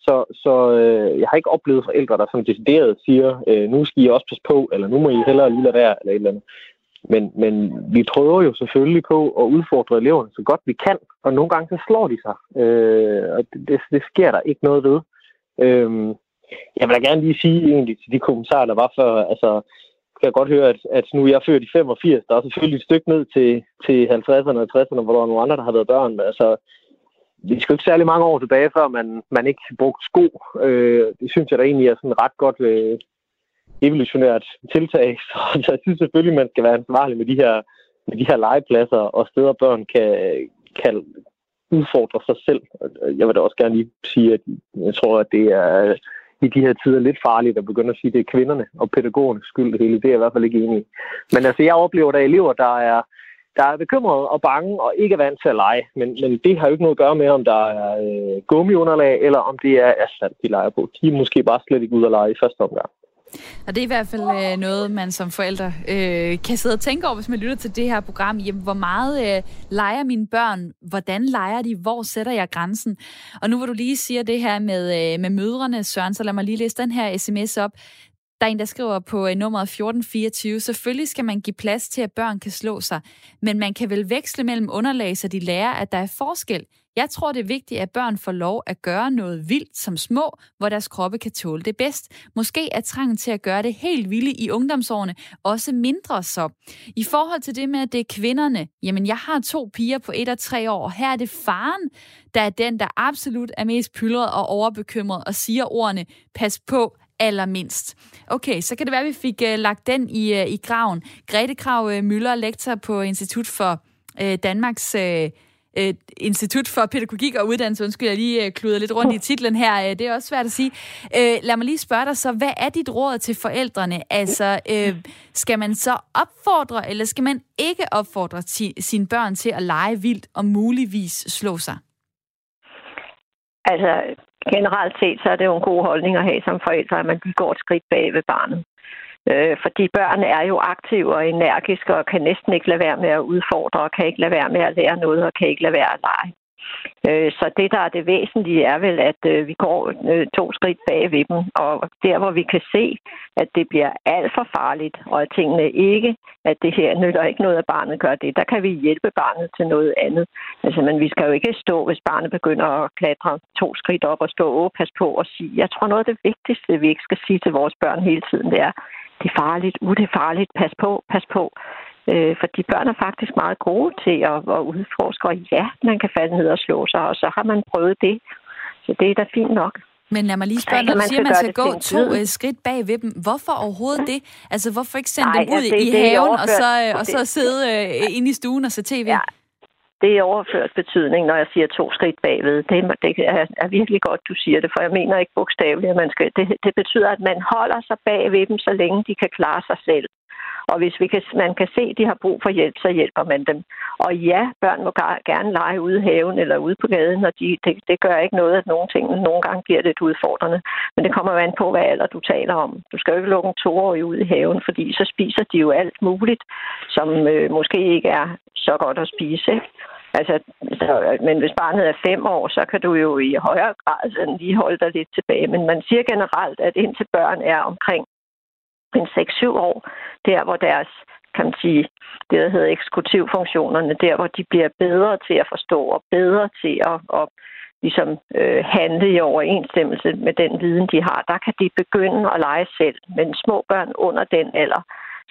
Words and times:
Så, 0.00 0.24
så 0.32 0.54
øh, 0.80 1.20
jeg 1.20 1.28
har 1.28 1.36
ikke 1.36 1.54
oplevet 1.56 1.84
forældre, 1.84 2.16
der 2.16 2.26
som 2.30 2.44
decideret 2.44 2.96
siger, 3.04 3.42
øh, 3.46 3.70
nu 3.70 3.84
skal 3.84 4.02
I 4.02 4.08
også 4.08 4.26
passe 4.30 4.42
på, 4.48 4.68
eller 4.72 4.88
nu 4.88 4.98
må 4.98 5.08
I 5.08 5.22
hellere 5.26 5.50
lige 5.50 5.62
lade 5.62 5.74
være, 5.74 5.94
eller 6.00 6.12
et 6.12 6.16
eller 6.16 6.30
andet. 6.30 6.42
Men, 7.12 7.32
men 7.42 7.54
vi 7.94 8.02
prøver 8.14 8.42
jo 8.42 8.54
selvfølgelig 8.54 9.02
på 9.08 9.18
at 9.40 9.44
udfordre 9.56 9.96
eleverne 9.96 10.30
så 10.32 10.42
godt 10.42 10.60
vi 10.66 10.72
kan, 10.86 10.98
og 11.22 11.32
nogle 11.34 11.50
gange 11.50 11.68
så 11.68 11.78
slår 11.86 12.08
de 12.08 12.18
sig. 12.26 12.36
Øh, 12.62 13.24
og 13.36 13.44
det, 13.52 13.68
det, 13.68 13.80
det 13.90 14.02
sker 14.10 14.30
der 14.30 14.40
ikke 14.40 14.64
noget 14.64 14.84
ved. 14.84 15.00
Øhm, 15.64 16.08
jeg 16.78 16.84
vil 16.88 16.94
da 16.96 17.08
gerne 17.08 17.20
lige 17.20 17.40
sige 17.40 17.60
egentlig 17.72 17.96
til 17.98 18.12
de 18.12 18.18
kommentarer, 18.18 18.66
der 18.66 18.74
var 18.74 18.92
før, 18.98 19.12
altså, 19.32 19.50
kan 20.16 20.26
jeg 20.28 20.32
godt 20.32 20.48
høre, 20.48 20.68
at, 20.68 20.80
at 20.92 21.04
nu 21.14 21.24
er 21.24 21.28
jeg 21.28 21.42
født 21.46 21.62
i 21.62 21.68
85, 21.72 22.24
der 22.28 22.34
er 22.34 22.42
selvfølgelig 22.42 22.76
et 22.76 22.88
stykke 22.88 23.08
ned 23.08 23.22
til, 23.34 23.50
til 23.86 23.98
50'erne 24.06 24.60
og 24.62 24.68
60'erne, 24.74 25.02
hvor 25.02 25.14
der 25.14 25.22
er 25.22 25.30
nogle 25.30 25.42
andre, 25.42 25.56
der 25.56 25.62
har 25.68 25.72
været 25.72 25.92
børn. 25.94 26.16
Men 26.16 26.26
altså, 26.30 26.56
vi 27.48 27.60
skal 27.60 27.74
ikke 27.74 27.88
særlig 27.90 28.06
mange 28.06 28.24
år 28.24 28.38
tilbage, 28.38 28.70
før 28.76 28.88
man, 28.88 29.22
man 29.30 29.46
ikke 29.46 29.62
brugte 29.78 30.04
sko. 30.04 30.26
Øh, 30.66 31.06
det 31.20 31.28
synes 31.30 31.50
jeg 31.50 31.58
da 31.58 31.64
egentlig 31.64 31.88
er 31.88 31.96
sådan 31.96 32.20
ret 32.22 32.36
godt 32.36 32.60
øh, 32.60 32.98
evolutionært 33.82 34.44
tiltag. 34.74 35.18
Så, 35.28 35.38
så 35.64 35.72
jeg 35.72 35.80
synes 35.82 35.98
selvfølgelig, 35.98 36.34
man 36.34 36.48
skal 36.52 36.64
være 36.64 36.78
ansvarlig 36.80 37.16
med 37.16 37.26
de 37.26 37.40
her, 37.42 37.54
med 38.08 38.16
de 38.18 38.26
her 38.28 38.36
legepladser 38.36 39.02
og 39.18 39.26
steder, 39.30 39.52
børn 39.52 39.86
kan, 39.94 40.10
kan, 40.82 41.04
udfordre 41.70 42.20
sig 42.26 42.36
selv. 42.44 42.62
Jeg 43.18 43.26
vil 43.26 43.34
da 43.34 43.40
også 43.40 43.56
gerne 43.56 43.76
lige 43.76 43.90
sige, 44.04 44.34
at 44.34 44.40
jeg 44.76 44.94
tror, 44.94 45.20
at 45.20 45.26
det 45.32 45.44
er 45.52 45.94
i 46.42 46.48
de 46.48 46.60
her 46.60 46.74
tider 46.84 47.00
lidt 47.00 47.18
farligt 47.26 47.58
at 47.58 47.64
begynde 47.64 47.90
at 47.90 47.96
sige, 47.96 48.08
at 48.08 48.12
det 48.12 48.20
er 48.20 48.32
kvinderne 48.32 48.66
og 48.78 48.90
pædagogernes 48.90 49.46
skyld 49.46 49.72
det 49.72 49.80
hele. 49.80 49.94
Det 49.94 50.04
er 50.04 50.08
jeg 50.08 50.16
i 50.16 50.24
hvert 50.24 50.32
fald 50.32 50.44
ikke 50.44 50.64
enig 50.64 50.78
i. 50.78 50.86
Men 51.32 51.46
altså, 51.46 51.62
jeg 51.62 51.74
oplever, 51.74 52.08
at 52.08 52.14
der 52.14 52.20
er 52.20 52.24
elever, 52.24 52.52
der 52.52 52.78
er, 52.78 53.02
der 53.56 53.64
er 53.64 53.76
bekymrede 53.76 54.28
og 54.28 54.40
bange 54.40 54.80
og 54.80 54.92
ikke 54.98 55.12
er 55.12 55.16
vant 55.16 55.38
til 55.42 55.48
at 55.48 55.56
lege. 55.56 55.82
Men, 55.96 56.08
men 56.22 56.38
det 56.44 56.58
har 56.58 56.66
jo 56.66 56.72
ikke 56.72 56.84
noget 56.84 56.94
at 56.94 57.04
gøre 57.04 57.14
med, 57.14 57.28
om 57.28 57.44
der 57.44 57.64
er 57.66 57.90
øh, 58.06 58.42
gummiunderlag, 58.46 59.20
eller 59.20 59.38
om 59.38 59.58
det 59.58 59.72
er 59.86 59.94
asfalt, 60.04 60.36
de 60.42 60.48
leger 60.48 60.70
på. 60.70 60.90
De 61.00 61.08
er 61.08 61.12
måske 61.12 61.42
bare 61.42 61.60
slet 61.68 61.82
ikke 61.82 61.96
ude 61.96 62.06
at 62.06 62.10
lege 62.10 62.30
i 62.30 62.40
første 62.42 62.60
omgang. 62.60 62.90
Og 63.66 63.74
det 63.74 63.78
er 63.80 63.82
i 63.82 63.86
hvert 63.86 64.08
fald 64.08 64.22
øh, 64.22 64.56
noget, 64.56 64.90
man 64.90 65.12
som 65.12 65.30
forældre 65.30 65.72
øh, 65.88 66.38
kan 66.42 66.56
sidde 66.56 66.72
og 66.72 66.80
tænke 66.80 67.06
over, 67.06 67.14
hvis 67.14 67.28
man 67.28 67.38
lytter 67.38 67.56
til 67.56 67.76
det 67.76 67.84
her 67.84 68.00
program. 68.00 68.38
Jamen, 68.38 68.62
hvor 68.62 68.74
meget 68.74 69.36
øh, 69.36 69.42
leger 69.70 70.04
mine 70.04 70.26
børn? 70.26 70.72
Hvordan 70.88 71.24
leger 71.24 71.62
de? 71.62 71.76
Hvor 71.76 72.02
sætter 72.02 72.32
jeg 72.32 72.50
grænsen? 72.50 72.96
Og 73.42 73.50
nu 73.50 73.56
hvor 73.56 73.66
du 73.66 73.72
lige 73.72 73.96
siger 73.96 74.22
det 74.22 74.40
her 74.40 74.58
med, 74.58 75.14
øh, 75.14 75.20
med 75.20 75.30
mødrene, 75.30 75.84
Søren, 75.84 76.14
så 76.14 76.22
lad 76.22 76.32
mig 76.32 76.44
lige 76.44 76.56
læse 76.56 76.76
den 76.76 76.92
her 76.92 77.18
sms 77.18 77.56
op. 77.56 77.70
Der 78.40 78.46
er 78.46 78.50
en, 78.50 78.58
der 78.58 78.64
skriver 78.64 78.98
på 78.98 79.26
øh, 79.26 79.34
nummeret 79.34 79.62
1424, 79.62 80.60
selvfølgelig 80.60 81.08
skal 81.08 81.24
man 81.24 81.40
give 81.40 81.54
plads 81.54 81.88
til, 81.88 82.02
at 82.02 82.12
børn 82.12 82.40
kan 82.40 82.50
slå 82.50 82.80
sig, 82.80 83.00
men 83.42 83.58
man 83.58 83.74
kan 83.74 83.90
vel 83.90 84.10
veksle 84.10 84.44
mellem 84.44 84.68
underlag, 84.72 85.16
så 85.16 85.28
de 85.28 85.38
lærer, 85.38 85.72
at 85.72 85.92
der 85.92 85.98
er 85.98 86.06
forskel. 86.18 86.66
Jeg 86.96 87.10
tror, 87.10 87.32
det 87.32 87.40
er 87.40 87.44
vigtigt, 87.44 87.80
at 87.80 87.90
børn 87.90 88.18
får 88.18 88.32
lov 88.32 88.62
at 88.66 88.82
gøre 88.82 89.10
noget 89.10 89.48
vildt 89.48 89.76
som 89.76 89.96
små, 89.96 90.38
hvor 90.58 90.68
deres 90.68 90.88
kroppe 90.88 91.18
kan 91.18 91.32
tåle 91.32 91.62
det 91.62 91.76
bedst. 91.76 92.12
Måske 92.36 92.72
er 92.72 92.80
trangen 92.80 93.16
til 93.16 93.30
at 93.30 93.42
gøre 93.42 93.62
det 93.62 93.74
helt 93.74 94.10
vilde 94.10 94.32
i 94.32 94.50
ungdomsårene 94.50 95.14
også 95.42 95.72
mindre 95.72 96.22
så. 96.22 96.48
I 96.96 97.04
forhold 97.04 97.40
til 97.40 97.56
det 97.56 97.68
med, 97.68 97.80
at 97.80 97.92
det 97.92 98.00
er 98.00 98.04
kvinderne, 98.10 98.68
jamen 98.82 99.06
jeg 99.06 99.16
har 99.16 99.40
to 99.40 99.70
piger 99.74 99.98
på 99.98 100.12
et 100.14 100.28
og 100.28 100.38
tre 100.38 100.70
år. 100.70 100.88
Her 100.88 101.12
er 101.12 101.16
det 101.16 101.30
faren, 101.30 101.90
der 102.34 102.40
er 102.40 102.50
den, 102.50 102.80
der 102.80 102.86
absolut 102.96 103.50
er 103.56 103.64
mest 103.64 103.92
pyldret 103.92 104.32
og 104.32 104.46
overbekymret 104.46 105.24
og 105.26 105.34
siger 105.34 105.72
ordene, 105.72 106.06
pas 106.34 106.60
på, 106.66 106.96
allermindst. 107.20 107.96
Okay, 108.26 108.60
så 108.60 108.76
kan 108.76 108.86
det 108.86 108.92
være, 108.92 109.00
at 109.00 109.06
vi 109.06 109.12
fik 109.12 109.42
uh, 109.42 109.58
lagt 109.58 109.86
den 109.86 110.10
i, 110.10 110.32
uh, 110.32 110.52
i 110.52 110.56
graven. 110.56 111.02
Grete 111.26 111.54
Krav 111.54 111.84
uh, 111.84 111.96
øh, 111.96 112.04
Møller, 112.04 112.34
lektor 112.34 112.74
på 112.74 113.00
Institut 113.00 113.46
for 113.46 113.82
uh, 114.22 114.34
Danmarks 114.34 114.94
uh, 114.94 115.24
uh, 115.80 115.94
Institut 116.16 116.68
for 116.68 116.86
Pædagogik 116.86 117.34
og 117.34 117.46
Uddannelse. 117.46 117.84
Undskyld, 117.84 118.08
jeg 118.08 118.16
lige 118.16 118.46
uh, 118.46 118.52
kluder 118.52 118.78
lidt 118.78 118.92
rundt 118.92 119.14
i 119.14 119.18
titlen 119.18 119.56
her. 119.56 119.90
Uh, 119.90 119.96
det 119.98 120.00
er 120.00 120.14
også 120.14 120.28
svært 120.28 120.46
at 120.46 120.52
sige. 120.52 120.70
Uh, 121.04 121.42
lad 121.42 121.56
mig 121.56 121.64
lige 121.64 121.78
spørge 121.78 122.04
dig 122.04 122.16
så, 122.16 122.32
hvad 122.32 122.52
er 122.56 122.68
dit 122.68 122.88
råd 122.88 123.18
til 123.18 123.34
forældrene? 123.34 124.12
Altså, 124.12 124.60
uh, 124.70 124.96
skal 125.32 125.58
man 125.58 125.74
så 125.74 125.96
opfordre, 126.14 126.90
eller 126.90 127.04
skal 127.04 127.24
man 127.24 127.40
ikke 127.58 127.84
opfordre 127.92 128.42
ti- 128.42 128.74
sine 128.80 129.06
børn 129.06 129.34
til 129.34 129.50
at 129.50 129.62
lege 129.62 130.00
vildt 130.02 130.26
og 130.34 130.44
muligvis 130.44 131.12
slå 131.12 131.58
sig? 131.58 131.76
Altså, 133.64 133.88
generelt 134.54 134.94
set, 135.00 135.18
så 135.22 135.28
er 135.30 135.36
det 135.36 135.44
jo 135.44 135.56
en 135.56 135.68
god 135.70 135.80
holdning 135.88 136.16
at 136.16 136.28
have 136.30 136.42
som 136.44 136.60
forældre, 136.66 136.98
at 136.98 137.06
man 137.06 137.20
lige 137.24 137.40
går 137.42 137.52
et 137.52 137.62
skridt 137.64 137.86
bag 137.90 138.06
ved 138.16 138.22
barnet. 138.34 138.60
Øh, 139.30 139.56
fordi 139.64 139.84
børn 139.98 140.22
er 140.22 140.42
jo 140.50 140.56
aktive 140.74 141.14
og 141.16 141.28
energiske 141.28 141.96
og 141.96 142.06
kan 142.06 142.22
næsten 142.22 142.52
ikke 142.52 142.68
lade 142.68 142.84
være 142.86 142.96
med 143.04 143.08
at 143.08 143.26
udfordre 143.32 143.80
og 143.80 143.90
kan 143.96 144.06
ikke 144.06 144.20
lade 144.20 144.34
være 144.38 144.48
med 144.48 144.62
at 144.68 144.76
lære 144.76 144.96
noget 144.96 145.20
og 145.24 145.32
kan 145.38 145.48
ikke 145.48 145.62
lade 145.62 145.76
være 145.80 145.92
at 145.94 146.00
lege. 146.08 146.32
Øh, 147.08 147.32
så 147.32 147.50
det, 147.56 147.68
der 147.74 147.78
er 147.78 147.88
det 147.88 148.06
væsentlige, 148.06 148.64
er 148.64 148.78
vel, 148.78 148.98
at 149.00 149.20
øh, 149.26 149.46
vi 149.46 149.54
går 149.64 149.78
øh, 150.12 150.26
to 150.36 150.52
skridt 150.52 150.78
bag 150.88 151.02
ved 151.12 151.24
dem, 151.30 151.38
og 151.54 151.90
der, 152.02 152.18
hvor 152.18 152.30
vi 152.30 152.42
kan 152.42 152.62
se, 152.74 152.96
at 153.36 153.48
det 153.54 153.68
bliver 153.68 153.90
alt 154.06 154.32
for 154.34 154.46
farligt, 154.56 154.96
og 155.06 155.22
at 155.22 155.32
tingene 155.34 155.70
ikke, 155.70 156.16
at 156.44 156.56
det 156.62 156.74
her 156.74 156.98
nytter 157.02 157.22
ikke 157.22 157.42
noget, 157.42 157.56
at 157.56 157.70
barnet 157.74 158.00
gør 158.00 158.14
det, 158.14 158.36
der 158.36 158.44
kan 158.44 158.62
vi 158.62 158.68
hjælpe 158.68 159.10
barnet 159.22 159.48
til 159.56 159.66
noget 159.66 159.94
andet. 159.96 160.26
Altså, 160.64 160.80
men 160.82 161.00
vi 161.00 161.08
skal 161.08 161.24
jo 161.26 161.32
ikke 161.32 161.54
stå, 161.64 161.86
hvis 161.86 162.00
barnet 162.10 162.30
begynder 162.30 162.66
at 162.66 162.90
klatre 162.96 163.38
to 163.60 163.74
skridt 163.74 164.04
op 164.04 164.20
og 164.20 164.28
stå, 164.28 164.48
og 164.52 164.72
pas 164.78 164.90
på 164.98 165.08
og 165.20 165.26
sige, 165.26 165.50
jeg 165.56 165.70
tror 165.70 165.86
noget 165.86 166.04
af 166.04 166.14
det 166.14 166.18
vigtigste, 166.24 166.80
vi 166.80 166.88
ikke 166.88 167.06
skal 167.08 167.18
sige 167.26 167.38
til 167.38 167.52
vores 167.52 167.74
børn 167.80 168.00
hele 168.02 168.22
tiden, 168.30 168.50
det 168.50 168.60
er, 168.60 168.72
det 169.22 169.26
er 169.30 169.38
farligt, 169.44 169.76
uh, 169.80 169.94
det 169.96 170.04
er 170.04 170.18
farligt, 170.22 170.50
pas 170.60 170.74
på, 170.78 171.04
pas 171.12 171.26
på. 171.32 171.52
Øh, 172.12 172.36
fordi 172.42 172.60
børn 172.72 172.88
er 172.88 173.02
faktisk 173.06 173.32
meget 173.42 173.58
gode 173.58 173.92
til 174.04 174.18
at, 174.32 174.38
at 174.56 174.62
udforske, 174.72 175.24
og 175.30 175.36
ja, 175.54 175.64
man 175.88 175.98
kan 176.02 176.10
falde 176.18 176.36
ned 176.38 176.48
og 176.56 176.58
slå 176.58 176.86
sig, 176.92 177.02
og 177.10 177.14
så 177.14 177.26
har 177.36 177.44
man 177.52 177.62
prøvet 177.72 177.96
det. 178.06 178.16
Så 178.84 178.90
det 179.00 179.06
er 179.10 179.14
da 179.14 179.24
fint 179.34 179.54
nok. 179.62 179.74
Men 180.14 180.22
lad 180.26 180.36
mig 180.36 180.48
lige 180.52 180.60
spørge, 180.66 180.82
når 180.82 180.94
du 180.94 181.00
siger, 181.00 181.20
at 181.20 181.28
man 181.30 181.40
skal 181.42 181.56
gå 181.62 181.68
to 181.92 182.02
uh, 182.16 182.24
skridt 182.36 182.58
bag 182.68 182.78
ved 182.90 182.98
dem. 183.04 183.10
Hvorfor 183.26 183.54
overhovedet 183.64 184.04
det? 184.12 184.20
Altså, 184.54 184.68
hvorfor 184.74 184.94
ikke 184.98 185.14
sende 185.16 185.32
Nej, 185.32 185.44
dem 185.44 185.52
ud 185.54 185.62
altså, 185.62 185.76
det, 185.76 185.82
i 185.86 185.90
det 185.94 186.00
haven, 186.10 186.36
og 186.44 186.48
så, 186.60 186.68
uh, 186.84 187.00
og 187.00 187.04
så 187.14 187.18
sidde 187.34 187.58
uh, 187.72 188.16
inde 188.16 188.28
i 188.32 188.36
stuen 188.40 188.64
og 188.68 188.72
se 188.76 188.82
tv? 188.92 189.08
Ja. 189.16 189.24
Det 190.02 190.12
er 190.18 190.22
overført 190.32 190.70
betydning, 190.80 191.22
når 191.26 191.36
jeg 191.42 191.48
siger 191.52 191.66
to 191.66 191.84
skridt 191.96 192.18
bagved. 192.26 192.56
Det, 192.70 192.78
det 193.02 193.12
er, 193.34 193.46
er 193.64 193.68
virkelig 193.78 194.00
godt, 194.08 194.20
du 194.30 194.34
siger 194.44 194.58
det, 194.60 194.70
for 194.74 194.80
jeg 194.86 194.92
mener 194.98 195.18
ikke 195.18 195.36
bogstaveligt, 195.38 195.90
at 195.94 196.00
man 196.02 196.10
skal. 196.14 196.30
Det, 196.38 196.46
det 196.64 196.72
betyder, 196.80 197.08
at 197.16 197.22
man 197.30 197.38
holder 197.54 197.80
sig 197.88 197.98
bag 198.08 198.22
ved 198.34 198.44
dem, 198.50 198.58
så 198.58 198.72
længe 198.82 199.04
de 199.08 199.14
kan 199.22 199.30
klare 199.38 199.62
sig 199.70 199.78
selv. 199.88 200.06
Og 200.72 200.76
hvis 200.78 200.96
vi 201.00 201.06
kan, 201.06 201.22
man 201.34 201.54
kan 201.54 201.68
se, 201.76 201.82
at 201.90 201.98
de 201.98 202.04
har 202.10 202.18
brug 202.22 202.38
for 202.42 202.50
hjælp, 202.58 202.76
så 202.78 202.88
hjælper 202.98 203.24
man 203.24 203.44
dem. 203.44 203.58
Og 203.98 204.16
ja, 204.16 204.42
børn 204.60 204.84
må 204.84 204.90
gerne 205.30 205.52
lege 205.52 205.80
ude 205.80 205.98
i 205.98 206.06
haven 206.08 206.38
eller 206.38 206.56
ude 206.56 206.76
på 206.80 206.86
gaden, 206.86 207.24
og 207.24 207.32
de, 207.40 207.58
det, 207.64 207.74
det 207.88 208.00
gør 208.00 208.16
ikke 208.16 208.36
noget, 208.36 208.54
at 208.56 208.66
nogle 208.66 208.88
ting 208.94 209.04
nogle 209.28 209.42
gange 209.46 209.62
bliver 209.64 209.82
lidt 209.82 210.00
udfordrende. 210.00 210.60
Men 210.94 211.04
det 211.04 211.14
kommer 211.14 211.32
jo 211.32 211.38
an 211.38 211.54
på, 211.58 211.70
hvad 211.70 211.84
alder 211.92 212.06
du 212.06 212.20
taler 212.20 212.54
om. 212.54 212.70
Du 212.92 212.98
skal 212.98 213.12
jo 213.12 213.18
ikke 213.18 213.30
lukke 213.30 213.48
en 213.48 213.62
toårig 213.62 214.04
ud 214.04 214.16
i 214.16 214.30
haven, 214.34 214.60
fordi 214.64 214.92
så 214.92 215.04
spiser 215.12 215.44
de 215.52 215.58
jo 215.58 215.70
alt 215.70 215.98
muligt, 216.02 216.42
som 216.88 217.08
øh, 217.32 217.50
måske 217.50 217.80
ikke 217.94 218.08
er 218.08 218.28
så 218.56 218.76
godt 218.84 218.98
at 218.98 219.10
spise. 219.14 219.50
Ikke? 219.52 219.68
Altså, 220.18 220.34
så, 220.80 221.18
men 221.28 221.38
hvis 221.38 221.58
barnet 221.62 221.88
er 221.88 222.02
fem 222.08 222.26
år, 222.26 222.48
så 222.48 222.62
kan 222.70 222.80
du 222.80 222.94
jo 222.94 223.18
i 223.18 223.30
højere 223.48 223.74
grad 223.84 224.10
sådan 224.10 224.36
lige 224.36 224.56
holde 224.62 224.78
dig 224.82 224.90
lidt 224.94 225.08
tilbage. 225.14 225.46
Men 225.46 225.66
man 225.66 225.82
siger 225.88 226.02
generelt, 226.12 226.60
at 226.60 226.76
indtil 226.76 227.06
børn 227.12 227.40
er 227.42 227.60
omkring 227.72 228.04
en 228.94 229.06
6-7 229.06 229.46
år, 229.68 229.76
der 230.26 230.44
hvor 230.44 230.56
deres 230.56 230.88
kan 231.36 231.44
man 231.44 231.54
sige, 231.62 231.82
det 232.30 232.38
der 232.42 232.48
hedder 232.48 232.74
eksekutivfunktionerne, 232.76 233.94
der 234.04 234.16
hvor 234.16 234.26
de 234.36 234.44
bliver 234.50 234.68
bedre 234.78 235.18
til 235.26 235.36
at 235.42 235.50
forstå 235.54 235.80
og 235.96 236.00
bedre 236.10 236.48
til 236.62 236.74
at, 236.92 236.98
at 237.20 237.26
ligesom 237.82 238.08
øh, 238.40 238.64
handle 238.76 239.08
i 239.16 239.20
overensstemmelse 239.20 240.10
med 240.26 240.34
den 240.42 240.52
viden, 240.60 240.86
de 240.92 241.00
har, 241.08 241.24
der 241.30 241.38
kan 241.44 241.54
de 241.60 241.68
begynde 241.82 242.22
at 242.34 242.40
lege 242.40 242.66
selv. 242.80 242.98
Men 243.16 243.34
små 243.44 243.56
børn 243.68 243.92
under 244.06 244.24
den 244.36 244.46
alder, 244.62 244.82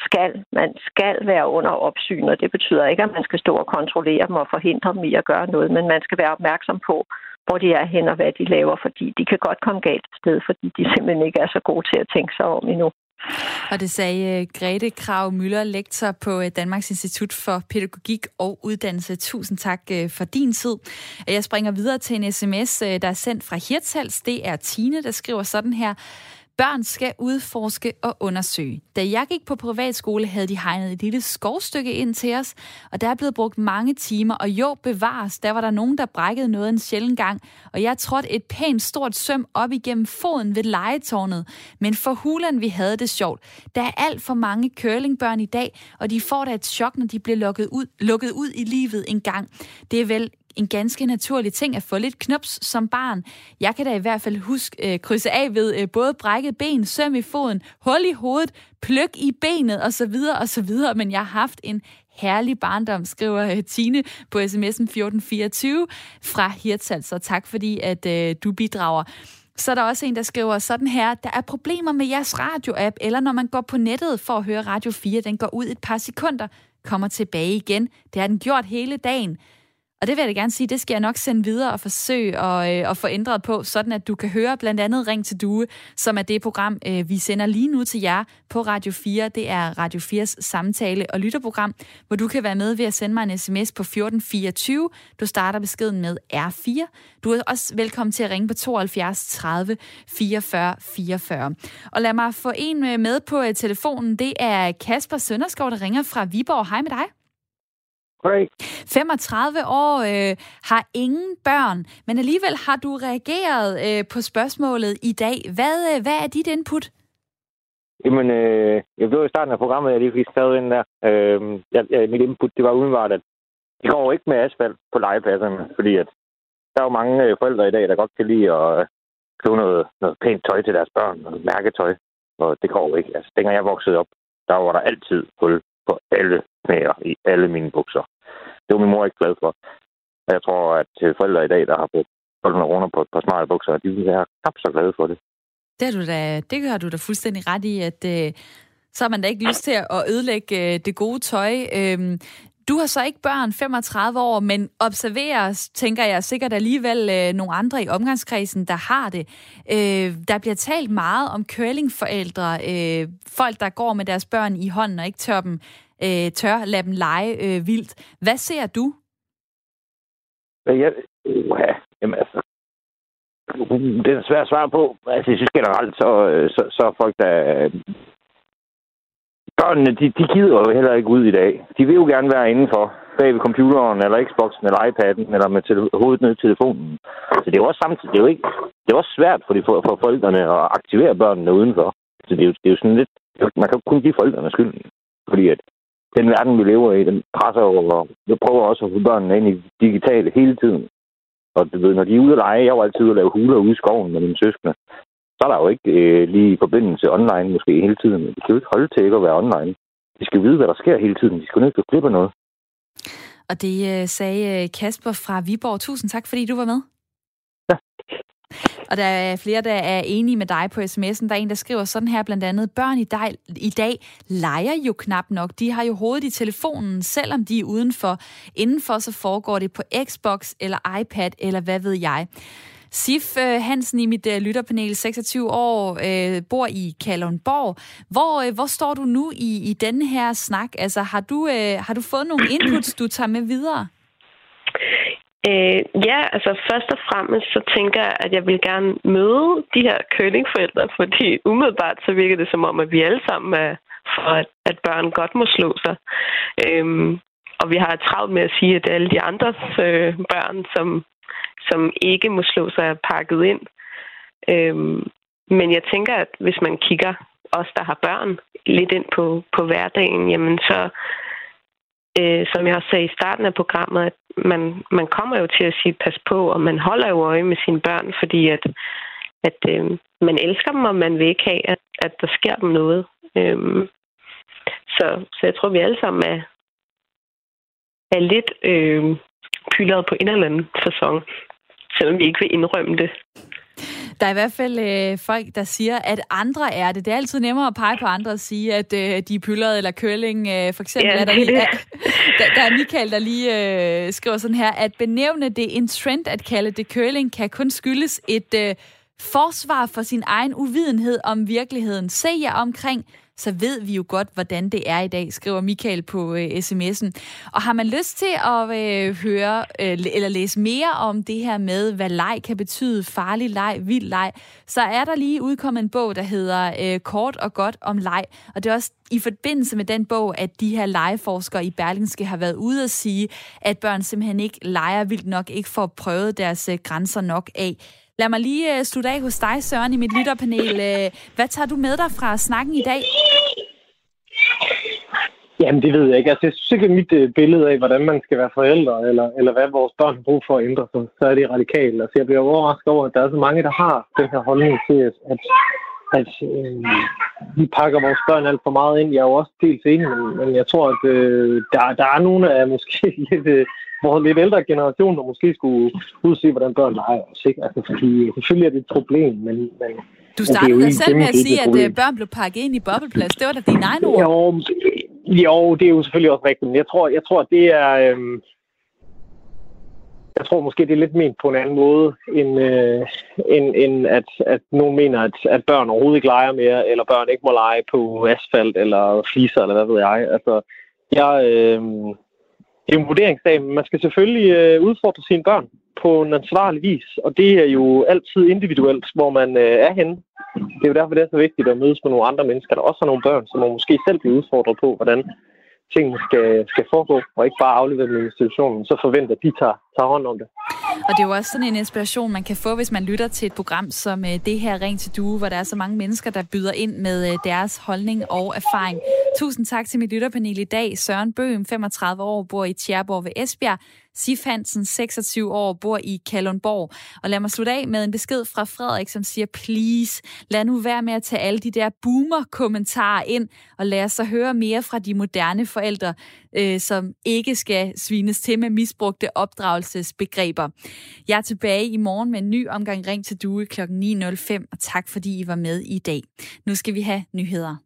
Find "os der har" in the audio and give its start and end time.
267.51-267.99